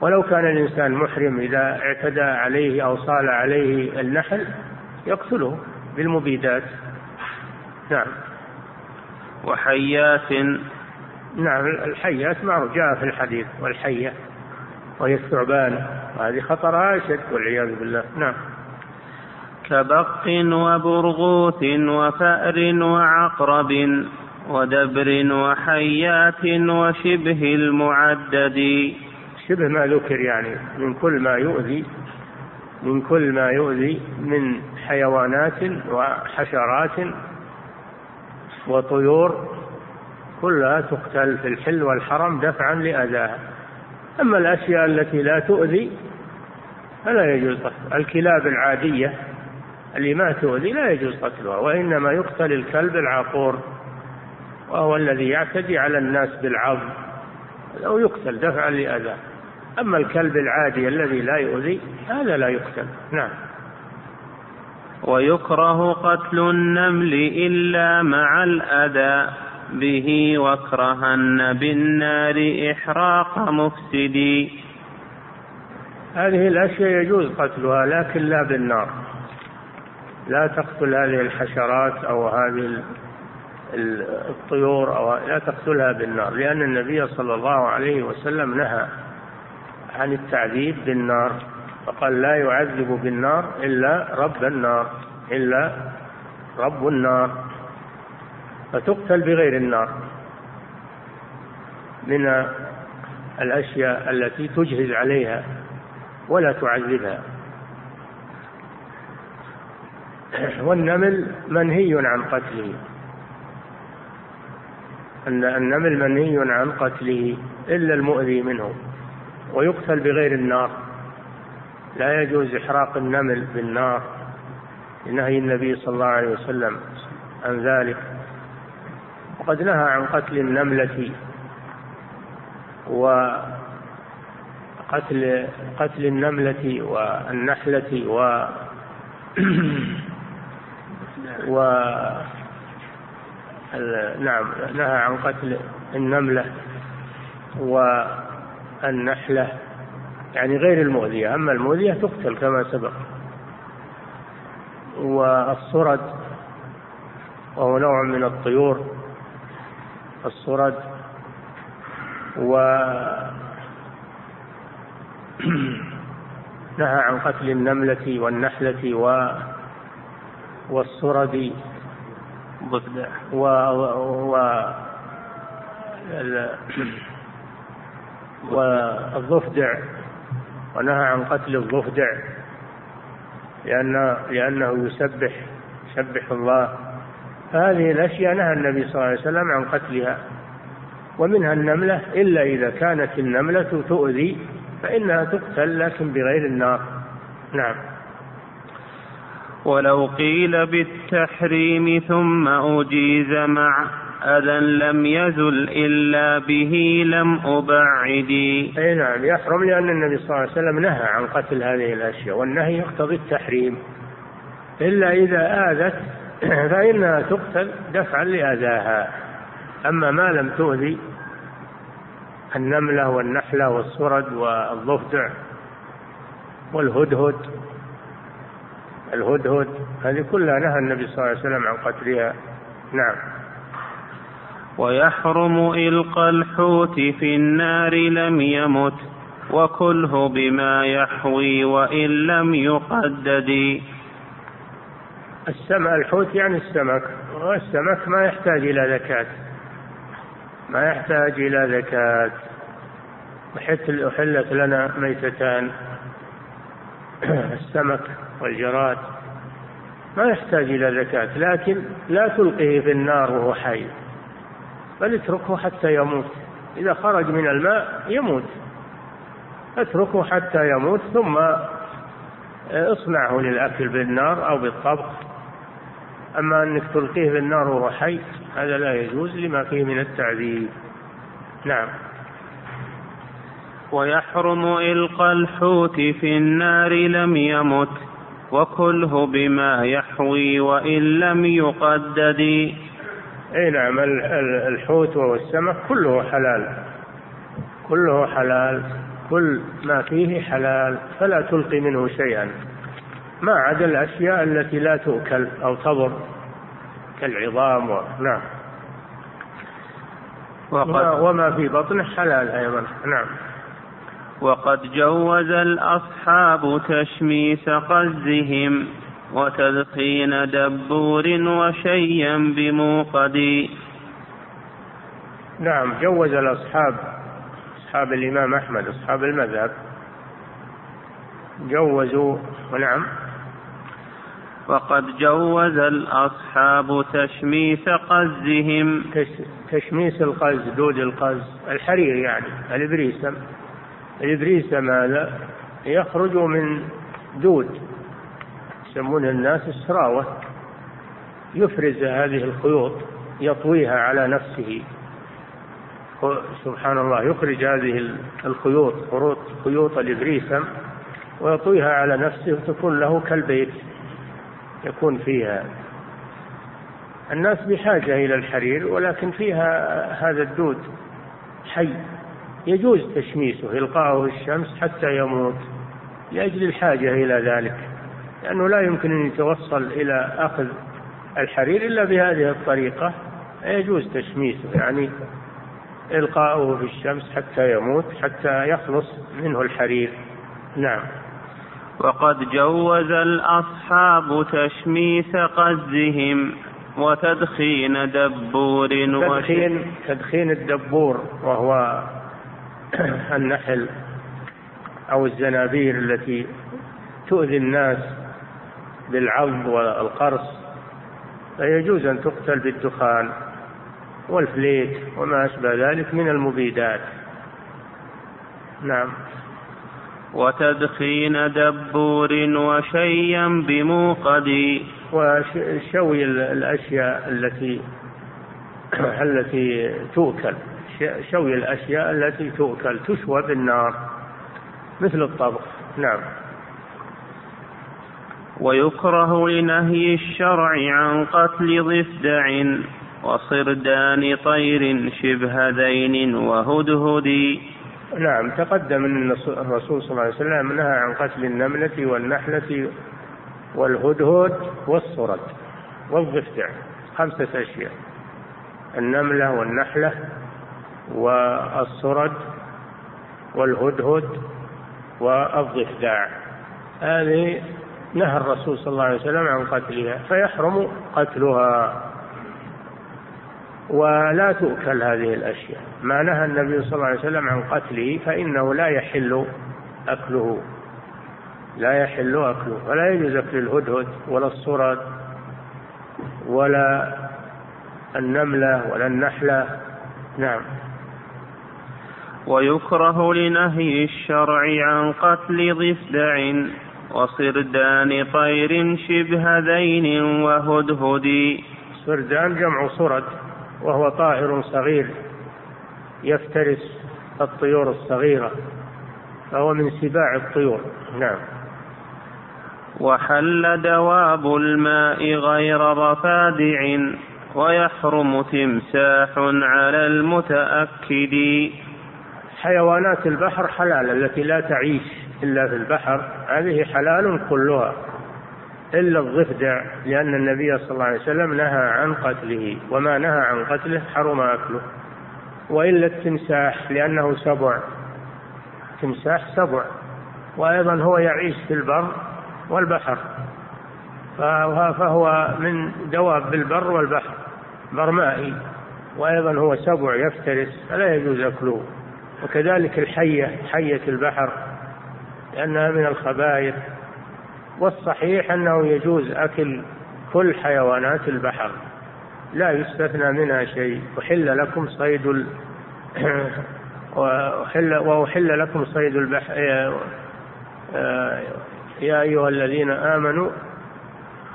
ولو 0.00 0.22
كان 0.22 0.46
الإنسان 0.46 0.92
محرم 0.92 1.40
إذا 1.40 1.80
اعتدى 1.82 2.20
عليه 2.20 2.84
أو 2.84 2.96
صال 2.96 3.28
عليه 3.28 4.00
النحل 4.00 4.46
يقتله 5.06 5.58
بالمبيدات. 5.96 6.62
نعم. 7.90 8.06
وحيات. 9.44 10.32
نعم 11.36 11.66
الحيات 11.66 12.44
معروف 12.44 12.74
جاء 12.74 12.94
في 12.94 13.04
الحديث 13.04 13.46
والحية 13.60 14.12
وهي 15.00 15.14
الثعبان 15.14 15.86
هذه 16.20 16.40
خطرها 16.40 16.96
أشد 16.96 17.20
والعياذ 17.32 17.78
بالله. 17.78 18.04
نعم. 18.16 18.34
كبق 19.64 20.26
وبرغوث 20.52 21.62
وفأر 21.88 22.74
وعقرب 22.82 23.72
ودبر 24.48 25.32
وحيات 25.32 26.44
وشبه 26.44 27.54
المعدد. 27.54 28.92
شبه 29.48 29.68
ما 29.68 29.86
ذكر 29.86 30.20
يعني 30.20 30.56
من 30.78 30.94
كل 30.94 31.20
ما 31.20 31.34
يؤذي 31.34 31.84
من 32.82 33.00
كل 33.00 33.32
ما 33.32 33.50
يؤذي 33.50 34.00
من 34.20 34.60
حيوانات 34.86 35.62
وحشرات 35.90 36.98
وطيور 38.68 39.48
كلها 40.40 40.80
تقتل 40.80 41.38
في 41.38 41.48
الحل 41.48 41.82
والحرم 41.82 42.40
دفعا 42.40 42.74
لأذاها. 42.74 43.38
أما 44.20 44.38
الأشياء 44.38 44.84
التي 44.84 45.22
لا 45.22 45.38
تؤذي 45.38 45.92
فلا 47.04 47.34
يجوز 47.34 47.56
قتلها. 47.56 47.96
الكلاب 47.96 48.46
العادية 48.46 49.14
اللي 49.96 50.14
ما 50.14 50.32
تؤذي 50.32 50.72
لا 50.72 50.90
يجوز 50.90 51.16
قتلها 51.16 51.56
وإنما 51.56 52.12
يقتل 52.12 52.52
الكلب 52.52 52.96
العقور 52.96 53.58
وهو 54.68 54.96
الذي 54.96 55.28
يعتدي 55.28 55.78
على 55.78 55.98
الناس 55.98 56.28
بالعظ 56.42 56.78
أو 57.86 57.98
يقتل 57.98 58.38
دفعا 58.38 58.70
لأذاه 58.70 59.16
أما 59.78 59.96
الكلب 59.96 60.36
العادي 60.36 60.88
الذي 60.88 61.20
لا 61.20 61.36
يؤذي 61.36 61.80
هذا 62.08 62.36
لا 62.36 62.48
يقتل. 62.48 62.86
نعم. 63.12 63.30
ويكره 65.04 65.92
قتل 65.92 66.38
النمل 66.38 67.14
إلا 67.14 68.02
مع 68.02 68.44
الأذى. 68.44 69.30
به 69.72 70.38
وكرهن 70.38 71.52
بالنار 71.52 72.36
إحراق 72.72 73.38
مفسدي 73.38 74.52
هذه 76.14 76.48
الأشياء 76.48 76.90
يجوز 76.90 77.32
قتلها 77.38 77.86
لكن 77.86 78.20
لا 78.20 78.42
بالنار. 78.42 78.88
لا 80.28 80.46
تقتل 80.46 80.94
هذه 80.94 81.20
الحشرات 81.20 82.04
أو 82.04 82.28
هذه 82.28 82.82
الطيور 84.28 84.96
أو 84.96 85.28
لا 85.28 85.38
تقتلها 85.38 85.92
بالنار 85.92 86.30
لأن 86.30 86.62
النبي 86.62 87.06
صلى 87.06 87.34
الله 87.34 87.68
عليه 87.68 88.02
وسلم 88.02 88.54
نهى 88.58 88.86
عن 89.98 90.12
التعذيب 90.12 90.76
بالنار. 90.86 91.32
فقال 91.86 92.22
لا 92.22 92.36
يعذب 92.36 93.00
بالنار 93.02 93.44
إلا 93.62 94.14
رب 94.14 94.44
النار 94.44 94.90
إلا 95.32 95.72
رب 96.58 96.88
النار. 96.88 97.30
فتقتل 98.72 99.20
بغير 99.20 99.56
النار. 99.56 99.88
من 102.06 102.44
الأشياء 103.40 104.10
التي 104.10 104.48
تجهز 104.48 104.90
عليها 104.90 105.42
ولا 106.28 106.52
تعذبها. 106.52 107.20
والنمل 110.60 111.34
منهي 111.48 112.06
عن 112.06 112.22
قتله. 112.22 112.74
أن 115.28 115.44
النمل 115.44 115.98
منهي 115.98 116.52
عن 116.52 116.70
قتله 116.70 117.36
إلا 117.68 117.94
المؤذي 117.94 118.42
منه 118.42 118.74
ويقتل 119.54 120.00
بغير 120.00 120.32
النار. 120.34 120.89
لا 121.96 122.22
يجوز 122.22 122.54
إحراق 122.54 122.96
النمل 122.96 123.44
بالنار 123.54 124.02
لنهي 125.06 125.38
النبي 125.38 125.76
صلى 125.76 125.94
الله 125.94 126.06
عليه 126.06 126.28
وسلم 126.28 126.76
عن 127.44 127.60
ذلك. 127.60 127.96
وقد 129.40 129.62
نهى 129.62 129.90
عن 129.90 130.06
قتل 130.06 130.38
النملة 130.38 131.10
وقتل 132.86 133.50
قتل 135.78 136.06
النملة 136.06 136.82
والنحلة 136.82 138.06
و 138.08 138.46
و 141.54 141.56
نعم 144.18 144.46
نهى 144.74 144.96
عن 144.96 145.16
قتل 145.16 145.56
النملة 145.94 146.44
والنحلة 147.58 149.48
يعني 150.34 150.56
غير 150.56 150.82
المؤذية 150.82 151.34
أما 151.34 151.52
المؤذية 151.52 151.92
تقتل 151.92 152.36
كما 152.36 152.64
سبق. 152.72 152.92
والصرد 154.98 156.00
وهو 157.56 157.78
نوع 157.78 158.02
من 158.02 158.24
الطيور 158.24 158.84
الصرد 160.24 160.74
و 162.36 162.52
نهى 166.78 167.00
عن 167.00 167.18
قتل 167.18 167.50
النملة 167.50 168.20
والنحلة 168.20 168.94
و 168.94 169.30
والصرد 170.70 171.52
ضفدع 172.70 173.08
و, 173.32 173.44
و... 174.30 174.36
والضفدع. 178.52 179.99
ونهى 180.76 181.04
عن 181.04 181.24
قتل 181.24 181.56
الضفدع 181.56 182.06
لأن 183.64 184.16
لأنه 184.30 184.86
يسبح 184.86 185.32
يسبح 185.90 186.30
الله. 186.30 186.78
فهذه 187.52 187.90
الأشياء 187.90 188.34
نهى 188.34 188.52
النبي 188.52 188.84
صلى 188.84 188.94
الله 188.94 189.06
عليه 189.06 189.20
وسلم 189.20 189.50
عن 189.50 189.64
قتلها. 189.64 190.18
ومنها 191.18 191.52
النملة 191.52 192.00
إلا 192.14 192.42
إذا 192.42 192.70
كانت 192.70 193.18
النملة 193.18 193.82
تؤذي 193.88 194.38
فإنها 194.82 195.24
تقتل 195.24 195.78
لكن 195.78 196.08
بغير 196.08 196.46
النار. 196.46 196.80
نعم. 197.52 197.74
ولو 199.64 200.06
قيل 200.06 200.66
بالتحريم 200.66 202.02
ثم 202.08 202.48
أجيز 202.48 203.48
مع 203.48 203.86
أذى 204.24 204.60
لم 204.60 205.06
يزل 205.06 205.68
إلا 205.68 206.38
به 206.38 207.02
لم 207.06 207.40
أبعدي 207.46 208.74
أي 208.78 208.94
نعم 208.94 209.24
يحرم 209.24 209.64
لأن 209.64 209.90
النبي 209.90 210.18
صلى 210.18 210.26
الله 210.26 210.36
عليه 210.36 210.52
وسلم 210.52 210.78
نهى 210.78 211.04
عن 211.04 211.26
قتل 211.26 211.62
هذه 211.62 211.92
الأشياء 211.92 212.36
والنهي 212.36 212.78
يقتضي 212.78 213.14
التحريم. 213.14 213.78
إلا 214.80 215.12
إذا 215.12 215.70
آذت 215.70 215.94
فإنها 216.70 217.20
تقتل 217.20 217.70
دفعا 217.94 218.24
لأذاها. 218.24 219.10
أما 219.86 220.10
ما 220.10 220.28
لم 220.32 220.50
تؤذي 220.56 220.98
النملة 222.56 223.08
والنحلة 223.08 223.68
والصرد 223.68 224.32
والضفدع 224.32 225.28
والهدهد. 226.72 227.36
الهدهد 229.12 229.68
هذه 230.04 230.24
كلها 230.32 230.58
نهى 230.58 230.78
النبي 230.78 231.06
صلى 231.06 231.14
الله 231.18 231.28
عليه 231.28 231.40
وسلم 231.40 231.66
عن 231.66 231.76
قتلها. 231.76 232.34
نعم. 232.92 233.39
ويحرم 234.78 235.72
إلقى 235.72 236.30
الحوت 236.30 236.94
في 236.94 237.36
النار 237.36 237.94
لم 237.94 238.40
يمت 238.40 238.94
وكله 239.50 240.28
بما 240.28 240.86
يحوي 240.86 241.64
وإن 241.64 242.10
لم 242.26 242.54
يقدد. 242.54 243.80
السمك 245.48 245.92
الحوت 245.92 246.34
يعني 246.34 246.56
السمك. 246.56 247.02
والسمك 247.34 248.08
ما 248.08 248.24
يحتاج 248.24 248.66
إلى 248.66 248.98
زكاة. 248.98 249.26
ما 250.68 250.84
يحتاج 250.84 251.32
إلى 251.32 251.82
زكاة. 251.82 252.30
أحلت 253.56 254.52
لنا 254.52 254.90
ميتتان. 254.98 255.70
السمك 257.60 258.00
والجراد. 258.40 258.98
ما 260.16 260.24
يحتاج 260.24 260.64
إلى 260.64 261.04
زكاة 261.04 261.38
لكن 261.38 261.82
لا 262.08 262.28
تلقه 262.28 262.80
في 262.84 262.92
النار 262.92 263.32
وهو 263.32 263.54
حي. 263.54 263.86
بل 265.00 265.14
اتركه 265.14 265.56
حتى 265.56 265.94
يموت. 265.94 266.24
إذا 266.76 266.94
خرج 266.94 267.26
من 267.26 267.48
الماء 267.48 268.04
يموت. 268.08 268.44
اتركه 269.78 270.24
حتى 270.24 270.70
يموت 270.70 271.00
ثم 271.12 271.38
اصنعه 272.70 273.40
للأكل 273.40 273.88
بالنار 273.88 274.48
أو 274.48 274.58
بالطبخ. 274.58 275.10
أما 276.38 276.62
أنك 276.62 276.82
تلقيه 276.94 277.30
في 277.30 277.38
النار 277.38 277.68
وهو 277.68 277.90
حي 277.90 278.18
هذا 278.56 278.78
لا 278.78 278.94
يجوز 278.94 279.36
لما 279.36 279.64
فيه 279.64 279.84
من 279.84 279.98
التعذيب. 279.98 280.68
نعم. 281.64 281.88
ويحرم 283.92 284.76
إلقى 284.76 285.32
الحوت 285.32 285.96
في 285.96 286.36
النار 286.36 286.92
لم 286.92 287.36
يمت 287.36 287.88
وكله 288.52 289.26
بما 289.26 289.84
يحوي 289.84 290.60
وإن 290.60 291.02
لم 291.02 291.44
يقدد. 291.44 292.72
أي 293.54 293.70
نعم 293.70 293.98
الحوت 294.68 295.16
وهو 295.16 295.34
السمك 295.34 295.76
كله 295.88 296.22
حلال. 296.22 296.68
كله 297.88 298.26
حلال. 298.26 298.82
كل 299.30 299.60
ما 299.84 300.02
فيه 300.02 300.40
حلال. 300.40 300.98
فلا 301.20 301.40
تلقي 301.40 301.80
منه 301.80 302.08
شيئا. 302.08 302.50
ما 303.42 303.52
عدا 303.52 303.84
الأشياء 303.84 304.42
التي 304.42 304.78
لا 304.78 304.96
تؤكل 304.96 305.46
أو 305.62 305.74
تضر 305.74 306.12
كالعظام 307.20 307.90
و... 307.90 308.00
نعم. 308.20 308.40
وقد 310.70 311.20
وما 311.20 311.50
في 311.50 311.68
بطنه 311.68 312.04
حلال 312.04 312.48
أيضا. 312.48 312.82
نعم. 313.06 313.26
وقد 314.40 314.82
جوز 314.82 315.50
الأصحاب 315.50 316.80
تشميس 316.88 317.68
قزهم. 317.68 318.86
وتدخين 319.32 320.50
دبور 320.50 321.26
وشيا 321.26 322.36
بموقد. 322.56 323.68
نعم 325.60 325.92
جوز 326.02 326.32
الأصحاب 326.32 326.94
أصحاب 327.78 328.12
الإمام 328.12 328.54
أحمد 328.54 328.88
أصحاب 328.88 329.24
المذهب. 329.24 329.70
جوزوا 331.68 332.36
ونعم. 332.72 333.06
وقد 334.68 335.04
جوز 335.18 335.78
الأصحاب 335.78 337.04
تشميس 337.12 337.88
قزهم. 337.88 339.04
تشميس 339.70 340.22
القز 340.22 340.68
دود 340.76 340.98
القز 340.98 341.42
الحرير 341.68 342.16
يعني 342.16 342.46
الإبريسم. 342.74 343.34
الإبريسم 344.20 344.90
هذا 344.90 345.32
يخرج 345.86 346.36
من 346.36 346.82
دود. 347.36 347.89
يسمون 348.90 349.28
الناس 349.28 349.68
السراوة. 349.68 350.26
يفرز 351.54 352.02
هذه 352.02 352.44
الخيوط 352.44 352.92
يطويها 353.40 353.98
على 353.98 354.28
نفسه. 354.28 354.82
سبحان 356.64 356.98
الله 356.98 357.22
يخرج 357.22 357.64
هذه 357.64 358.14
الخيوط 358.44 358.94
خيوط 359.10 359.38
خيوط 359.64 359.98
الإبريسم 359.98 360.64
ويطويها 361.40 361.92
على 361.92 362.16
نفسه 362.16 362.52
وتكون 362.52 363.00
له 363.00 363.20
كالبيت 363.20 363.72
يكون 364.84 365.18
فيها. 365.18 365.64
الناس 367.32 367.58
بحاجة 367.62 368.14
إلى 368.14 368.34
الحرير 368.34 368.86
ولكن 368.86 369.30
فيها 369.30 370.30
هذا 370.30 370.42
الدود 370.42 370.78
حي. 371.74 371.94
يجوز 372.66 373.00
تشميسه 373.14 373.72
إلقاؤه 373.72 374.24
الشمس 374.24 374.78
حتى 374.80 375.16
يموت 375.16 375.56
لأجل 376.32 376.62
الحاجة 376.62 377.10
إلى 377.14 377.50
ذلك. 377.50 377.89
لأنه 378.42 378.68
لا 378.68 378.80
يمكن 378.80 379.10
أن 379.10 379.26
يتوصل 379.26 379.82
إلى 379.82 380.34
أخذ 380.38 380.66
الحرير 381.38 381.86
إلا 381.86 382.04
بهذه 382.04 382.50
الطريقة. 382.50 383.12
يجوز 383.64 384.08
تشميسه 384.14 384.68
يعني 384.74 385.10
إلقاؤه 386.10 386.76
في 386.76 386.84
الشمس 386.84 387.32
حتى 387.36 387.72
يموت 387.72 388.04
حتى 388.22 388.68
يخلص 388.68 389.06
منه 389.42 389.60
الحرير. 389.60 390.10
نعم. 390.76 391.02
وقد 392.00 392.50
جوز 392.50 393.10
الأصحاب 393.10 394.46
تشميس 394.52 395.36
قزهم 395.36 396.52
وتدخين 396.98 398.10
دبور 398.10 398.88
تدخين 398.88 399.86
تدخين 400.08 400.50
الدبور 400.50 401.20
وهو 401.42 402.02
النحل 403.36 403.88
أو 405.12 405.26
الزنابير 405.26 405.98
التي 405.98 406.46
تؤذي 407.28 407.56
الناس 407.56 407.98
بالعض 409.10 409.66
والقرص 409.66 410.60
فيجوز 411.56 412.06
أن 412.06 412.20
تقتل 412.20 412.58
بالدخان 412.58 413.30
والفليت 414.28 414.96
وما 415.16 415.44
أشبه 415.46 415.90
ذلك 415.90 416.14
من 416.14 416.28
المبيدات. 416.28 417.00
نعم. 418.82 419.08
وتدخين 420.34 421.52
دبور 421.52 422.32
وشيا 422.56 423.48
بموقد. 423.68 424.80
وشوي 425.12 426.24
الأشياء 426.24 427.28
التي 427.28 427.80
التي 429.22 429.94
تؤكل. 430.14 430.54
شوي 431.30 431.54
الأشياء 431.54 432.10
التي 432.10 432.50
تؤكل 432.50 432.98
تشوى 433.08 433.42
بالنار 433.42 433.94
مثل 435.00 435.22
الطبخ. 435.22 435.64
نعم. 435.96 436.20
ويكره 438.60 439.48
لنهي 439.48 440.14
الشرع 440.14 440.70
عن 440.92 441.24
قتل 441.24 441.82
ضفدع 441.82 442.64
وصردان 443.24 444.36
طير 444.36 445.10
شبه 445.22 445.68
ذين 445.68 446.34
وهدهد. 446.34 447.58
نعم 448.18 448.50
تقدم 448.50 449.04
أن 449.04 449.30
الرسول 449.48 450.02
صلى 450.02 450.10
الله 450.10 450.22
عليه 450.22 450.34
وسلم 450.34 450.72
نهى 450.72 450.98
عن 450.98 451.14
قتل 451.14 451.44
النملة 451.44 452.06
والنحلة 452.06 452.90
والهدهد 453.74 454.56
والصرد 454.86 455.40
والضفدع. 456.10 456.68
خمسة 457.16 457.48
أشياء. 457.54 457.92
النملة 458.98 459.50
والنحلة 459.52 460.12
والصرد 461.14 462.32
والهدهد 463.54 464.28
والضفدع. 465.20 466.26
هذه 467.00 467.62
نهى 468.14 468.36
الرسول 468.36 468.78
صلى 468.78 468.92
الله 468.92 469.04
عليه 469.04 469.20
وسلم 469.20 469.48
عن 469.48 469.66
قتلها 469.66 470.18
فيحرم 470.28 470.88
قتلها. 471.16 472.02
ولا 473.90 474.52
تؤكل 474.52 475.02
هذه 475.02 475.34
الأشياء. 475.34 475.80
ما 476.02 476.22
نهى 476.22 476.44
النبي 476.44 476.82
صلى 476.82 476.94
الله 476.94 477.06
عليه 477.06 477.18
وسلم 477.18 477.48
عن 477.48 477.62
قتله 477.62 478.20
فإنه 478.26 478.74
لا 478.74 478.86
يحل 478.86 479.44
أكله. 480.08 480.62
لا 481.78 481.92
يحل 481.92 482.36
أكله. 482.36 482.78
ولا 482.88 483.10
يجوز 483.10 483.36
أكل 483.36 483.58
الهدهد 483.58 484.06
ولا 484.28 484.46
الصرد 484.46 484.98
ولا 486.46 487.16
النملة 488.16 488.92
ولا 488.92 489.06
النحلة. 489.06 489.66
نعم. 490.38 490.60
ويكره 492.46 493.34
لنهي 493.34 494.04
الشرع 494.04 494.62
عن 494.86 495.12
قتل 495.12 495.74
ضفدع. 495.74 496.52
وصردان 497.14 498.24
طير 498.32 498.96
شبه 498.96 499.58
ذين 499.58 500.22
وهدهد. 500.42 501.58
صردان 502.06 502.54
جمع 502.54 502.88
صرد 502.88 503.24
وهو 503.82 504.08
طائر 504.08 504.62
صغير 504.62 505.06
يفترس 506.24 507.00
الطيور 507.40 507.90
الصغيرة 507.90 508.50
فهو 509.50 509.74
من 509.74 509.90
سباع 509.90 510.36
الطيور. 510.36 510.80
نعم. 511.18 511.38
وحل 513.00 513.82
دواب 513.82 514.56
الماء 514.56 515.34
غير 515.34 515.80
رفادع 515.80 516.98
ويحرم 517.54 518.42
تمساح 518.42 519.38
على 519.62 520.06
المتأكد. 520.06 521.36
حيوانات 522.62 523.26
البحر 523.26 523.68
حلال 523.68 524.10
التي 524.10 524.42
لا 524.42 524.60
تعيش. 524.60 525.19
إلا 525.42 525.68
في 525.68 525.74
البحر 525.74 526.20
هذه 526.48 526.84
حلال 526.84 527.40
كلها 527.50 527.94
إلا 528.94 529.20
الضفدع 529.20 529.82
لأن 530.06 530.34
النبي 530.34 530.78
صلى 530.78 530.90
الله 530.90 531.04
عليه 531.04 531.20
وسلم 531.20 531.54
نهى 531.54 531.88
عن 531.88 532.14
قتله 532.14 532.78
وما 532.90 533.18
نهى 533.18 533.40
عن 533.40 533.64
قتله 533.64 534.02
حرم 534.14 534.40
أكله. 534.40 534.80
وإلا 535.70 536.06
التمساح 536.06 536.90
لأنه 536.90 537.36
سبع. 537.36 537.78
تمساح 539.02 539.56
سبع. 539.56 539.82
وأيضا 540.56 540.94
هو 540.94 541.18
يعيش 541.18 541.56
في 541.68 541.74
البر 541.74 542.12
والبحر. 542.70 543.18
فهو 544.38 545.54
من 545.58 545.92
دواب 546.10 546.54
البر 546.54 546.90
والبحر. 546.90 547.34
برمائي 547.92 548.54
وأيضا 549.16 549.54
هو 549.54 549.76
سبع 549.76 550.14
يفترس 550.14 550.86
فلا 550.88 551.14
يجوز 551.14 551.40
أكله. 551.40 551.82
وكذلك 552.44 552.98
الحية 552.98 553.56
حية 553.72 554.00
البحر. 554.08 554.50
لأنها 555.54 555.90
من 555.90 556.06
الخبائث 556.06 556.74
والصحيح 557.80 558.50
أنه 558.50 558.86
يجوز 558.86 559.30
أكل 559.30 559.82
كل 560.32 560.54
حيوانات 560.54 561.28
البحر. 561.28 561.70
لا 562.54 562.72
يستثنى 562.72 563.32
منها 563.32 563.64
شيء. 563.64 564.02
أحل 564.18 564.58
لكم 564.58 564.88
صيد 564.88 565.26
ال... 565.26 565.46
وأحل, 567.16 567.94
وأحل 567.94 568.58
لكم 568.58 568.84
صيد 568.84 569.16
البحر 569.16 569.56
يا 572.00 572.22
أيها 572.22 572.48
الذين 572.48 572.90
آمنوا 572.90 573.50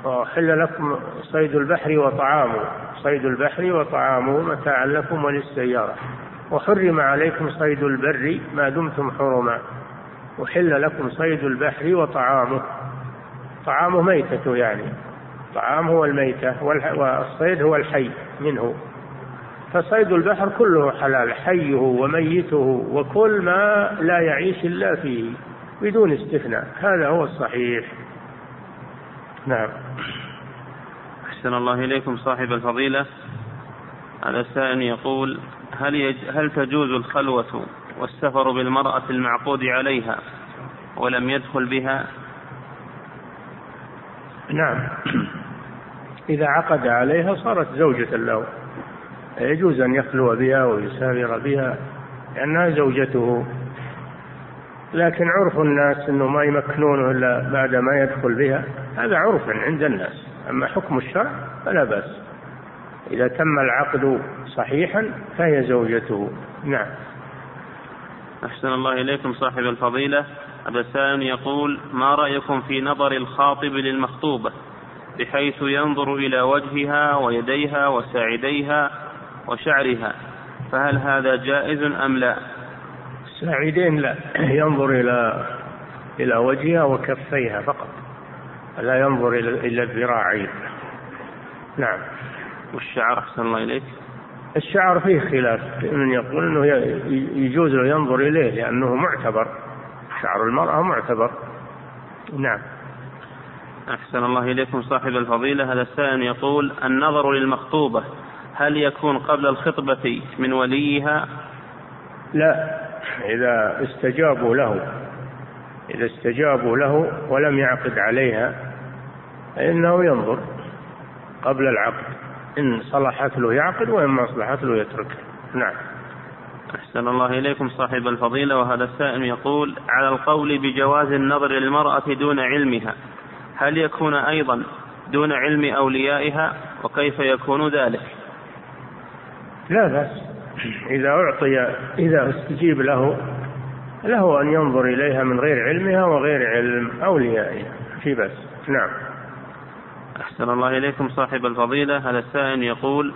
وأحل 0.04 0.60
لكم 0.60 0.98
صيد 1.22 1.54
البحر 1.54 1.98
وطعامه. 1.98 2.60
صيد 3.02 3.24
البحر 3.24 3.72
وطعامه 3.72 4.40
متاعا 4.40 4.86
لكم 4.86 5.24
وللسيارة. 5.24 5.94
وحرم 6.50 7.00
عليكم 7.00 7.50
صيد 7.50 7.82
البر 7.82 8.40
ما 8.54 8.68
دمتم 8.68 9.10
حرما. 9.10 9.58
أحل 10.44 10.82
لكم 10.82 11.10
صيد 11.10 11.44
البحر 11.44 11.94
وطعامه. 11.94 12.62
طعامه 13.66 14.02
ميتة 14.02 14.56
يعني. 14.56 14.82
طعام 15.54 15.88
هو 15.88 16.04
الميتة 16.04 16.64
والصيد 16.64 17.62
هو 17.62 17.76
الحي 17.76 18.10
منه. 18.40 18.74
فصيد 19.72 20.12
البحر 20.12 20.48
كله 20.58 20.90
حلال 21.00 21.34
حيه 21.34 21.74
وميته 21.74 22.86
وكل 22.92 23.42
ما 23.42 23.90
لا 24.00 24.20
يعيش 24.20 24.64
إلا 24.64 24.96
فيه 24.96 25.30
بدون 25.82 26.12
استثناء. 26.12 26.68
هذا 26.78 27.08
هو 27.08 27.24
الصحيح. 27.24 27.84
نعم. 29.46 29.68
أحسن 31.28 31.54
الله 31.54 31.74
إليكم 31.74 32.16
صاحب 32.16 32.52
الفضيلة. 32.52 33.06
هذا 34.26 34.40
السائل 34.40 34.82
يقول 34.82 35.38
هل, 35.78 35.94
يج... 35.94 36.16
هل 36.34 36.50
تجوز 36.50 36.90
الخلوة؟ 36.90 37.66
والسفر 37.98 38.50
بالمرأة 38.50 39.02
المعقود 39.10 39.64
عليها 39.64 40.18
ولم 40.96 41.30
يدخل 41.30 41.66
بها. 41.66 42.06
نعم. 44.50 44.88
إذا 46.28 46.46
عقد 46.46 46.86
عليها 46.86 47.34
صارت 47.34 47.68
زوجة 47.74 48.16
له. 48.16 48.46
يجوز 49.40 49.80
أن 49.80 49.94
يخلو 49.94 50.36
بها 50.36 50.64
ويسافر 50.64 51.38
بها 51.38 51.76
لأنها 52.36 52.70
زوجته. 52.70 53.46
لكن 54.94 55.28
عرف 55.28 55.58
الناس 55.58 56.08
أنه 56.08 56.26
ما 56.26 56.44
يمكنونه 56.44 57.10
إلا 57.10 57.50
بعد 57.52 57.74
ما 57.74 58.00
يدخل 58.00 58.34
بها. 58.34 58.64
هذا 58.96 59.16
عرف 59.16 59.48
عند 59.48 59.82
الناس. 59.82 60.26
أما 60.50 60.66
حكم 60.66 60.98
الشرع 60.98 61.30
فلا 61.64 61.84
بأس. 61.84 62.20
إذا 63.10 63.28
تم 63.28 63.58
العقد 63.58 64.20
صحيحا 64.46 65.10
فهي 65.38 65.62
زوجته. 65.62 66.30
نعم. 66.64 66.86
أحسن 68.46 68.68
الله 68.68 68.92
إليكم 68.92 69.32
صاحب 69.32 69.58
الفضيلة. 69.58 70.26
هذا 70.68 70.82
سائل 70.92 71.22
يقول 71.22 71.80
ما 71.92 72.14
رأيكم 72.14 72.60
في 72.60 72.80
نظر 72.80 73.12
الخاطب 73.12 73.72
للمخطوبة 73.72 74.52
بحيث 75.18 75.62
ينظر 75.62 76.14
إلى 76.14 76.40
وجهها 76.40 77.16
ويديها 77.16 77.88
وساعديها 77.88 78.90
وشعرها. 79.48 80.14
فهل 80.72 80.98
هذا 80.98 81.36
جائز 81.36 81.82
أم 81.82 82.16
لا؟ 82.16 82.36
الساعدين 83.26 83.98
لا. 83.98 84.16
ينظر 84.38 84.90
إلى 84.90 85.46
إلى 86.20 86.36
وجهها 86.36 86.84
وكفيها 86.84 87.60
فقط. 87.60 87.88
لا 88.78 89.00
ينظر 89.00 89.28
إلى 89.38 89.82
الذراعين 89.82 90.48
نعم. 91.76 91.98
والشعر 92.74 93.18
أحسن 93.18 93.42
الله 93.42 93.62
إليك. 93.62 93.82
الشعر 94.56 95.00
فيه 95.00 95.20
خلاف. 95.20 95.60
من 95.84 96.12
يقول 96.12 96.46
أنه 96.46 96.66
يجوز 97.44 97.74
له 97.74 97.88
ينظر 97.88 98.14
إليه 98.14 98.50
لأنه 98.50 98.94
معتبر. 98.94 99.48
شعر 100.22 100.42
المرأة 100.42 100.82
معتبر. 100.82 101.30
نعم. 102.38 102.58
أحسن 103.90 104.24
الله 104.24 104.42
إليكم 104.42 104.82
صاحب 104.82 105.08
الفضيلة. 105.08 105.72
هذا 105.72 105.82
السائل 105.82 106.22
يقول 106.22 106.72
النظر 106.84 107.32
للمخطوبة 107.32 108.04
هل 108.54 108.76
يكون 108.76 109.18
قبل 109.18 109.46
الخطبة 109.46 110.22
من 110.38 110.52
وليها؟ 110.52 111.28
لا. 112.34 112.80
إذا 113.24 113.82
استجابوا 113.82 114.56
له 114.56 114.92
إذا 115.94 116.06
استجابوا 116.06 116.76
له 116.76 117.12
ولم 117.28 117.58
يعقد 117.58 117.98
عليها 117.98 118.54
فإنه 119.56 120.04
ينظر 120.04 120.38
قبل 121.42 121.68
العقد. 121.68 122.25
إن 122.58 122.80
صلحت 122.82 123.38
له 123.38 123.52
يعقد 123.52 123.88
وإن 123.88 124.06
ما 124.06 124.26
صلحت 124.26 124.62
له 124.62 124.76
يترك 124.76 125.06
نعم. 125.54 125.74
أحسن 126.74 127.08
الله 127.08 127.38
إليكم 127.38 127.68
صاحب 127.68 128.08
الفضيلة 128.08 128.58
وهذا 128.58 128.84
السائل 128.84 129.22
يقول 129.22 129.74
على 129.88 130.08
القول 130.08 130.58
بجواز 130.58 131.12
النظر 131.12 131.48
للمرأة 131.48 132.14
دون 132.14 132.38
علمها 132.38 132.94
هل 133.56 133.78
يكون 133.78 134.14
أيضا 134.14 134.62
دون 135.12 135.32
علم 135.32 135.74
أوليائها 135.74 136.54
وكيف 136.84 137.18
يكون 137.18 137.68
ذلك؟ 137.68 138.00
لا 139.70 139.86
بأس. 139.88 140.22
إذا 140.90 141.08
أعطي 141.08 141.58
إذا 141.98 142.30
استجيب 142.30 142.80
له 142.80 143.18
له 144.04 144.40
أن 144.40 144.52
ينظر 144.52 144.84
إليها 144.84 145.24
من 145.24 145.40
غير 145.40 145.68
علمها 145.68 146.04
وغير 146.04 146.46
علم 146.50 146.90
أوليائها. 147.02 147.72
في 148.02 148.14
بس 148.14 148.30
نعم. 148.68 149.05
أحسن 150.36 150.50
الله 150.50 150.76
إليكم 150.78 151.08
صاحب 151.08 151.46
الفضيلة. 151.46 152.10
هذا 152.10 152.18
السائل 152.18 152.62
يقول 152.62 153.14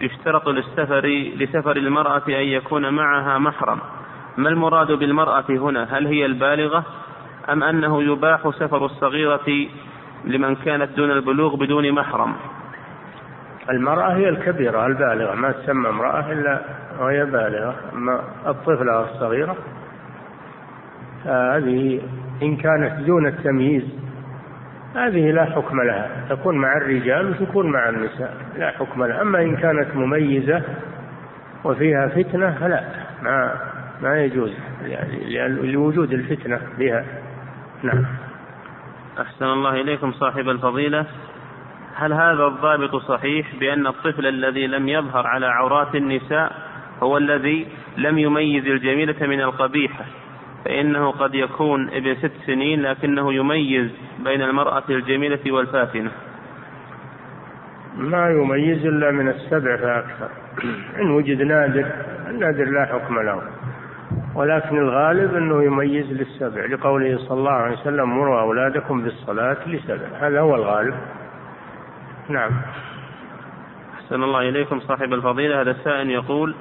يشترط 0.00 0.48
للسفر 0.48 1.06
لسفر 1.36 1.76
المرأة 1.76 2.22
أن 2.28 2.32
يكون 2.32 2.94
معها 2.94 3.38
محرم. 3.38 3.78
ما 4.36 4.48
المراد 4.48 4.92
بالمرأة 4.92 5.44
هنا؟ 5.48 5.98
هل 5.98 6.06
هي 6.06 6.26
البالغة 6.26 6.84
أم 7.52 7.62
أنه 7.62 8.02
يباح 8.02 8.50
سفر 8.50 8.84
الصغيرة 8.84 9.68
لمن 10.24 10.54
كانت 10.54 10.96
دون 10.96 11.10
البلوغ 11.10 11.56
بدون 11.56 11.92
محرم؟ 11.92 12.34
المرأة 13.70 14.14
هي 14.14 14.28
الكبيرة 14.28 14.86
البالغة. 14.86 15.34
ما 15.34 15.52
تسمى 15.52 15.88
امرأة 15.88 16.32
إلا 16.32 16.60
وهي 17.00 17.24
بالغة. 17.24 17.76
أما 17.92 18.20
الطفلة 18.46 19.00
الصغيرة 19.00 19.56
هذه 21.24 22.00
إن 22.42 22.56
كانت 22.56 23.06
دون 23.06 23.26
التمييز 23.26 24.03
هذه 24.94 25.30
لا 25.30 25.44
حكم 25.44 25.82
لها 25.82 26.26
تكون 26.30 26.58
مع 26.58 26.76
الرجال 26.76 27.30
وتكون 27.30 27.70
مع 27.70 27.88
النساء 27.88 28.36
لا 28.58 28.70
حكم 28.70 29.04
لها. 29.04 29.22
أما 29.22 29.42
إن 29.42 29.56
كانت 29.56 29.96
مميزة 29.96 30.62
وفيها 31.64 32.08
فتنة 32.08 32.50
فلا 32.60 32.84
ما 33.22 33.54
ما 34.02 34.24
يجوز 34.24 34.52
يعني 35.22 35.72
لوجود 35.72 36.12
الفتنة 36.12 36.60
بها. 36.78 37.04
نعم. 37.82 38.04
أحسن 39.20 39.44
الله 39.44 39.80
إليكم 39.80 40.12
صاحب 40.12 40.48
الفضيلة. 40.48 41.06
هل 41.94 42.12
هذا 42.12 42.46
الضابط 42.46 42.96
صحيح 42.96 43.46
بأن 43.60 43.86
الطفل 43.86 44.26
الذي 44.26 44.66
لم 44.66 44.88
يظهر 44.88 45.26
على 45.26 45.46
عورات 45.46 45.94
النساء 45.94 46.52
هو 47.02 47.16
الذي 47.16 47.66
لم 47.96 48.18
يميز 48.18 48.66
الجميلة 48.66 49.26
من 49.26 49.40
القبيحة؟ 49.40 50.04
فإنه 50.64 51.10
قد 51.10 51.34
يكون 51.34 51.90
ابن 51.90 52.14
ست 52.14 52.32
سنين 52.46 52.82
لكنه 52.82 53.34
يميز 53.34 53.90
بين 54.24 54.42
المرأة 54.42 54.82
الجميلة 54.90 55.52
والفاتنة. 55.52 56.10
ما 57.96 58.30
يميز 58.30 58.86
إلا 58.86 59.10
من 59.10 59.28
السبع 59.28 59.76
فأكثر. 59.76 60.28
إن 61.00 61.10
وجد 61.10 61.42
نادر 61.42 61.86
النادر 62.30 62.64
لا 62.64 62.84
حكم 62.84 63.18
له. 63.18 63.42
ولكن 64.34 64.78
الغالب 64.78 65.34
أنه 65.34 65.62
يميز 65.64 66.12
للسبع 66.12 66.64
لقوله 66.64 67.18
صلى 67.18 67.38
الله 67.38 67.52
عليه 67.52 67.76
وسلم 67.76 68.18
مروا 68.18 68.40
أولادكم 68.40 69.02
بالصلاة 69.02 69.56
لسبع. 69.66 70.06
هذا 70.20 70.40
هو 70.40 70.54
الغالب. 70.54 70.94
نعم. 72.28 72.50
أحسن 73.94 74.22
الله 74.22 74.48
إليكم 74.48 74.80
صاحب 74.80 75.12
الفضيلة. 75.12 75.60
هذا 75.60 75.70
السائل 75.70 76.10
يقول 76.10 76.54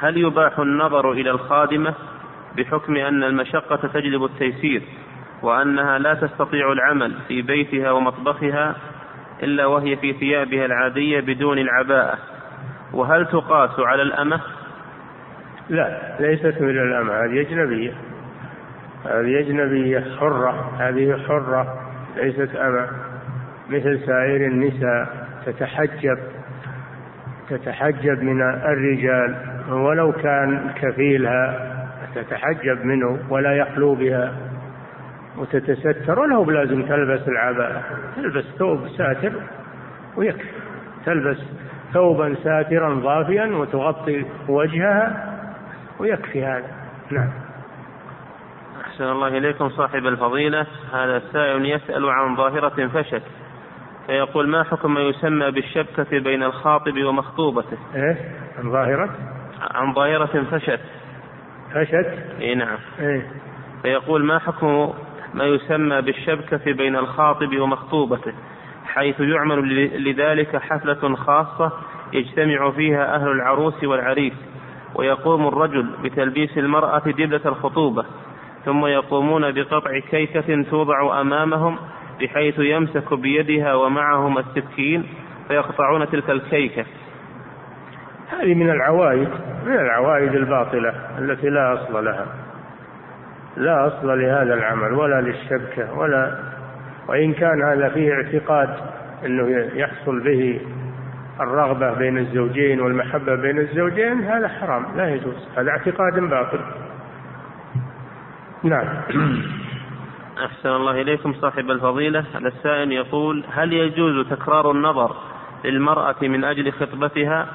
هل 0.00 0.16
يباح 0.16 0.58
النظر 0.58 1.12
إلى 1.12 1.30
الخادمة 1.30 1.94
بحكم 2.58 2.96
أن 2.96 3.22
المشقة 3.22 3.88
تجلب 3.88 4.24
التيسير 4.24 4.82
وأنها 5.42 5.98
لا 5.98 6.14
تستطيع 6.14 6.72
العمل 6.72 7.14
في 7.28 7.42
بيتها 7.42 7.90
ومطبخها 7.90 8.76
إلا 9.42 9.66
وهي 9.66 9.96
في 9.96 10.12
ثيابها 10.12 10.64
العادية 10.64 11.20
بدون 11.20 11.58
العباءة. 11.58 12.18
وهل 12.92 13.26
تقاس 13.26 13.80
على 13.80 14.02
الأمة؟ 14.02 14.40
لا 15.68 16.16
ليست 16.20 16.60
من 16.60 16.70
الأمة. 16.70 17.12
هذه 17.12 17.40
أجنبية. 17.40 17.94
هذه 19.04 19.40
أجنبية 19.40 20.04
حرة. 20.20 20.72
هذه 20.78 21.22
حرة 21.28 21.80
ليست 22.16 22.56
أمة. 22.56 22.88
مثل 23.70 24.00
سائر 24.06 24.46
النساء 24.46 25.28
تتحجب 25.46 26.18
تتحجب 27.50 28.22
من 28.22 28.42
الرجال 28.42 29.34
ولو 29.70 30.12
كان 30.12 30.70
كفيلها 30.82 31.77
تتحجب 32.22 32.84
منه 32.84 33.18
ولا 33.30 33.56
يخلو 33.56 33.94
بها 33.94 34.34
وتتستر 35.36 36.20
وله 36.20 36.44
بلازم 36.44 36.82
تلبس 36.82 37.28
العباءة. 37.28 37.84
تلبس 38.16 38.44
ثوب 38.58 38.88
ساتر 38.88 39.32
ويكفي. 40.16 40.48
تلبس 41.06 41.38
ثوبا 41.92 42.34
ساترا 42.44 42.94
ضافيا 42.94 43.46
وتغطي 43.46 44.24
وجهها 44.48 45.34
ويكفي 45.98 46.44
هذا. 46.44 46.70
نعم. 47.10 47.30
أحسن 48.86 49.04
الله 49.04 49.28
إليكم 49.28 49.68
صاحب 49.68 50.06
الفضيلة. 50.06 50.66
هذا 50.92 51.16
السائل 51.16 51.66
يسأل 51.66 52.08
عن 52.10 52.36
ظاهرة 52.36 52.86
فشت 52.86 53.22
فيقول 54.06 54.48
ما 54.48 54.64
حكم 54.64 54.94
ما 54.94 55.00
يسمى 55.00 55.50
بالشبكة 55.50 56.18
بين 56.18 56.42
الخاطب 56.42 57.04
ومخطوبته؟ 57.04 57.78
إيه؟ 57.94 58.16
عن 58.58 58.72
ظاهرة؟ 58.72 59.10
عن 59.74 59.94
ظاهرة 59.94 60.44
فشت 60.50 60.80
فشت 61.74 62.40
إي 62.40 62.54
نعم. 62.54 62.78
إيه 63.00 63.26
فيقول 63.82 64.24
ما 64.24 64.38
حكم 64.38 64.92
ما 65.34 65.44
يسمى 65.44 66.02
بالشبكة 66.02 66.72
بين 66.72 66.96
الخاطب 66.96 67.58
ومخطوبته؟ 67.58 68.32
حيث 68.84 69.20
يعمل 69.20 69.84
لذلك 70.04 70.56
حفلة 70.56 71.14
خاصة 71.16 71.72
يجتمع 72.12 72.70
فيها 72.70 73.14
أهل 73.14 73.28
العروس 73.28 73.84
والعريس 73.84 74.32
ويقوم 74.94 75.48
الرجل 75.48 75.86
بتلبيس 76.02 76.58
المرأة 76.58 76.98
دبلة 76.98 77.40
الخطوبة 77.46 78.04
ثم 78.64 78.86
يقومون 78.86 79.52
بقطع 79.52 79.98
كيكة 80.10 80.62
توضع 80.70 81.20
أمامهم 81.20 81.78
بحيث 82.20 82.54
يمسك 82.58 83.14
بيدها 83.14 83.74
ومعهم 83.74 84.38
السكين 84.38 85.06
فيقطعون 85.48 86.10
تلك 86.10 86.30
الكيكة. 86.30 86.84
هذه 88.28 88.54
من 88.54 88.70
العوائد 88.70 89.28
من 89.66 89.74
العوائد 89.74 90.34
الباطلة 90.34 90.94
التي 91.18 91.48
لا 91.48 91.74
أصل 91.74 92.04
لها. 92.04 92.26
لا 93.56 93.86
أصل 93.86 94.20
لهذا 94.20 94.54
العمل 94.54 94.92
ولا 94.92 95.20
للشبكة 95.20 95.98
ولا 95.98 96.38
وإن 97.08 97.32
كان 97.32 97.62
هذا 97.62 97.88
فيه 97.88 98.12
اعتقاد 98.12 98.68
أنه 99.24 99.70
يحصل 99.74 100.20
به 100.20 100.60
الرغبة 101.40 101.94
بين 101.94 102.18
الزوجين 102.18 102.80
والمحبة 102.80 103.34
بين 103.34 103.58
الزوجين 103.58 104.22
هذا 104.22 104.48
حرام 104.48 104.86
لا 104.96 105.08
يجوز 105.14 105.48
هذا 105.56 105.70
اعتقاد 105.70 106.20
باطل. 106.20 106.60
نعم. 108.62 108.86
أحسن 110.46 110.68
الله 110.68 111.00
إليكم 111.00 111.32
صاحب 111.32 111.70
الفضيلة. 111.70 112.24
هذا 112.34 112.48
السائل 112.48 112.92
يقول 112.92 113.44
هل 113.52 113.72
يجوز 113.72 114.26
تكرار 114.28 114.70
النظر 114.70 115.16
للمرأة 115.64 116.16
من 116.22 116.44
أجل 116.44 116.72
خطبتها؟ 116.72 117.48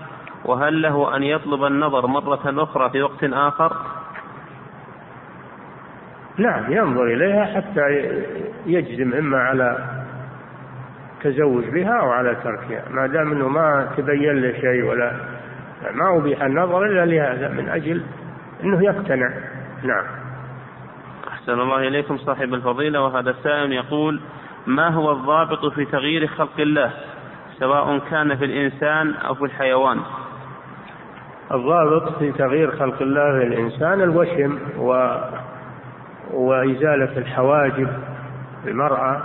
وهل 0.46 0.82
له 0.82 1.16
أن 1.16 1.24
يطلب 1.24 1.64
النظر 1.64 2.08
مرة 2.08 2.64
أخرى 2.64 2.90
في 2.90 3.02
وقت 3.02 3.24
آخر؟ 3.24 3.74
نعم 6.38 6.74
ينظر 6.74 7.04
إليها 7.04 7.46
حتى 7.46 7.82
يجزم 8.66 9.14
إما 9.14 9.38
على 9.38 9.78
تزوج 11.24 11.64
بها 11.66 12.00
أو 12.00 12.12
على 12.12 12.36
تركها. 12.36 12.84
ما 12.90 13.08
دام 13.08 13.32
أنه 13.32 13.48
ما 13.48 13.90
تبين 13.98 14.42
له 14.42 14.52
شيء 14.52 14.84
ولا 14.84 15.14
ما 15.92 16.18
أبيح 16.18 16.42
النظر 16.42 16.86
إلا 16.86 17.06
لهذا 17.06 17.50
من 17.50 17.70
أجل 17.70 18.04
أنه 18.64 18.84
يقتنع. 18.84 19.30
نعم. 19.84 20.06
أحسن 21.28 21.60
الله 21.60 21.88
إليكم 21.88 22.18
صاحب 22.18 22.54
الفضيلة. 22.54 23.02
وهذا 23.02 23.30
السائل 23.30 23.74
يقول 23.74 24.20
ما 24.68 24.90
هو 24.90 25.12
الضابط 25.12 25.66
في 25.66 25.86
تغيير 25.86 26.28
خلق 26.28 26.60
الله؟ 26.60 26.92
سواء 27.60 28.00
كان 28.00 28.36
في 28.36 28.46
الإنسان 28.46 29.14
أو 29.14 29.34
في 29.36 29.44
الحيوان. 29.46 30.00
الضابط 31.54 32.18
في 32.20 32.32
تغيير 32.32 32.72
خلق 32.72 33.02
الله 33.02 33.40
في 33.40 33.46
الإنسان 33.48 34.02
الوشم 34.02 34.58
و... 34.78 35.18
وإزالة 36.34 37.18
الحواجب 37.18 37.88
المرأة 38.68 39.22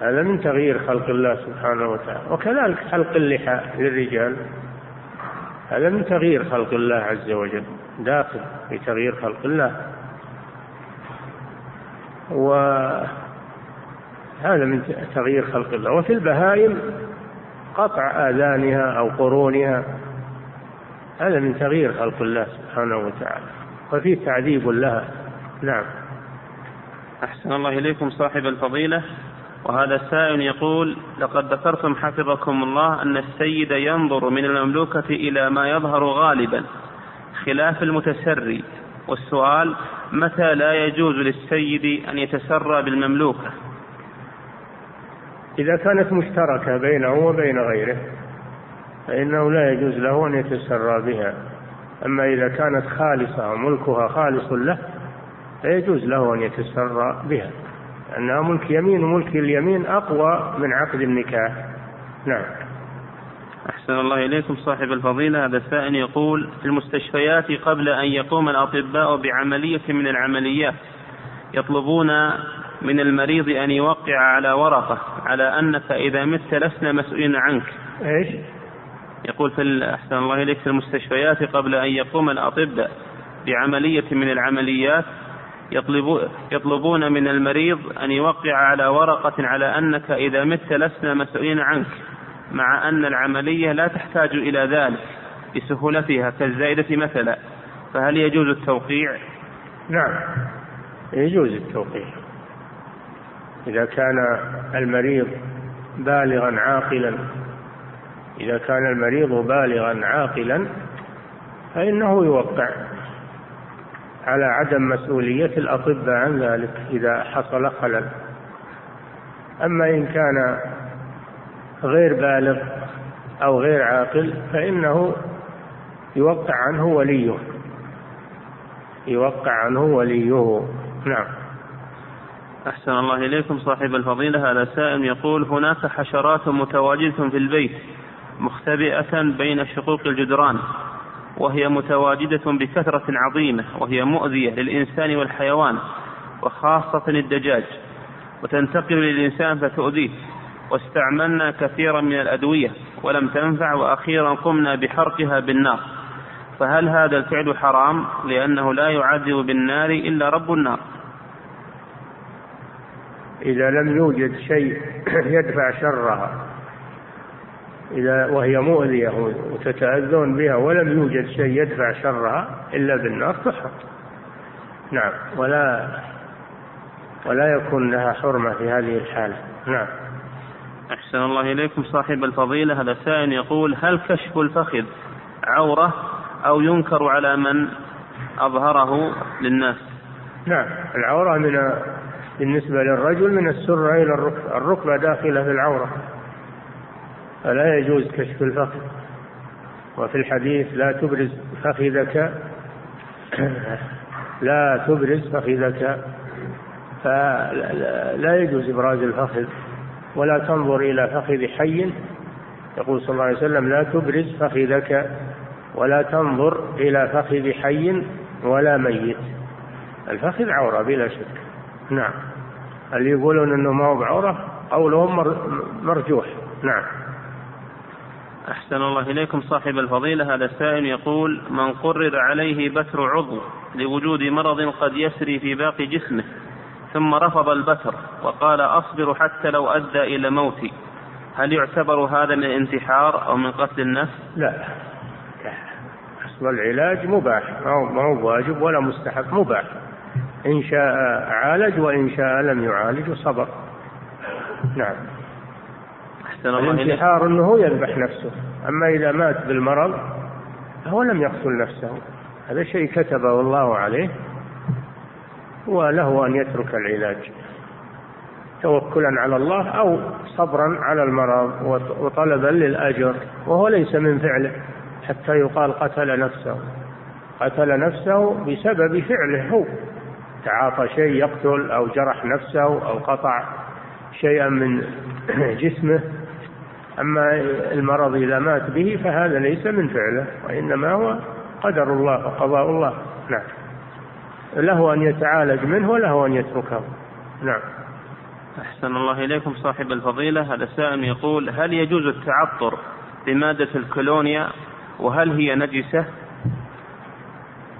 هذا 0.00 0.22
من 0.22 0.40
تغيير 0.40 0.78
خلق 0.78 1.08
الله 1.08 1.34
سبحانه 1.34 1.88
وتعالى. 1.88 2.20
وكذلك 2.30 2.78
حلق 2.90 3.16
اللحى 3.16 3.60
للرجال. 3.78 4.36
هذا 5.70 5.88
من 5.88 6.04
تغيير 6.04 6.44
خلق 6.44 6.74
الله 6.74 6.96
عز 6.96 7.30
وجل. 7.30 7.62
داخل 7.98 8.40
في 8.68 8.78
تغيير 8.78 9.14
خلق 9.22 9.38
الله. 9.44 9.72
وهذا 12.30 13.06
من 14.44 14.82
تغيير 15.14 15.44
خلق 15.44 15.72
الله. 15.72 15.92
وفي 15.92 16.12
البهائم 16.12 16.78
قطع 17.74 18.28
آذانها 18.28 18.98
أو 18.98 19.08
قرونها. 19.08 19.84
هذا 21.18 21.40
من 21.40 21.58
تغيير 21.58 21.92
خلق 21.92 22.22
الله 22.22 22.44
سبحانه 22.44 22.96
وتعالى 22.96 23.46
وفي 23.92 24.16
تعذيب 24.16 24.68
لها. 24.68 25.04
نعم. 25.62 25.84
أحسن 27.24 27.52
الله 27.52 27.78
إليكم 27.78 28.10
صاحب 28.10 28.46
الفضيلة. 28.46 29.02
وهذا 29.64 29.94
السائل 29.94 30.40
يقول 30.40 30.96
لقد 31.18 31.52
ذكرتم 31.52 31.94
حفظكم 31.94 32.62
الله 32.62 33.02
أن 33.02 33.16
السيد 33.16 33.70
ينظر 33.70 34.30
من 34.30 34.44
المملوكة 34.44 35.04
إلى 35.10 35.50
ما 35.50 35.70
يظهر 35.70 36.04
غالبا 36.04 36.62
خلاف 37.44 37.82
المتسري. 37.82 38.64
والسؤال 39.08 39.74
متى 40.12 40.54
لا 40.54 40.72
يجوز 40.72 41.14
للسيد 41.14 42.08
أن 42.08 42.18
يتسرى 42.18 42.82
بالمملوكة؟ 42.82 43.50
إذا 45.58 45.76
كانت 45.76 46.12
مشتركة 46.12 46.76
بينه 46.76 47.12
وبين 47.12 47.58
غيره 47.58 47.96
فإنه 49.06 49.50
لا 49.50 49.72
يجوز 49.72 49.94
له 49.94 50.26
أن 50.26 50.34
يتسرى 50.34 51.02
بها. 51.02 51.34
أما 52.06 52.24
إذا 52.24 52.48
كانت 52.48 52.86
خالصة 52.86 53.52
وملكها 53.52 54.08
خالص 54.08 54.52
له 54.52 54.78
فيجوز 55.62 56.04
له 56.04 56.34
أن 56.34 56.42
يتسرى 56.42 57.22
بها. 57.28 57.50
لأنها 58.12 58.40
ملك 58.40 58.70
يمين 58.70 59.04
وملك 59.04 59.36
اليمين 59.36 59.86
أقوى 59.86 60.54
من 60.58 60.72
عقد 60.72 61.00
النكاح. 61.00 61.52
نعم. 62.26 62.44
أحسن 63.70 63.92
الله 63.92 64.16
إليكم 64.16 64.56
صاحب 64.56 64.92
الفضيلة. 64.92 65.44
هذا 65.46 65.56
السائل 65.56 65.94
يقول 65.94 66.48
في 66.60 66.66
المستشفيات 66.66 67.52
قبل 67.52 67.88
أن 67.88 68.06
يقوم 68.06 68.48
الأطباء 68.48 69.16
بعملية 69.16 69.80
من 69.88 70.06
العمليات 70.06 70.74
يطلبون 71.54 72.30
من 72.82 73.00
المريض 73.00 73.48
أن 73.48 73.70
يوقع 73.70 74.18
على 74.18 74.52
ورقة 74.52 74.98
على 75.26 75.58
أنك 75.58 75.92
إذا 75.92 76.24
مت 76.24 76.54
لسنا 76.54 76.92
مسؤولين 76.92 77.36
عنك. 77.36 77.62
إيش؟ 78.04 78.28
يقول 79.28 79.50
في 79.50 79.84
أحسن 79.94 80.16
الله 80.16 80.42
إليك 80.42 80.58
في 80.58 80.66
المستشفيات 80.66 81.42
قبل 81.42 81.74
أن 81.74 81.88
يقوم 81.88 82.30
الأطباء 82.30 82.90
بعملية 83.46 84.04
من 84.14 84.30
العمليات 84.30 85.04
يطلبون 86.52 87.12
من 87.12 87.28
المريض 87.28 87.78
أن 88.02 88.10
يوقع 88.10 88.56
على 88.56 88.86
ورقة 88.86 89.46
على 89.46 89.78
أنك 89.78 90.10
إذا 90.10 90.44
مت 90.44 90.72
لسنا 90.72 91.14
مسؤولين 91.14 91.58
عنك 91.58 91.86
مع 92.52 92.88
أن 92.88 93.04
العملية 93.04 93.72
لا 93.72 93.88
تحتاج 93.88 94.30
إلى 94.30 94.58
ذلك 94.58 95.00
بسهولتها 95.56 96.30
كالزائدة 96.30 96.96
مثلا. 96.96 97.38
فهل 97.94 98.16
يجوز 98.16 98.48
التوقيع؟ 98.48 99.16
نعم. 99.88 100.14
يجوز 101.12 101.52
التوقيع. 101.52 102.06
إذا 103.66 103.84
كان 103.84 104.38
المريض 104.74 105.28
بالغا 105.98 106.60
عاقلا 106.60 107.18
إذا 108.40 108.58
كان 108.58 108.86
المريض 108.86 109.28
بالغا 109.28 110.06
عاقلا 110.06 110.66
فإنه 111.74 112.24
يوقع 112.24 112.68
على 114.26 114.44
عدم 114.44 114.88
مسؤولية 114.88 115.56
الأطباء 115.56 116.14
عن 116.14 116.38
ذلك 116.38 116.70
إذا 116.90 117.22
حصل 117.22 117.70
خلل. 117.70 118.04
أما 119.64 119.90
إن 119.90 120.06
كان 120.06 120.58
غير 121.82 122.14
بالغ 122.14 122.58
أو 123.42 123.60
غير 123.60 123.82
عاقل 123.82 124.34
فإنه 124.52 125.14
يوقع 126.16 126.54
عنه 126.54 126.86
وليه. 126.86 127.34
يوقع 129.06 129.52
عنه 129.52 129.84
وليه. 129.84 130.62
نعم. 131.04 131.26
أحسن 132.66 132.92
الله 132.92 133.16
إليكم 133.16 133.58
صاحب 133.58 133.94
الفضيلة. 133.94 134.50
هذا 134.50 134.64
سائل 134.64 135.04
يقول 135.04 135.42
هناك 135.44 135.86
حشرات 135.86 136.48
متواجدة 136.48 137.28
في 137.30 137.36
البيت. 137.36 137.95
مختبئة 138.40 139.22
بين 139.22 139.66
شقوق 139.66 140.00
الجدران 140.06 140.58
وهي 141.36 141.68
متواجدة 141.68 142.52
بكثرة 142.52 143.04
عظيمة 143.08 143.64
وهي 143.78 144.04
مؤذية 144.04 144.54
للإنسان 144.54 145.16
والحيوان 145.16 145.78
وخاصة 146.42 147.08
الدجاج 147.08 147.64
وتنتقل 148.42 148.96
للإنسان 148.96 149.58
فتؤذيه. 149.58 150.10
واستعملنا 150.70 151.50
كثيرا 151.50 152.00
من 152.00 152.20
الأدوية 152.20 152.70
ولم 153.02 153.28
تنفع 153.28 153.74
وأخيرا 153.74 154.34
قمنا 154.34 154.74
بحرقها 154.74 155.40
بالنار. 155.40 155.80
فهل 156.58 156.88
هذا 156.88 157.16
الفعل 157.16 157.56
حرام؟ 157.56 158.04
لأنه 158.24 158.74
لا 158.74 158.88
يعذب 158.88 159.34
بالنار 159.34 159.90
إلا 159.90 160.28
رب 160.28 160.52
النار. 160.52 160.80
إذا 163.42 163.70
لم 163.70 163.96
يوجد 163.96 164.38
شيء 164.38 164.80
يدفع 165.36 165.80
شرها 165.80 166.45
إذا 167.92 168.26
وهي 168.26 168.58
مؤذية 168.58 169.12
وتتأذون 169.52 170.36
بها 170.36 170.56
ولم 170.56 170.88
يوجد 170.88 171.26
شيء 171.26 171.62
يدفع 171.62 171.92
شرها 172.02 172.48
إلا 172.74 172.96
بالنار 172.96 173.34
تحرق 173.34 173.72
نعم. 174.92 175.12
ولا 175.36 175.88
ولا 177.26 177.54
يكون 177.54 177.90
لها 177.90 178.12
حرمة 178.12 178.52
في 178.52 178.70
هذه 178.70 178.96
الحالة. 178.98 179.36
نعم. 179.66 179.86
أحسن 180.92 181.18
الله 181.18 181.52
إليكم 181.52 181.84
صاحب 181.84 182.24
الفضيلة. 182.24 182.80
هذا 182.80 182.96
سائل 183.04 183.32
يقول 183.32 183.76
هل 183.82 184.00
كشف 184.08 184.38
الفخذ 184.38 184.84
عورة 185.44 185.94
أو 186.46 186.60
ينكر 186.60 187.08
على 187.08 187.36
من 187.36 187.68
أظهره 188.38 189.12
للناس؟ 189.40 189.76
نعم. 190.46 190.66
العورة 190.94 191.38
من 191.38 191.72
بالنسبة 192.38 192.82
للرجل 192.82 193.34
من 193.34 193.48
السرة 193.48 193.94
إلى 193.94 194.14
الركبة 194.14 194.56
الركبة 194.56 194.96
داخلة 194.96 195.42
في 195.42 195.50
العورة. 195.50 196.15
فلا 197.46 197.78
يجوز 197.78 198.10
كشف 198.10 198.42
الفخذ. 198.42 198.80
وفي 199.98 200.14
الحديث 200.14 200.66
لا 200.74 200.92
تبرز 200.92 201.30
فخذك 201.64 202.32
لا 204.42 204.84
تبرز 204.86 205.28
فخذك 205.28 206.04
فلا 207.04 208.36
يجوز 208.36 208.70
إبراز 208.70 208.98
الفخذ. 208.98 209.44
ولا 210.16 210.38
تنظر 210.38 210.76
إلى 210.76 211.08
فخذ 211.08 211.46
حي 211.58 211.92
يقول 212.78 213.00
صلى 213.00 213.10
الله 213.10 213.24
عليه 213.24 213.36
وسلم 213.36 213.68
لا 213.68 213.82
تبرز 213.82 214.36
فخذك 214.40 215.10
ولا 215.74 216.02
تنظر 216.02 216.74
إلى 216.74 217.08
فخذ 217.12 217.52
حي 217.52 218.02
ولا 218.44 218.76
ميت. 218.76 219.16
الفخذ 220.08 220.50
عورة 220.50 220.82
بلا 220.82 221.08
شك. 221.08 221.26
نعم. 221.90 222.12
اللي 222.92 223.10
يقولون 223.10 223.52
إنه 223.52 223.72
ما 223.72 223.84
هو 223.84 223.96
بعورة 223.96 224.44
قولهم 224.70 225.16
مرجوح. 225.82 226.26
نعم. 226.62 227.05
أحسن 228.50 228.76
الله 228.76 229.10
إليكم. 229.10 229.40
صاحب 229.40 229.78
الفضيلة 229.78 230.34
هذا 230.34 230.44
السائل 230.44 230.86
يقول 230.86 231.40
من 231.50 231.72
قرر 231.72 232.18
عليه 232.18 232.70
بتر 232.70 233.16
عضو 233.16 233.40
لوجود 233.74 234.22
مرض 234.22 234.60
قد 234.60 234.96
يسري 234.96 235.38
في 235.38 235.54
باقي 235.54 235.86
جسمه 235.86 236.24
ثم 236.92 237.14
رفض 237.14 237.48
البتر 237.48 237.94
وقال 238.22 238.60
أصبر 238.60 239.14
حتى 239.14 239.50
لو 239.50 239.68
أدى 239.68 240.02
إلى 240.02 240.30
موتي. 240.30 240.72
هل 241.36 241.52
يعتبر 241.52 241.94
هذا 241.94 242.34
من 242.34 242.44
الانتحار 242.44 243.26
أو 243.26 243.36
من 243.36 243.50
قتل 243.50 243.80
النفس؟ 243.80 244.12
لا. 244.36 244.64
أصل 246.26 246.46
العلاج 246.48 247.06
مباح 247.06 247.42
ما 247.64 248.02
هو 248.02 248.28
واجب 248.28 248.62
ولا 248.62 248.80
مستحب 248.80 249.34
مباح. 249.34 249.64
إن 250.46 250.62
شاء 250.62 250.96
عالج 251.28 251.80
وإن 251.80 252.16
شاء 252.16 252.42
لم 252.42 252.64
يعالج 252.64 253.10
وصبر. 253.10 253.48
نعم. 254.76 255.15
أحسن 256.36 256.48
الله 256.48 256.70
الانتحار 256.70 257.26
أنه 257.26 257.58
يذبح 257.58 257.98
نفسه. 257.98 258.30
أما 258.68 258.88
إذا 258.88 259.12
مات 259.12 259.46
بالمرض 259.46 259.94
فهو 260.84 261.02
لم 261.02 261.22
يقتل 261.22 261.58
نفسه. 261.58 261.90
هذا 262.48 262.64
شيء 262.64 262.86
كتبه 262.86 263.40
الله 263.40 263.76
عليه 263.76 264.08
وله 265.66 266.26
أن 266.26 266.34
يترك 266.34 266.74
العلاج. 266.74 267.32
توكلا 268.62 269.20
على 269.20 269.36
الله 269.36 269.68
أو 269.68 269.98
صبرا 270.26 270.78
على 270.80 271.02
المرض 271.02 271.52
وطلبا 272.00 272.48
للأجر. 272.48 273.14
وهو 273.46 273.68
ليس 273.68 273.94
من 273.94 274.18
فعله 274.18 274.52
حتى 275.08 275.32
يقال 275.32 275.72
قتل 275.72 276.20
نفسه. 276.20 276.58
قتل 277.40 277.80
نفسه 277.80 278.44
بسبب 278.44 279.00
فعله 279.00 279.48
هو. 279.50 279.64
تعاطى 280.44 280.88
شيء 280.88 281.12
يقتل 281.12 281.70
أو 281.70 281.86
جرح 281.86 282.24
نفسه 282.24 282.62
أو 282.62 282.98
قطع 282.98 283.44
شيئا 284.20 284.48
من 284.48 284.82
جسمه. 285.62 286.00
أما 287.00 287.32
المرض 287.72 288.14
إذا 288.14 288.38
مات 288.38 288.70
به 288.70 289.00
فهذا 289.04 289.38
ليس 289.38 289.66
من 289.66 289.88
فعله 289.88 290.26
وإنما 290.44 290.92
هو 290.92 291.18
قدر 291.62 291.92
الله 291.92 292.26
وقضاء 292.26 292.70
الله. 292.70 292.94
نعم. 293.30 293.42
له 294.56 294.94
أن 294.94 295.02
يتعالج 295.02 295.64
منه 295.64 295.90
وله 295.90 296.26
أن 296.26 296.32
يتركه. 296.32 296.80
نعم. 297.42 297.60
أحسن 298.60 298.96
الله 298.96 299.24
إليكم 299.24 299.54
صاحب 299.54 299.92
الفضيلة. 299.92 300.54
هذا 300.54 300.68
سائل 300.76 301.04
يقول 301.04 301.50
هل 301.50 301.72
يجوز 301.72 302.06
التعطر 302.06 302.78
بمادة 303.26 303.68
الكولونيا؟ 303.74 304.48
وهل 305.00 305.30
هي 305.30 305.54
نجسة؟ 305.54 306.04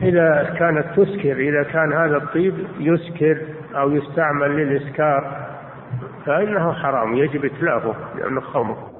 إذا 0.02 0.54
كانت 0.58 0.86
تسكر 0.96 1.36
إذا 1.36 1.62
كان 1.62 1.92
هذا 1.92 2.16
الطيب 2.16 2.54
يسكر 2.78 3.38
أو 3.74 3.90
يستعمل 3.90 4.56
للإسكار 4.56 5.46
فإنه 6.26 6.72
حرام 6.72 7.16
يجب 7.16 7.44
إتلافه 7.44 7.94
لأنه 8.18 8.40
خمر 8.40 8.95